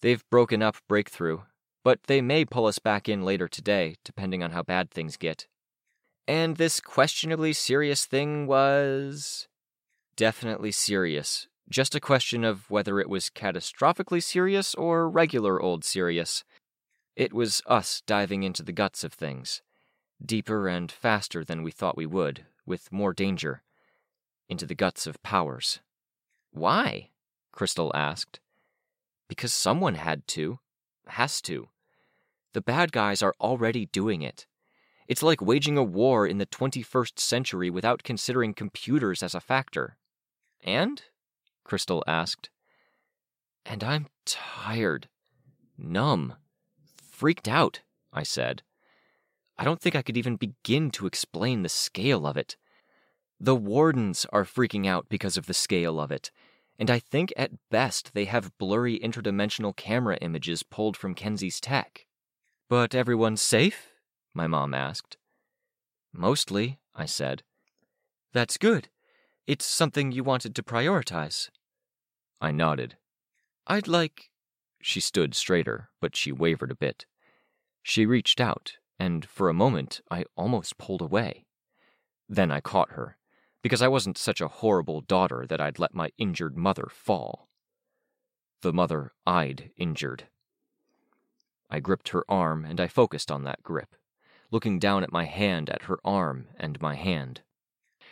They've 0.00 0.24
broken 0.30 0.62
up 0.62 0.76
Breakthrough, 0.88 1.40
but 1.84 2.04
they 2.04 2.20
may 2.20 2.44
pull 2.44 2.66
us 2.66 2.78
back 2.78 3.08
in 3.08 3.24
later 3.24 3.48
today, 3.48 3.96
depending 4.04 4.42
on 4.42 4.52
how 4.52 4.62
bad 4.62 4.90
things 4.90 5.16
get. 5.16 5.46
And 6.28 6.56
this 6.56 6.78
questionably 6.78 7.54
serious 7.54 8.04
thing 8.04 8.46
was. 8.46 9.48
definitely 10.14 10.72
serious. 10.72 11.48
Just 11.70 11.94
a 11.94 12.00
question 12.00 12.44
of 12.44 12.70
whether 12.70 13.00
it 13.00 13.08
was 13.08 13.30
catastrophically 13.30 14.22
serious 14.22 14.74
or 14.74 15.08
regular 15.08 15.62
old 15.62 15.84
serious. 15.84 16.44
It 17.16 17.32
was 17.32 17.62
us 17.66 18.02
diving 18.06 18.42
into 18.42 18.62
the 18.62 18.72
guts 18.72 19.04
of 19.04 19.12
things. 19.14 19.62
Deeper 20.24 20.68
and 20.68 20.92
faster 20.92 21.44
than 21.44 21.62
we 21.62 21.70
thought 21.70 21.96
we 21.96 22.04
would, 22.04 22.44
with 22.66 22.92
more 22.92 23.14
danger. 23.14 23.62
Into 24.48 24.66
the 24.66 24.74
guts 24.74 25.06
of 25.06 25.22
powers. 25.22 25.80
Why? 26.50 27.10
Crystal 27.52 27.92
asked. 27.94 28.40
Because 29.28 29.52
someone 29.54 29.94
had 29.94 30.26
to. 30.28 30.58
Has 31.06 31.40
to. 31.42 31.68
The 32.54 32.60
bad 32.60 32.92
guys 32.92 33.22
are 33.22 33.34
already 33.40 33.86
doing 33.86 34.20
it. 34.22 34.46
It's 35.08 35.22
like 35.22 35.40
waging 35.40 35.78
a 35.78 35.82
war 35.82 36.26
in 36.26 36.36
the 36.36 36.46
21st 36.46 37.18
century 37.18 37.70
without 37.70 38.02
considering 38.02 38.52
computers 38.52 39.22
as 39.22 39.34
a 39.34 39.40
factor. 39.40 39.96
And? 40.62 41.02
Crystal 41.64 42.04
asked. 42.06 42.50
And 43.64 43.82
I'm 43.82 44.06
tired. 44.26 45.08
Numb. 45.78 46.34
Freaked 47.10 47.48
out, 47.48 47.80
I 48.12 48.22
said. 48.22 48.62
I 49.56 49.64
don't 49.64 49.80
think 49.80 49.96
I 49.96 50.02
could 50.02 50.16
even 50.16 50.36
begin 50.36 50.90
to 50.92 51.06
explain 51.06 51.62
the 51.62 51.68
scale 51.68 52.26
of 52.26 52.36
it. 52.36 52.56
The 53.40 53.56
wardens 53.56 54.26
are 54.30 54.44
freaking 54.44 54.86
out 54.86 55.08
because 55.08 55.36
of 55.36 55.46
the 55.46 55.54
scale 55.54 56.00
of 56.00 56.10
it, 56.12 56.30
and 56.78 56.90
I 56.90 56.98
think 56.98 57.32
at 57.36 57.52
best 57.70 58.12
they 58.14 58.26
have 58.26 58.56
blurry 58.58 58.98
interdimensional 58.98 59.74
camera 59.76 60.16
images 60.20 60.62
pulled 60.62 60.96
from 60.96 61.14
Kenzie's 61.14 61.60
tech. 61.60 62.06
But 62.68 62.94
everyone's 62.94 63.42
safe? 63.42 63.88
My 64.34 64.46
mom 64.46 64.74
asked. 64.74 65.16
Mostly, 66.12 66.78
I 66.94 67.06
said. 67.06 67.42
That's 68.32 68.56
good. 68.56 68.88
It's 69.46 69.64
something 69.64 70.12
you 70.12 70.24
wanted 70.24 70.54
to 70.56 70.62
prioritize. 70.62 71.50
I 72.40 72.52
nodded. 72.52 72.96
I'd 73.66 73.88
like. 73.88 74.30
She 74.80 75.00
stood 75.00 75.34
straighter, 75.34 75.90
but 76.00 76.14
she 76.14 76.32
wavered 76.32 76.70
a 76.70 76.76
bit. 76.76 77.06
She 77.82 78.06
reached 78.06 78.40
out, 78.40 78.74
and 78.98 79.24
for 79.24 79.48
a 79.48 79.54
moment 79.54 80.00
I 80.10 80.24
almost 80.36 80.78
pulled 80.78 81.02
away. 81.02 81.46
Then 82.28 82.50
I 82.50 82.60
caught 82.60 82.92
her, 82.92 83.16
because 83.62 83.82
I 83.82 83.88
wasn't 83.88 84.18
such 84.18 84.40
a 84.40 84.48
horrible 84.48 85.00
daughter 85.00 85.46
that 85.48 85.60
I'd 85.60 85.78
let 85.78 85.94
my 85.94 86.10
injured 86.18 86.56
mother 86.56 86.88
fall. 86.90 87.48
The 88.62 88.72
mother 88.72 89.12
I'd 89.26 89.70
injured. 89.76 90.28
I 91.70 91.80
gripped 91.80 92.10
her 92.10 92.24
arm 92.28 92.64
and 92.64 92.80
I 92.80 92.88
focused 92.88 93.30
on 93.30 93.44
that 93.44 93.62
grip 93.62 93.94
looking 94.50 94.78
down 94.78 95.02
at 95.02 95.12
my 95.12 95.24
hand, 95.24 95.68
at 95.70 95.82
her 95.82 95.98
arm, 96.04 96.48
and 96.56 96.80
my 96.80 96.94
hand. 96.94 97.42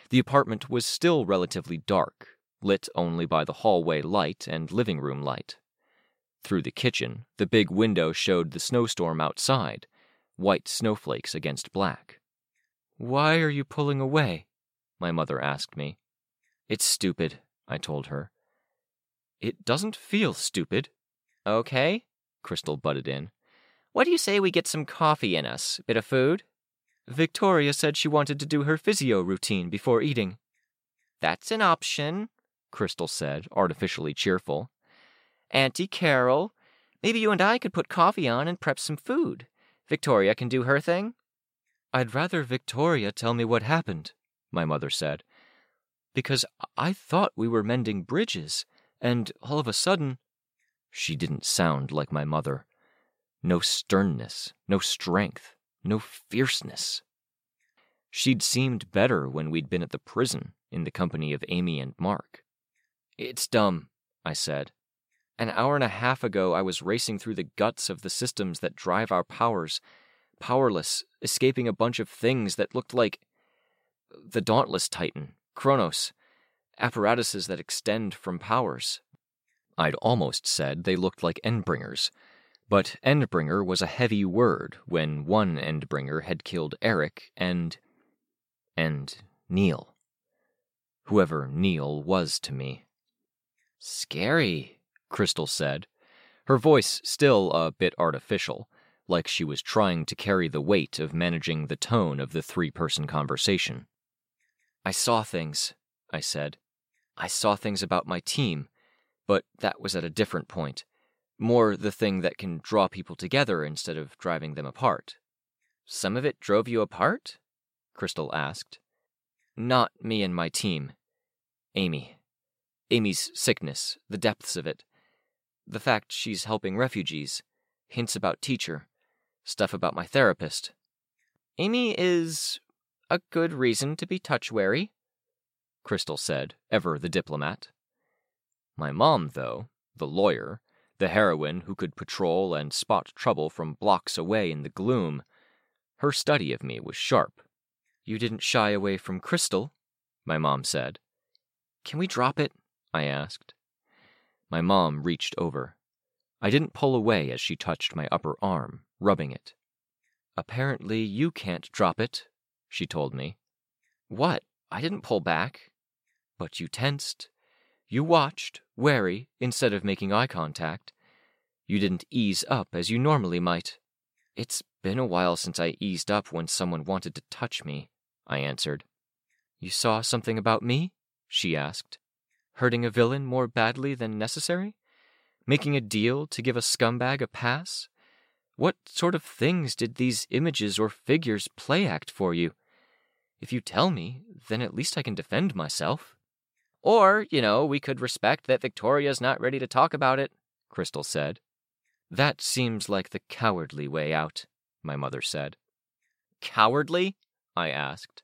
The 0.09 0.19
apartment 0.19 0.69
was 0.69 0.85
still 0.85 1.25
relatively 1.25 1.77
dark, 1.77 2.37
lit 2.61 2.87
only 2.95 3.25
by 3.25 3.43
the 3.43 3.53
hallway 3.53 4.01
light 4.01 4.47
and 4.47 4.71
living 4.71 4.99
room 4.99 5.21
light. 5.21 5.57
Through 6.43 6.61
the 6.61 6.71
kitchen, 6.71 7.25
the 7.37 7.47
big 7.47 7.69
window 7.69 8.11
showed 8.11 8.51
the 8.51 8.59
snowstorm 8.59 9.19
outside, 9.19 9.87
white 10.37 10.67
snowflakes 10.67 11.35
against 11.35 11.73
black. 11.73 12.21
Why 12.97 13.39
are 13.39 13.49
you 13.49 13.63
pulling 13.63 13.99
away? 13.99 14.45
My 14.99 15.11
mother 15.11 15.41
asked 15.41 15.75
me. 15.75 15.97
It's 16.69 16.85
stupid, 16.85 17.39
I 17.67 17.77
told 17.77 18.07
her. 18.07 18.31
It 19.41 19.65
doesn't 19.65 19.95
feel 19.95 20.33
stupid. 20.33 20.89
Okay, 21.45 22.05
Crystal 22.43 22.77
butted 22.77 23.07
in. 23.07 23.29
What 23.97 24.05
do 24.05 24.11
you 24.11 24.19
say 24.19 24.39
we 24.39 24.51
get 24.51 24.67
some 24.67 24.85
coffee 24.85 25.35
in 25.35 25.47
us? 25.47 25.81
Bit 25.87 25.97
of 25.97 26.05
food? 26.05 26.43
Victoria 27.07 27.73
said 27.73 27.97
she 27.97 28.07
wanted 28.07 28.39
to 28.39 28.45
do 28.45 28.61
her 28.61 28.77
physio 28.77 29.21
routine 29.21 29.71
before 29.71 30.03
eating. 30.03 30.37
That's 31.19 31.49
an 31.49 31.63
option, 31.63 32.29
Crystal 32.69 33.07
said, 33.07 33.47
artificially 33.51 34.13
cheerful. 34.13 34.69
Auntie 35.49 35.87
Carol, 35.87 36.53
maybe 37.01 37.19
you 37.19 37.31
and 37.31 37.41
I 37.41 37.57
could 37.57 37.73
put 37.73 37.89
coffee 37.89 38.27
on 38.27 38.47
and 38.47 38.59
prep 38.59 38.77
some 38.77 38.97
food. 38.97 39.47
Victoria 39.89 40.35
can 40.35 40.47
do 40.47 40.61
her 40.61 40.79
thing. 40.79 41.15
I'd 41.91 42.13
rather 42.13 42.43
Victoria 42.43 43.11
tell 43.11 43.33
me 43.33 43.45
what 43.45 43.63
happened, 43.63 44.11
my 44.51 44.63
mother 44.63 44.91
said, 44.91 45.23
because 46.13 46.45
I 46.77 46.93
thought 46.93 47.33
we 47.35 47.47
were 47.47 47.63
mending 47.63 48.03
bridges, 48.03 48.63
and 49.01 49.31
all 49.41 49.57
of 49.57 49.67
a 49.67 49.73
sudden. 49.73 50.19
She 50.91 51.15
didn't 51.15 51.47
sound 51.47 51.91
like 51.91 52.11
my 52.11 52.25
mother. 52.25 52.66
No 53.43 53.59
sternness, 53.59 54.53
no 54.67 54.79
strength, 54.79 55.55
no 55.83 55.99
fierceness. 55.99 57.01
She'd 58.09 58.41
seemed 58.41 58.91
better 58.91 59.29
when 59.29 59.51
we'd 59.51 59.69
been 59.69 59.83
at 59.83 59.91
the 59.91 59.99
prison 59.99 60.53
in 60.71 60.83
the 60.83 60.91
company 60.91 61.33
of 61.33 61.43
Amy 61.49 61.79
and 61.79 61.93
Mark. 61.99 62.43
It's 63.17 63.47
dumb, 63.47 63.89
I 64.25 64.33
said. 64.33 64.71
An 65.39 65.51
hour 65.51 65.75
and 65.75 65.83
a 65.83 65.87
half 65.87 66.23
ago, 66.23 66.53
I 66.53 66.61
was 66.61 66.81
racing 66.81 67.19
through 67.19 67.35
the 67.35 67.49
guts 67.55 67.89
of 67.89 68.01
the 68.01 68.09
systems 68.09 68.59
that 68.61 68.75
drive 68.75 69.11
our 69.11 69.23
powers, 69.23 69.79
powerless, 70.39 71.03
escaping 71.21 71.67
a 71.67 71.73
bunch 71.73 71.99
of 71.99 72.09
things 72.09 72.55
that 72.55 72.73
looked 72.73 72.93
like 72.93 73.19
the 74.11 74.41
Dauntless 74.41 74.89
Titan, 74.89 75.33
Kronos, 75.53 76.11
apparatuses 76.79 77.47
that 77.47 77.59
extend 77.59 78.13
from 78.15 78.39
powers. 78.39 79.01
I'd 79.77 79.95
almost 79.95 80.47
said 80.47 80.83
they 80.83 80.95
looked 80.95 81.21
like 81.21 81.39
Endbringers, 81.43 82.09
but 82.69 82.97
Endbringer 83.05 83.65
was 83.65 83.81
a 83.81 83.87
heavy 83.87 84.25
word 84.25 84.77
when 84.85 85.25
one 85.25 85.57
Endbringer 85.57 86.23
had 86.23 86.43
killed 86.43 86.75
Eric 86.81 87.31
and. 87.37 87.77
and 88.75 89.15
Neil. 89.49 89.95
Whoever 91.05 91.47
Neil 91.47 92.03
was 92.03 92.39
to 92.41 92.53
me. 92.53 92.85
Scary, 93.79 94.81
Crystal 95.09 95.47
said, 95.47 95.87
her 96.47 96.57
voice 96.57 97.01
still 97.03 97.51
a 97.51 97.71
bit 97.71 97.93
artificial, 97.97 98.69
like 99.07 99.27
she 99.27 99.43
was 99.43 99.61
trying 99.61 100.05
to 100.05 100.15
carry 100.15 100.47
the 100.47 100.61
weight 100.61 100.97
of 100.97 101.13
managing 101.13 101.67
the 101.67 101.75
tone 101.75 102.19
of 102.19 102.31
the 102.31 102.41
three 102.41 102.71
person 102.71 103.05
conversation. 103.05 103.85
I 104.85 104.91
saw 104.91 105.23
things, 105.23 105.73
I 106.11 106.21
said. 106.21 106.57
I 107.17 107.27
saw 107.27 107.55
things 107.55 107.83
about 107.83 108.07
my 108.07 108.21
team, 108.21 108.69
but 109.27 109.43
that 109.59 109.81
was 109.81 109.95
at 109.95 110.05
a 110.05 110.09
different 110.09 110.47
point. 110.47 110.85
More 111.39 111.77
the 111.77 111.91
thing 111.91 112.21
that 112.21 112.37
can 112.37 112.59
draw 112.63 112.87
people 112.87 113.15
together 113.15 113.63
instead 113.63 113.97
of 113.97 114.17
driving 114.17 114.55
them 114.55 114.65
apart. 114.65 115.15
Some 115.85 116.17
of 116.17 116.25
it 116.25 116.39
drove 116.39 116.67
you 116.67 116.81
apart? 116.81 117.37
Crystal 117.93 118.33
asked. 118.33 118.79
Not 119.55 119.91
me 120.01 120.23
and 120.23 120.35
my 120.35 120.49
team. 120.49 120.93
Amy. 121.75 122.17
Amy's 122.89 123.31
sickness, 123.33 123.97
the 124.09 124.17
depths 124.17 124.55
of 124.55 124.65
it, 124.65 124.83
the 125.67 125.79
fact 125.79 126.11
she's 126.11 126.45
helping 126.45 126.77
refugees, 126.77 127.43
hints 127.87 128.15
about 128.15 128.41
teacher, 128.41 128.87
stuff 129.43 129.73
about 129.73 129.93
my 129.93 130.05
therapist. 130.05 130.71
Amy 131.57 131.93
is 131.97 132.59
a 133.09 133.19
good 133.29 133.51
reason 133.53 133.95
to 133.97 134.07
be 134.07 134.19
touch 134.19 134.51
wary, 134.51 134.91
Crystal 135.83 136.17
said, 136.17 136.55
ever 136.69 136.97
the 136.99 137.09
diplomat. 137.09 137.69
My 138.77 138.91
mom, 138.91 139.31
though, 139.33 139.69
the 139.95 140.07
lawyer, 140.07 140.61
the 140.99 141.07
heroine 141.07 141.61
who 141.61 141.75
could 141.75 141.95
patrol 141.95 142.53
and 142.53 142.73
spot 142.73 143.11
trouble 143.15 143.49
from 143.49 143.75
blocks 143.75 144.17
away 144.17 144.51
in 144.51 144.63
the 144.63 144.69
gloom, 144.69 145.23
her 145.97 146.11
study 146.11 146.53
of 146.53 146.63
me 146.63 146.79
was 146.79 146.95
sharp. 146.95 147.41
You 148.05 148.17
didn't 148.19 148.43
shy 148.43 148.71
away 148.71 148.97
from 148.97 149.19
Crystal, 149.19 149.73
my 150.25 150.37
mom 150.37 150.63
said. 150.63 150.99
Can 151.83 151.99
we 151.99 152.07
drop 152.07 152.39
it? 152.39 152.51
I 152.93 153.03
asked. 153.03 153.53
My 154.49 154.61
mom 154.61 155.03
reached 155.03 155.35
over. 155.37 155.75
I 156.41 156.49
didn't 156.49 156.73
pull 156.73 156.95
away 156.95 157.31
as 157.31 157.41
she 157.41 157.55
touched 157.55 157.95
my 157.95 158.07
upper 158.11 158.35
arm, 158.41 158.81
rubbing 158.99 159.31
it. 159.31 159.53
Apparently, 160.37 161.01
you 161.01 161.31
can't 161.31 161.71
drop 161.71 161.99
it, 161.99 162.27
she 162.69 162.85
told 162.85 163.13
me. 163.13 163.37
What? 164.07 164.43
I 164.71 164.81
didn't 164.81 165.01
pull 165.01 165.19
back. 165.19 165.71
But 166.37 166.59
you 166.59 166.67
tensed. 166.67 167.29
You 167.89 168.03
watched, 168.03 168.61
wary, 168.75 169.29
instead 169.39 169.71
of 169.71 169.85
making 169.85 170.11
eye 170.11 170.27
contact. 170.27 170.91
You 171.67 171.79
didn't 171.79 172.03
ease 172.11 172.43
up 172.49 172.69
as 172.73 172.89
you 172.89 172.99
normally 172.99 173.39
might. 173.39 173.77
It's 174.35 174.61
been 174.83 174.99
a 174.99 175.05
while 175.05 175.35
since 175.37 175.59
I 175.59 175.77
eased 175.79 176.11
up 176.11 176.31
when 176.31 176.47
someone 176.47 176.83
wanted 176.83 177.15
to 177.15 177.23
touch 177.31 177.63
me, 177.63 177.89
I 178.25 178.39
answered. 178.39 178.83
You 179.59 179.69
saw 179.69 180.01
something 180.01 180.37
about 180.37 180.61
me? 180.61 180.91
she 181.29 181.55
asked. 181.55 181.97
Hurting 182.53 182.83
a 182.83 182.89
villain 182.89 183.25
more 183.25 183.47
badly 183.47 183.95
than 183.95 184.17
necessary? 184.17 184.75
Making 185.45 185.77
a 185.77 185.81
deal 185.81 186.27
to 186.27 186.41
give 186.41 186.57
a 186.57 186.61
scumbag 186.61 187.21
a 187.21 187.27
pass? 187.27 187.87
What 188.57 188.75
sort 188.85 189.15
of 189.15 189.23
things 189.23 189.75
did 189.75 189.95
these 189.95 190.27
images 190.29 190.77
or 190.77 190.89
figures 190.89 191.47
play 191.55 191.87
act 191.87 192.11
for 192.11 192.33
you? 192.33 192.51
If 193.39 193.53
you 193.53 193.61
tell 193.61 193.91
me, 193.91 194.23
then 194.49 194.61
at 194.61 194.73
least 194.73 194.97
I 194.97 195.03
can 195.03 195.15
defend 195.15 195.55
myself. 195.55 196.16
Or, 196.81 197.25
you 197.31 197.41
know, 197.41 197.65
we 197.65 197.79
could 197.79 198.01
respect 198.01 198.47
that 198.47 198.61
Victoria's 198.61 199.19
not 199.19 199.41
ready 199.41 199.59
to 199.59 199.67
talk 199.67 199.93
about 199.93 200.19
it, 200.19 200.31
Crystal 200.69 201.03
said. 201.03 201.39
That 202.09 202.41
seems 202.41 202.87
like 202.87 203.09
the 203.09 203.21
cowardly 203.29 203.87
way 203.87 204.13
out, 204.13 204.45
my 204.83 204.95
mother 204.95 205.21
said. 205.21 205.57
Cowardly? 206.41 207.15
I 207.55 207.69
asked. 207.69 208.23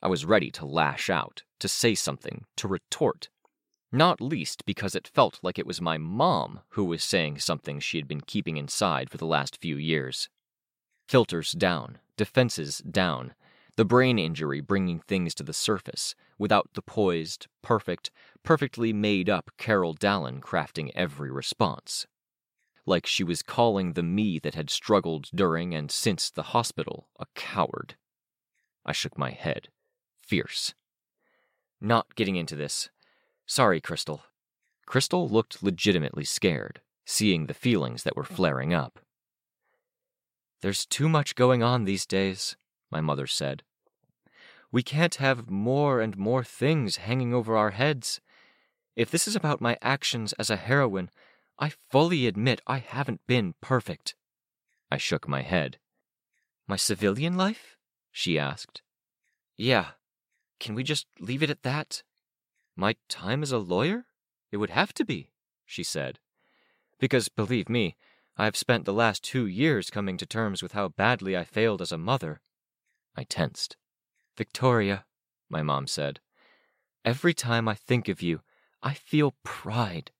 I 0.00 0.08
was 0.08 0.24
ready 0.24 0.50
to 0.52 0.64
lash 0.64 1.10
out, 1.10 1.42
to 1.58 1.68
say 1.68 1.94
something, 1.94 2.44
to 2.56 2.68
retort. 2.68 3.28
Not 3.90 4.20
least 4.20 4.64
because 4.64 4.94
it 4.94 5.10
felt 5.12 5.40
like 5.42 5.58
it 5.58 5.66
was 5.66 5.80
my 5.80 5.98
mom 5.98 6.60
who 6.70 6.84
was 6.84 7.02
saying 7.02 7.40
something 7.40 7.80
she 7.80 7.96
had 7.96 8.06
been 8.06 8.20
keeping 8.20 8.56
inside 8.56 9.10
for 9.10 9.16
the 9.16 9.26
last 9.26 9.60
few 9.60 9.76
years. 9.76 10.28
Filters 11.08 11.52
down, 11.52 11.98
defenses 12.16 12.78
down, 12.78 13.34
the 13.78 13.84
brain 13.84 14.18
injury 14.18 14.60
bringing 14.60 14.98
things 14.98 15.32
to 15.36 15.44
the 15.44 15.52
surface, 15.52 16.16
without 16.36 16.68
the 16.74 16.82
poised, 16.82 17.46
perfect, 17.62 18.10
perfectly 18.42 18.92
made 18.92 19.30
up 19.30 19.52
Carol 19.56 19.94
Dallon 19.94 20.40
crafting 20.40 20.90
every 20.96 21.30
response. 21.30 22.04
Like 22.86 23.06
she 23.06 23.22
was 23.22 23.40
calling 23.40 23.92
the 23.92 24.02
me 24.02 24.40
that 24.40 24.56
had 24.56 24.68
struggled 24.68 25.28
during 25.32 25.76
and 25.76 25.92
since 25.92 26.28
the 26.28 26.42
hospital 26.42 27.08
a 27.20 27.26
coward. 27.36 27.94
I 28.84 28.90
shook 28.90 29.16
my 29.16 29.30
head, 29.30 29.68
fierce. 30.20 30.74
Not 31.80 32.16
getting 32.16 32.34
into 32.34 32.56
this. 32.56 32.90
Sorry, 33.46 33.80
Crystal. 33.80 34.24
Crystal 34.86 35.28
looked 35.28 35.62
legitimately 35.62 36.24
scared, 36.24 36.80
seeing 37.06 37.46
the 37.46 37.54
feelings 37.54 38.02
that 38.02 38.16
were 38.16 38.24
flaring 38.24 38.74
up. 38.74 38.98
There's 40.62 40.84
too 40.84 41.08
much 41.08 41.36
going 41.36 41.62
on 41.62 41.84
these 41.84 42.06
days, 42.06 42.56
my 42.90 43.00
mother 43.00 43.28
said. 43.28 43.62
We 44.70 44.82
can't 44.82 45.14
have 45.16 45.50
more 45.50 46.00
and 46.00 46.16
more 46.16 46.44
things 46.44 46.96
hanging 46.96 47.32
over 47.32 47.56
our 47.56 47.70
heads. 47.70 48.20
If 48.96 49.10
this 49.10 49.26
is 49.26 49.34
about 49.34 49.60
my 49.60 49.78
actions 49.80 50.32
as 50.34 50.50
a 50.50 50.56
heroine, 50.56 51.10
I 51.58 51.72
fully 51.90 52.26
admit 52.26 52.60
I 52.66 52.78
haven't 52.78 53.26
been 53.26 53.54
perfect. 53.60 54.14
I 54.90 54.96
shook 54.98 55.26
my 55.26 55.42
head. 55.42 55.78
My 56.66 56.76
civilian 56.76 57.36
life? 57.36 57.76
she 58.12 58.38
asked. 58.38 58.82
Yeah, 59.56 59.92
can 60.60 60.74
we 60.74 60.82
just 60.82 61.06
leave 61.18 61.42
it 61.42 61.50
at 61.50 61.62
that? 61.62 62.02
My 62.76 62.96
time 63.08 63.42
as 63.42 63.52
a 63.52 63.58
lawyer? 63.58 64.06
It 64.52 64.58
would 64.58 64.70
have 64.70 64.92
to 64.94 65.04
be, 65.04 65.30
she 65.64 65.82
said. 65.82 66.18
Because, 67.00 67.28
believe 67.28 67.68
me, 67.68 67.96
I 68.36 68.44
have 68.44 68.56
spent 68.56 68.84
the 68.84 68.92
last 68.92 69.24
two 69.24 69.46
years 69.46 69.90
coming 69.90 70.16
to 70.18 70.26
terms 70.26 70.62
with 70.62 70.72
how 70.72 70.88
badly 70.88 71.36
I 71.36 71.44
failed 71.44 71.82
as 71.82 71.90
a 71.90 71.98
mother. 71.98 72.40
I 73.16 73.24
tensed. 73.24 73.76
Victoria, 74.38 75.04
my 75.50 75.62
mom 75.62 75.88
said, 75.88 76.20
every 77.04 77.34
time 77.34 77.66
I 77.66 77.74
think 77.74 78.08
of 78.08 78.22
you, 78.22 78.40
I 78.80 78.94
feel 78.94 79.34
pride. 79.42 80.12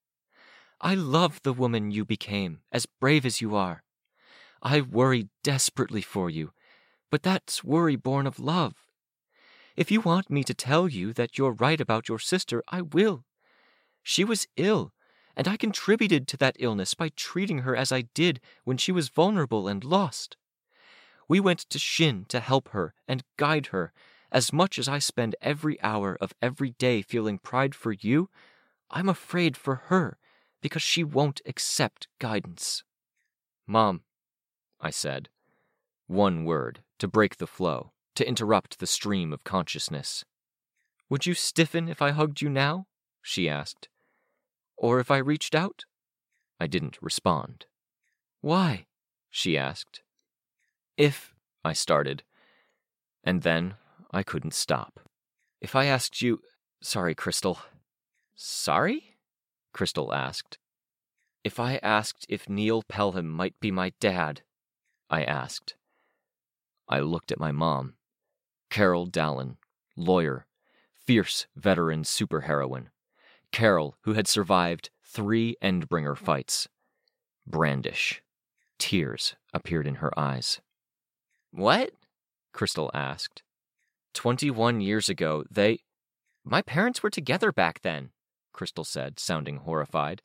I 0.81 0.97
love 0.97 1.41
the 1.45 1.53
woman 1.53 1.93
you 1.93 2.05
became, 2.05 2.59
as 2.73 2.85
brave 2.85 3.25
as 3.25 3.41
you 3.41 3.55
are. 3.55 3.85
I 4.61 4.81
worry 4.81 5.29
desperately 5.45 6.03
for 6.03 6.29
you, 6.29 6.51
but 7.13 7.23
that's 7.23 7.63
worry 7.63 7.95
born 7.95 8.27
of 8.27 8.41
love. 8.41 8.75
If 9.77 9.93
you 9.93 10.01
want 10.01 10.31
me 10.31 10.43
to 10.43 10.55
tell 10.55 10.89
you 10.89 11.13
that 11.13 11.39
you're 11.39 11.53
right 11.53 11.81
about 11.81 12.09
your 12.09 12.19
sister, 12.19 12.65
I 12.67 12.81
will. 12.83 13.25
She 14.03 14.25
was 14.25 14.49
ill, 14.57 14.93
and 15.37 15.47
I 15.47 15.57
contributed 15.57 16.27
to 16.27 16.37
that 16.39 16.57
illness 16.59 16.95
by 16.95 17.11
treating 17.11 17.59
her 17.59 17.77
as 17.77 17.93
I 17.93 18.03
did 18.15 18.41
when 18.65 18.79
she 18.79 18.91
was 18.91 19.11
vulnerable 19.11 19.69
and 19.69 19.85
lost. 19.85 20.37
We 21.29 21.41
went 21.41 21.61
to 21.71 21.79
Shin 21.79 22.25
to 22.31 22.41
help 22.41 22.71
her 22.71 22.95
and 23.07 23.23
guide 23.37 23.67
her. 23.67 23.93
As 24.31 24.53
much 24.53 24.79
as 24.79 24.89
I 24.89 24.99
spend 24.99 25.37
every 25.41 25.81
hour 25.83 26.17
of 26.21 26.35
every 26.43 26.71
day 26.71 27.03
feeling 27.03 27.39
pride 27.39 27.75
for 27.75 27.93
you, 27.93 28.29
I'm 28.91 29.09
afraid 29.09 29.57
for 29.57 29.77
her 29.87 30.19
because 30.61 30.83
she 30.83 31.03
won't 31.03 31.41
accept 31.47 32.09
guidance. 32.19 32.85
Mom, 33.67 34.03
I 34.81 34.91
said. 34.91 35.29
One 36.07 36.45
word, 36.45 36.83
to 36.99 37.09
break 37.09 37.37
the 37.37 37.47
flow, 37.47 37.93
to 38.15 38.27
interrupt 38.27 38.79
the 38.79 38.87
stream 38.87 39.33
of 39.33 39.45
consciousness. 39.45 40.25
Would 41.11 41.27
you 41.27 41.35
stiffen 41.35 41.89
if 41.89 42.03
I 42.03 42.11
hugged 42.11 42.43
you 42.43 42.49
now? 42.49 42.87
she 43.23 43.49
asked. 43.49 43.89
Or 44.77 45.01
if 45.01 45.11
I 45.11 45.19
reached 45.19 45.55
out? 45.55 45.85
I 46.61 46.67
didn't 46.67 46.99
respond. 47.01 47.67
Why? 48.41 48.87
she 49.31 49.57
asked. 49.57 50.03
If, 50.97 51.35
I 51.65 51.73
started. 51.73 52.23
And 53.23 53.43
then 53.43 53.75
I 54.11 54.23
couldn't 54.23 54.55
stop. 54.55 55.01
If 55.61 55.75
I 55.75 55.87
asked 55.87 56.23
you. 56.23 56.41
Sorry, 56.81 57.15
Crystal. 57.15 57.59
Sorry? 58.35 59.17
Crystal 59.73 60.15
asked. 60.15 60.59
If 61.45 61.59
I 61.59 61.77
asked 61.83 62.27
if 62.29 62.49
Neil 62.49 62.83
Pelham 62.83 63.29
might 63.29 63.59
be 63.61 63.71
my 63.71 63.93
dad, 64.01 64.43
I 65.11 65.25
asked. 65.25 65.75
I 66.89 67.01
looked 67.01 67.33
at 67.33 67.41
my 67.41 67.53
mom. 67.53 67.95
Carol 68.71 69.07
Dallon, 69.07 69.57
lawyer, 69.97 70.47
fierce 70.95 71.47
veteran 71.57 72.03
superheroine. 72.03 72.89
Carol, 73.51 73.97
who 74.03 74.15
had 74.15 74.29
survived 74.29 74.91
three 75.03 75.57
Endbringer 75.63 76.17
fights. 76.17 76.69
Brandish. 77.47 78.23
Tears 78.79 79.35
appeared 79.55 79.87
in 79.87 79.97
her 79.97 80.17
eyes. 80.19 80.61
What? 81.51 81.93
Crystal 82.53 82.91
asked. 82.93 83.43
Twenty 84.15 84.51
one 84.51 84.81
years 84.81 85.09
ago, 85.09 85.45
they. 85.51 85.81
My 86.45 86.63
parents 86.63 87.03
were 87.03 87.11
together 87.11 87.53
back 87.53 87.83
then, 87.83 88.11
Crystal 88.53 88.85
said, 88.85 89.21
sounding 89.21 89.59
horrified. 89.59 90.23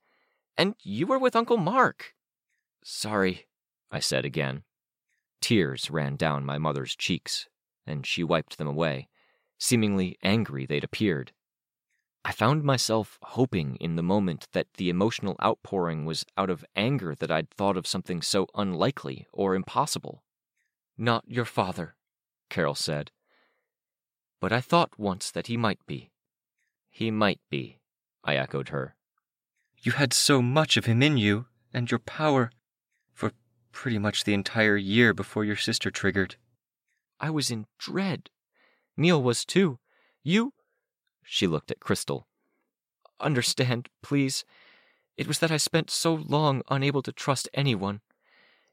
And 0.57 0.75
you 0.81 1.07
were 1.07 1.19
with 1.19 1.35
Uncle 1.35 1.57
Mark. 1.57 2.13
Sorry, 2.83 3.47
I 3.91 3.99
said 3.99 4.25
again. 4.25 4.63
Tears 5.41 5.91
ran 5.91 6.15
down 6.15 6.45
my 6.45 6.57
mother's 6.57 6.95
cheeks, 6.95 7.47
and 7.85 8.05
she 8.05 8.23
wiped 8.23 8.57
them 8.57 8.67
away, 8.67 9.09
seemingly 9.57 10.17
angry 10.23 10.65
they'd 10.65 10.83
appeared. 10.83 11.33
I 12.25 12.31
found 12.31 12.63
myself 12.63 13.19
hoping 13.21 13.75
in 13.81 13.97
the 13.97 14.03
moment 14.03 14.47
that 14.53 14.67
the 14.75 14.89
emotional 14.89 15.35
outpouring 15.43 16.05
was 16.05 16.25
out 16.37 16.49
of 16.49 16.63
anger 16.75 17.15
that 17.15 17.31
I'd 17.31 17.49
thought 17.49 17.75
of 17.75 17.85
something 17.85 18.21
so 18.21 18.47
unlikely 18.55 19.27
or 19.33 19.55
impossible. 19.55 20.23
Not 20.97 21.25
your 21.27 21.45
father, 21.45 21.95
Carol 22.49 22.75
said. 22.75 23.11
But 24.43 24.51
I 24.51 24.59
thought 24.59 24.99
once 24.99 25.31
that 25.31 25.47
he 25.47 25.55
might 25.55 25.79
be. 25.87 26.11
He 26.89 27.11
might 27.11 27.39
be, 27.49 27.79
I 28.25 28.35
echoed 28.35 28.67
her. 28.75 28.97
You 29.81 29.93
had 29.93 30.11
so 30.11 30.41
much 30.41 30.75
of 30.75 30.83
him 30.83 31.01
in 31.01 31.15
you, 31.15 31.45
and 31.73 31.89
your 31.89 32.01
power, 32.01 32.51
for 33.13 33.31
pretty 33.71 33.97
much 33.99 34.25
the 34.25 34.33
entire 34.33 34.75
year 34.75 35.13
before 35.13 35.45
your 35.45 35.55
sister 35.55 35.89
triggered. 35.89 36.35
I 37.21 37.29
was 37.29 37.51
in 37.51 37.67
dread. 37.79 38.31
Neil 38.97 39.23
was 39.23 39.45
too. 39.45 39.79
You. 40.23 40.51
She 41.23 41.47
looked 41.47 41.71
at 41.71 41.79
Crystal. 41.79 42.27
Understand, 43.21 43.87
please. 44.01 44.43
It 45.15 45.25
was 45.25 45.39
that 45.39 45.51
I 45.51 45.57
spent 45.57 45.89
so 45.89 46.15
long 46.15 46.63
unable 46.69 47.03
to 47.03 47.13
trust 47.13 47.47
anyone. 47.53 48.01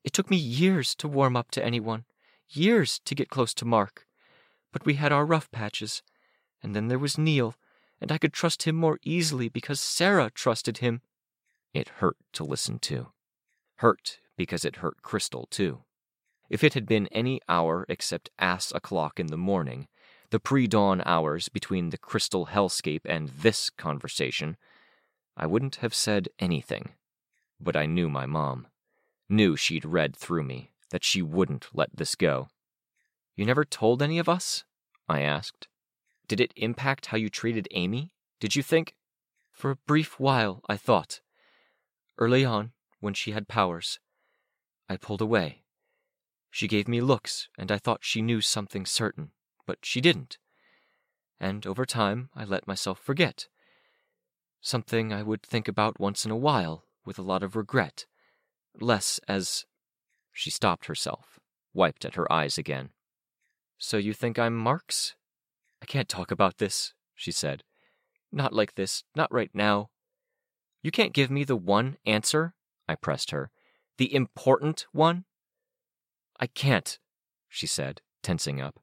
It 0.03 0.13
took 0.13 0.33
me 0.33 0.37
years 0.37 0.97
to 0.97 1.07
warm 1.07 1.37
up 1.37 1.53
to 1.53 1.65
anyone, 1.65 2.07
years 2.49 3.01
to 3.05 3.15
get 3.15 3.31
close 3.31 3.55
to 3.55 3.65
Mark. 3.65 4.09
But 4.73 4.85
we 4.85 4.95
had 4.95 5.13
our 5.13 5.27
rough 5.27 5.51
patches. 5.51 6.03
And 6.63 6.75
then 6.75 6.89
there 6.89 6.99
was 6.99 7.19
Neil, 7.19 7.55
and 8.01 8.13
I 8.13 8.19
could 8.19 8.33
trust 8.33 8.65
him 8.65 8.77
more 8.77 8.99
easily 9.03 9.49
because 9.49 9.81
Sarah 9.81 10.31
trusted 10.31 10.79
him. 10.79 11.03
It 11.73 11.89
hurt 12.01 12.17
to 12.35 12.45
listen 12.45 12.79
to. 12.81 13.13
Hurt 13.77 14.19
because 14.37 14.65
it 14.65 14.77
hurt 14.77 15.03
Crystal, 15.03 15.47
too. 15.51 15.83
If 16.49 16.65
it 16.65 16.75
had 16.75 16.87
been 16.87 17.07
any 17.09 17.41
hour 17.49 17.87
except 17.89 18.31
ass 18.39 18.73
o'clock 18.73 19.21
in 19.21 19.29
the 19.29 19.37
morning, 19.37 19.87
the 20.31 20.41
pre 20.41 20.67
dawn 20.67 21.03
hours 21.05 21.49
between 21.49 21.91
the 21.91 21.99
crystal 21.99 22.47
hellscape 22.47 23.03
and 23.05 23.29
this 23.29 23.71
conversation, 23.71 24.57
I 25.37 25.47
wouldn't 25.47 25.77
have 25.77 25.95
said 25.95 26.29
anything. 26.39 26.91
But 27.61 27.77
I 27.77 27.87
knew 27.87 28.09
my 28.09 28.27
mom. 28.27 28.67
Knew 29.29 29.57
she'd 29.57 29.85
read 29.85 30.17
through 30.17 30.43
me, 30.45 30.73
that 30.91 31.05
she 31.05 31.23
wouldn't 31.23 31.69
let 31.73 31.97
this 31.97 32.15
go. 32.15 32.49
You 33.41 33.47
never 33.47 33.65
told 33.65 34.03
any 34.03 34.19
of 34.19 34.29
us? 34.29 34.65
I 35.09 35.23
asked. 35.23 35.67
Did 36.29 36.41
it 36.43 36.53
impact 36.57 37.07
how 37.07 37.17
you 37.17 37.31
treated 37.31 37.69
Amy? 37.71 38.13
Did 38.39 38.55
you 38.55 38.63
think? 38.63 38.95
For 39.51 39.71
a 39.71 39.77
brief 39.77 40.21
while, 40.21 40.61
I 40.69 40.77
thought. 40.77 41.23
Early 42.19 42.45
on, 42.45 42.73
when 43.01 43.15
she 43.15 43.31
had 43.31 43.49
powers, 43.49 43.99
I 44.91 44.99
pulled 44.99 45.23
away. 45.23 45.63
She 46.51 46.69
gave 46.69 46.87
me 46.87 47.01
looks, 47.01 47.49
and 47.57 47.73
I 47.73 47.79
thought 47.79 48.05
she 48.05 48.21
knew 48.21 48.43
something 48.43 48.85
certain, 48.85 49.31
but 49.65 49.79
she 49.87 50.03
didn't. 50.03 50.37
And 51.41 51.67
over 51.67 51.87
time, 51.87 52.29
I 52.37 52.45
let 52.45 52.67
myself 52.69 53.01
forget. 53.01 53.49
Something 54.61 55.15
I 55.15 55.23
would 55.23 55.43
think 55.43 55.67
about 55.67 55.99
once 55.99 56.27
in 56.27 56.31
a 56.31 56.37
while, 56.37 56.85
with 57.07 57.19
a 57.19 57.23
lot 57.23 57.43
of 57.43 57.57
regret. 57.57 58.05
Less 58.79 59.19
as. 59.27 59.65
She 60.31 60.51
stopped 60.51 60.85
herself, 60.85 61.41
wiped 61.73 62.05
at 62.05 62.17
her 62.17 62.31
eyes 62.31 62.59
again. 62.59 62.91
So 63.83 63.97
you 63.97 64.13
think 64.13 64.39
I'm 64.39 64.55
Mark's? 64.57 65.17
I 65.83 65.87
can't 65.87 66.09
talk 66.09 66.31
about 66.31 66.59
this, 66.59 66.93
she 67.15 67.33
said. 67.33 67.65
Not 68.31 68.53
like 68.53 68.75
this, 68.75 69.05
not 69.17 69.33
right 69.33 69.51
now. 69.55 69.89
You 70.83 70.91
can't 70.91 71.15
give 71.15 71.31
me 71.31 71.45
the 71.45 71.57
one 71.57 71.97
answer, 72.05 72.53
I 72.87 72.95
pressed 72.95 73.31
her. 73.31 73.51
The 73.97 74.15
important 74.15 74.87
one? 74.93 75.25
I 76.39 76.47
can't, 76.47 76.99
she 77.49 77.67
said, 77.67 78.03
tensing 78.23 78.61
up. 78.61 78.81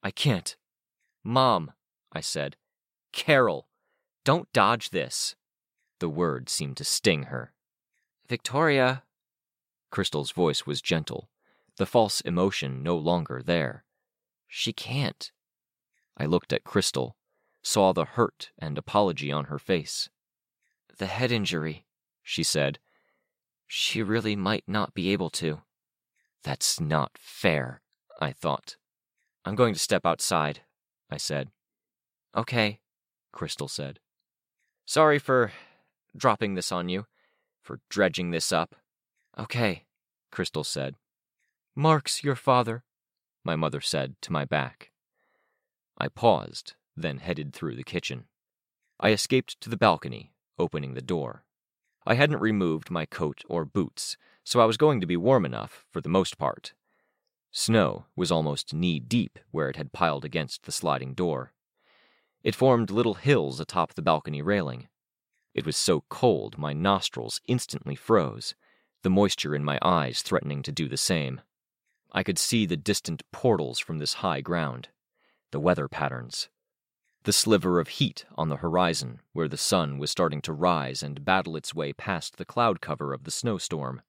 I 0.00 0.12
can't. 0.12 0.56
Mom, 1.24 1.72
I 2.12 2.20
said. 2.20 2.56
Carol, 3.12 3.66
don't 4.24 4.52
dodge 4.52 4.90
this. 4.90 5.34
The 5.98 6.08
word 6.08 6.48
seemed 6.48 6.76
to 6.76 6.84
sting 6.84 7.24
her. 7.24 7.52
Victoria. 8.28 9.02
Crystal's 9.90 10.30
voice 10.30 10.66
was 10.66 10.80
gentle, 10.80 11.28
the 11.78 11.84
false 11.84 12.20
emotion 12.20 12.84
no 12.84 12.96
longer 12.96 13.42
there. 13.44 13.84
She 14.52 14.72
can't. 14.72 15.30
I 16.16 16.26
looked 16.26 16.52
at 16.52 16.64
Crystal, 16.64 17.16
saw 17.62 17.92
the 17.92 18.04
hurt 18.04 18.50
and 18.58 18.76
apology 18.76 19.30
on 19.30 19.44
her 19.44 19.60
face. 19.60 20.10
The 20.98 21.06
head 21.06 21.30
injury, 21.30 21.86
she 22.22 22.42
said. 22.42 22.80
She 23.68 24.02
really 24.02 24.34
might 24.34 24.64
not 24.66 24.92
be 24.92 25.12
able 25.12 25.30
to. 25.30 25.62
That's 26.42 26.80
not 26.80 27.12
fair, 27.16 27.80
I 28.20 28.32
thought. 28.32 28.76
I'm 29.44 29.54
going 29.54 29.72
to 29.72 29.80
step 29.80 30.04
outside, 30.04 30.62
I 31.08 31.16
said. 31.16 31.50
Okay, 32.36 32.80
Crystal 33.32 33.68
said. 33.68 34.00
Sorry 34.84 35.20
for 35.20 35.52
dropping 36.16 36.54
this 36.54 36.72
on 36.72 36.88
you, 36.88 37.06
for 37.62 37.80
dredging 37.88 38.32
this 38.32 38.50
up. 38.50 38.74
Okay, 39.38 39.84
Crystal 40.32 40.64
said. 40.64 40.96
Mark's 41.76 42.24
your 42.24 42.34
father, 42.34 42.82
my 43.44 43.56
mother 43.56 43.80
said 43.80 44.16
to 44.22 44.32
my 44.32 44.44
back. 44.44 44.90
I 45.98 46.08
paused, 46.08 46.74
then 46.96 47.18
headed 47.18 47.52
through 47.52 47.76
the 47.76 47.84
kitchen. 47.84 48.24
I 48.98 49.10
escaped 49.10 49.60
to 49.60 49.70
the 49.70 49.76
balcony 49.76 50.32
opening 50.58 50.94
the 50.94 51.02
door. 51.02 51.44
I 52.06 52.14
hadn't 52.14 52.40
removed 52.40 52.90
my 52.90 53.06
coat 53.06 53.42
or 53.48 53.64
boots, 53.64 54.16
so 54.44 54.60
I 54.60 54.66
was 54.66 54.76
going 54.76 55.00
to 55.00 55.06
be 55.06 55.16
warm 55.16 55.44
enough, 55.44 55.84
for 55.90 56.00
the 56.00 56.08
most 56.08 56.38
part. 56.38 56.74
Snow 57.50 58.06
was 58.14 58.30
almost 58.30 58.74
knee 58.74 59.00
deep 59.00 59.38
where 59.50 59.68
it 59.68 59.76
had 59.76 59.92
piled 59.92 60.24
against 60.24 60.62
the 60.62 60.72
sliding 60.72 61.14
door. 61.14 61.52
It 62.42 62.54
formed 62.54 62.90
little 62.90 63.14
hills 63.14 63.58
atop 63.58 63.94
the 63.94 64.02
balcony 64.02 64.40
railing. 64.40 64.88
It 65.52 65.66
was 65.66 65.76
so 65.76 66.04
cold 66.08 66.58
my 66.58 66.72
nostrils 66.72 67.40
instantly 67.46 67.96
froze, 67.96 68.54
the 69.02 69.10
moisture 69.10 69.54
in 69.54 69.64
my 69.64 69.78
eyes 69.82 70.22
threatening 70.22 70.62
to 70.62 70.72
do 70.72 70.88
the 70.88 70.96
same. 70.96 71.40
I 72.12 72.22
could 72.22 72.38
see 72.38 72.66
the 72.66 72.76
distant 72.76 73.22
portals 73.32 73.78
from 73.78 73.98
this 73.98 74.14
high 74.14 74.40
ground, 74.40 74.88
the 75.50 75.60
weather 75.60 75.88
patterns, 75.88 76.48
the 77.24 77.32
sliver 77.32 77.78
of 77.78 77.88
heat 77.88 78.24
on 78.36 78.48
the 78.48 78.56
horizon 78.56 79.20
where 79.32 79.48
the 79.48 79.56
sun 79.56 79.98
was 79.98 80.10
starting 80.10 80.40
to 80.42 80.52
rise 80.52 81.02
and 81.02 81.24
battle 81.24 81.56
its 81.56 81.74
way 81.74 81.92
past 81.92 82.36
the 82.36 82.44
cloud 82.44 82.80
cover 82.80 83.12
of 83.12 83.24
the 83.24 83.30
snowstorm. 83.30 84.02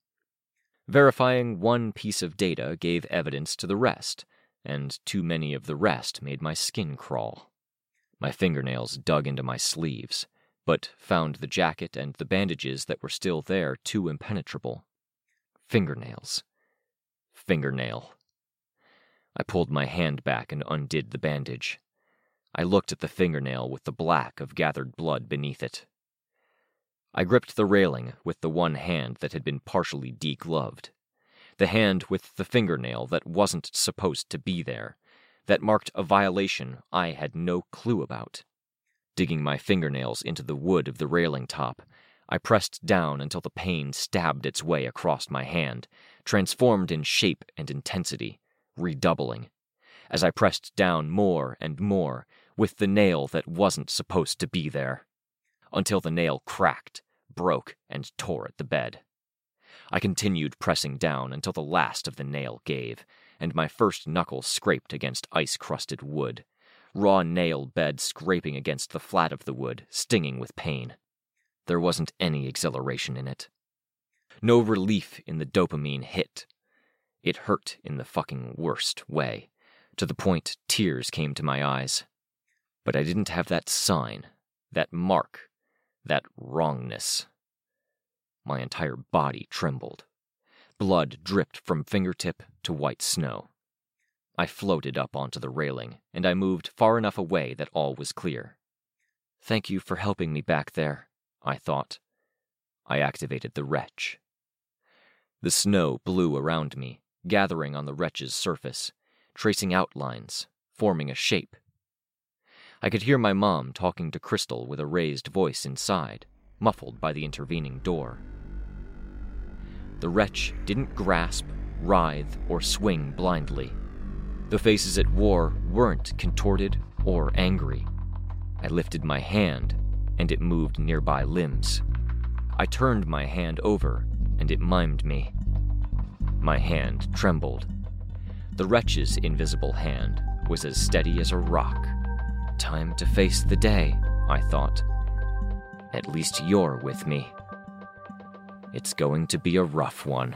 Verifying 0.87 1.59
one 1.59 1.91
piece 1.91 2.21
of 2.21 2.37
data 2.37 2.77
gave 2.79 3.05
evidence 3.05 3.55
to 3.57 3.67
the 3.67 3.77
rest, 3.77 4.25
and 4.63 4.99
too 5.05 5.23
many 5.23 5.53
of 5.53 5.65
the 5.65 5.75
rest 5.75 6.21
made 6.21 6.41
my 6.41 6.53
skin 6.53 6.95
crawl. 6.95 7.51
My 8.19 8.31
fingernails 8.31 8.97
dug 8.97 9.27
into 9.27 9.43
my 9.43 9.57
sleeves, 9.57 10.27
but 10.65 10.91
found 10.97 11.35
the 11.35 11.47
jacket 11.47 11.97
and 11.97 12.13
the 12.15 12.25
bandages 12.25 12.85
that 12.85 13.01
were 13.01 13.09
still 13.09 13.41
there 13.41 13.75
too 13.75 14.09
impenetrable. 14.09 14.85
Fingernails. 15.67 16.43
Fingernail. 17.47 18.13
I 19.35 19.43
pulled 19.43 19.71
my 19.71 19.85
hand 19.85 20.23
back 20.23 20.51
and 20.51 20.63
undid 20.67 21.11
the 21.11 21.17
bandage. 21.17 21.79
I 22.53 22.63
looked 22.63 22.91
at 22.91 22.99
the 22.99 23.07
fingernail 23.07 23.69
with 23.69 23.85
the 23.85 23.91
black 23.91 24.39
of 24.39 24.55
gathered 24.55 24.95
blood 24.95 25.27
beneath 25.27 25.63
it. 25.63 25.85
I 27.13 27.23
gripped 27.23 27.55
the 27.55 27.65
railing 27.65 28.13
with 28.23 28.41
the 28.41 28.49
one 28.49 28.75
hand 28.75 29.17
that 29.17 29.33
had 29.33 29.43
been 29.43 29.59
partially 29.59 30.11
degloved. 30.11 30.89
The 31.57 31.67
hand 31.67 32.05
with 32.09 32.35
the 32.35 32.45
fingernail 32.45 33.07
that 33.07 33.25
wasn't 33.25 33.69
supposed 33.73 34.29
to 34.29 34.39
be 34.39 34.63
there, 34.63 34.97
that 35.47 35.61
marked 35.61 35.91
a 35.95 36.03
violation 36.03 36.77
I 36.91 37.11
had 37.11 37.35
no 37.35 37.63
clue 37.71 38.01
about. 38.01 38.43
Digging 39.15 39.43
my 39.43 39.57
fingernails 39.57 40.21
into 40.21 40.43
the 40.43 40.55
wood 40.55 40.87
of 40.87 40.99
the 40.99 41.07
railing 41.07 41.47
top, 41.47 41.81
I 42.33 42.37
pressed 42.37 42.85
down 42.85 43.19
until 43.19 43.41
the 43.41 43.49
pain 43.49 43.91
stabbed 43.91 44.45
its 44.45 44.63
way 44.63 44.85
across 44.85 45.29
my 45.29 45.43
hand, 45.43 45.89
transformed 46.25 46.91
in 46.91 47.03
shape 47.03 47.45
and 47.57 47.69
intensity, 47.69 48.39
redoubling. 48.77 49.49
As 50.09 50.23
I 50.23 50.31
pressed 50.31 50.75
down 50.75 51.09
more 51.09 51.57
and 51.61 51.79
more, 51.79 52.25
with 52.57 52.77
the 52.77 52.87
nail 52.87 53.27
that 53.27 53.47
wasn't 53.47 53.89
supposed 53.89 54.39
to 54.39 54.47
be 54.47 54.69
there 54.69 55.05
until 55.73 56.01
the 56.01 56.11
nail 56.11 56.43
cracked, 56.45 57.01
broke, 57.33 57.75
and 57.89 58.15
tore 58.17 58.45
at 58.45 58.57
the 58.57 58.63
bed. 58.63 58.99
I 59.89 59.99
continued 59.99 60.59
pressing 60.59 60.97
down 60.97 61.33
until 61.33 61.53
the 61.53 61.61
last 61.61 62.07
of 62.07 62.17
the 62.17 62.23
nail 62.23 62.61
gave, 62.65 63.05
and 63.39 63.55
my 63.55 63.67
first 63.67 64.07
knuckle 64.07 64.41
scraped 64.41 64.93
against 64.93 65.27
ice 65.31 65.57
crusted 65.57 66.01
wood, 66.01 66.45
raw 66.93 67.23
nail 67.23 67.65
bed 67.65 67.99
scraping 67.99 68.55
against 68.55 68.91
the 68.91 68.99
flat 68.99 69.31
of 69.31 69.45
the 69.45 69.53
wood, 69.53 69.85
stinging 69.89 70.39
with 70.39 70.55
pain. 70.55 70.95
There 71.67 71.79
wasn't 71.79 72.13
any 72.19 72.47
exhilaration 72.47 73.17
in 73.17 73.27
it. 73.27 73.49
No 74.41 74.59
relief 74.59 75.19
in 75.25 75.37
the 75.37 75.45
dopamine 75.45 76.03
hit. 76.03 76.45
It 77.23 77.37
hurt 77.37 77.77
in 77.83 77.97
the 77.97 78.05
fucking 78.05 78.55
worst 78.57 79.09
way, 79.09 79.49
to 79.97 80.05
the 80.05 80.15
point 80.15 80.57
tears 80.67 81.09
came 81.09 81.33
to 81.35 81.43
my 81.43 81.63
eyes. 81.63 82.05
But 82.83 82.95
I 82.95 83.03
didn't 83.03 83.29
have 83.29 83.47
that 83.47 83.69
sign, 83.69 84.27
that 84.71 84.91
mark 84.91 85.51
that 86.05 86.23
wrongness. 86.37 87.27
My 88.45 88.59
entire 88.59 88.95
body 88.95 89.47
trembled. 89.49 90.05
Blood 90.77 91.19
dripped 91.23 91.57
from 91.57 91.83
fingertip 91.83 92.43
to 92.63 92.73
white 92.73 93.01
snow. 93.01 93.49
I 94.37 94.47
floated 94.47 94.97
up 94.97 95.15
onto 95.15 95.39
the 95.39 95.49
railing, 95.49 95.97
and 96.13 96.25
I 96.25 96.33
moved 96.33 96.69
far 96.69 96.97
enough 96.97 97.17
away 97.17 97.53
that 97.55 97.69
all 97.73 97.93
was 97.93 98.11
clear. 98.11 98.57
Thank 99.41 99.69
you 99.69 99.79
for 99.79 99.97
helping 99.97 100.33
me 100.33 100.41
back 100.41 100.71
there, 100.71 101.09
I 101.43 101.57
thought. 101.57 101.99
I 102.91 102.99
activated 102.99 103.53
the 103.53 103.63
wretch. 103.63 104.19
The 105.41 105.51
snow 105.51 105.99
blew 106.03 106.37
around 106.37 106.77
me, 106.77 107.01
gathering 107.27 107.75
on 107.75 107.85
the 107.85 107.93
wretch's 107.95 108.35
surface, 108.35 108.91
tracing 109.33 109.73
outlines, 109.73 110.47
forming 110.77 111.09
a 111.09 111.15
shape 111.15 111.55
I 112.83 112.89
could 112.89 113.03
hear 113.03 113.19
my 113.19 113.33
mom 113.33 113.73
talking 113.73 114.09
to 114.09 114.19
Crystal 114.19 114.65
with 114.65 114.79
a 114.79 114.87
raised 114.87 115.27
voice 115.27 115.65
inside, 115.67 116.25
muffled 116.59 116.99
by 116.99 117.13
the 117.13 117.23
intervening 117.23 117.77
door. 117.83 118.17
The 119.99 120.09
wretch 120.09 120.55
didn't 120.65 120.95
grasp, 120.95 121.45
writhe, 121.83 122.39
or 122.49 122.59
swing 122.59 123.11
blindly. 123.11 123.71
The 124.49 124.57
faces 124.57 124.97
it 124.97 125.07
wore 125.11 125.53
weren't 125.69 126.17
contorted 126.17 126.81
or 127.05 127.31
angry. 127.35 127.85
I 128.63 128.67
lifted 128.67 129.05
my 129.05 129.19
hand, 129.19 129.75
and 130.17 130.31
it 130.31 130.41
moved 130.41 130.79
nearby 130.79 131.23
limbs. 131.23 131.83
I 132.61 132.67
turned 132.67 133.07
my 133.07 133.25
hand 133.25 133.59
over, 133.63 134.05
and 134.37 134.51
it 134.51 134.59
mimed 134.59 135.03
me. 135.03 135.33
My 136.39 136.59
hand 136.59 137.07
trembled. 137.11 137.65
The 138.55 138.67
wretch's 138.67 139.17
invisible 139.17 139.71
hand 139.71 140.21
was 140.47 140.63
as 140.63 140.79
steady 140.79 141.19
as 141.19 141.31
a 141.31 141.37
rock. 141.37 141.87
Time 142.59 142.93
to 142.97 143.05
face 143.07 143.41
the 143.41 143.55
day, 143.55 143.97
I 144.29 144.41
thought. 144.51 144.83
At 145.93 146.09
least 146.09 146.43
you're 146.45 146.75
with 146.83 147.07
me. 147.07 147.27
It's 148.75 148.93
going 148.93 149.25
to 149.25 149.39
be 149.39 149.55
a 149.55 149.63
rough 149.63 150.05
one. 150.05 150.35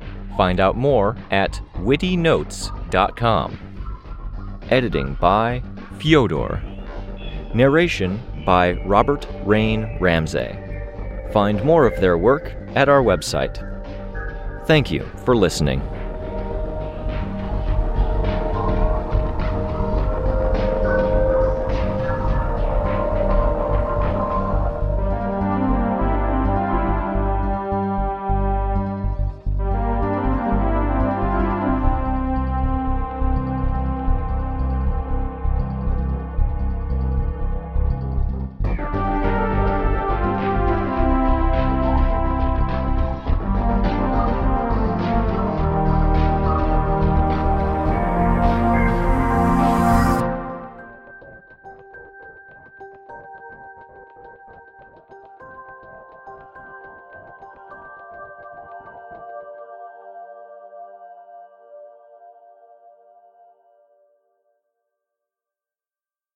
Find 0.41 0.59
out 0.59 0.75
more 0.75 1.15
at 1.29 1.61
wittynotes.com. 1.75 3.59
Editing 4.71 5.13
by 5.21 5.61
Fyodor. 5.99 6.63
Narration 7.53 8.19
by 8.43 8.71
Robert 8.87 9.27
Rain 9.43 9.99
Ramsey. 10.01 10.57
Find 11.31 11.63
more 11.63 11.85
of 11.85 12.01
their 12.01 12.17
work 12.17 12.55
at 12.73 12.89
our 12.89 13.03
website. 13.03 13.55
Thank 14.65 14.89
you 14.89 15.05
for 15.25 15.35
listening. 15.35 15.79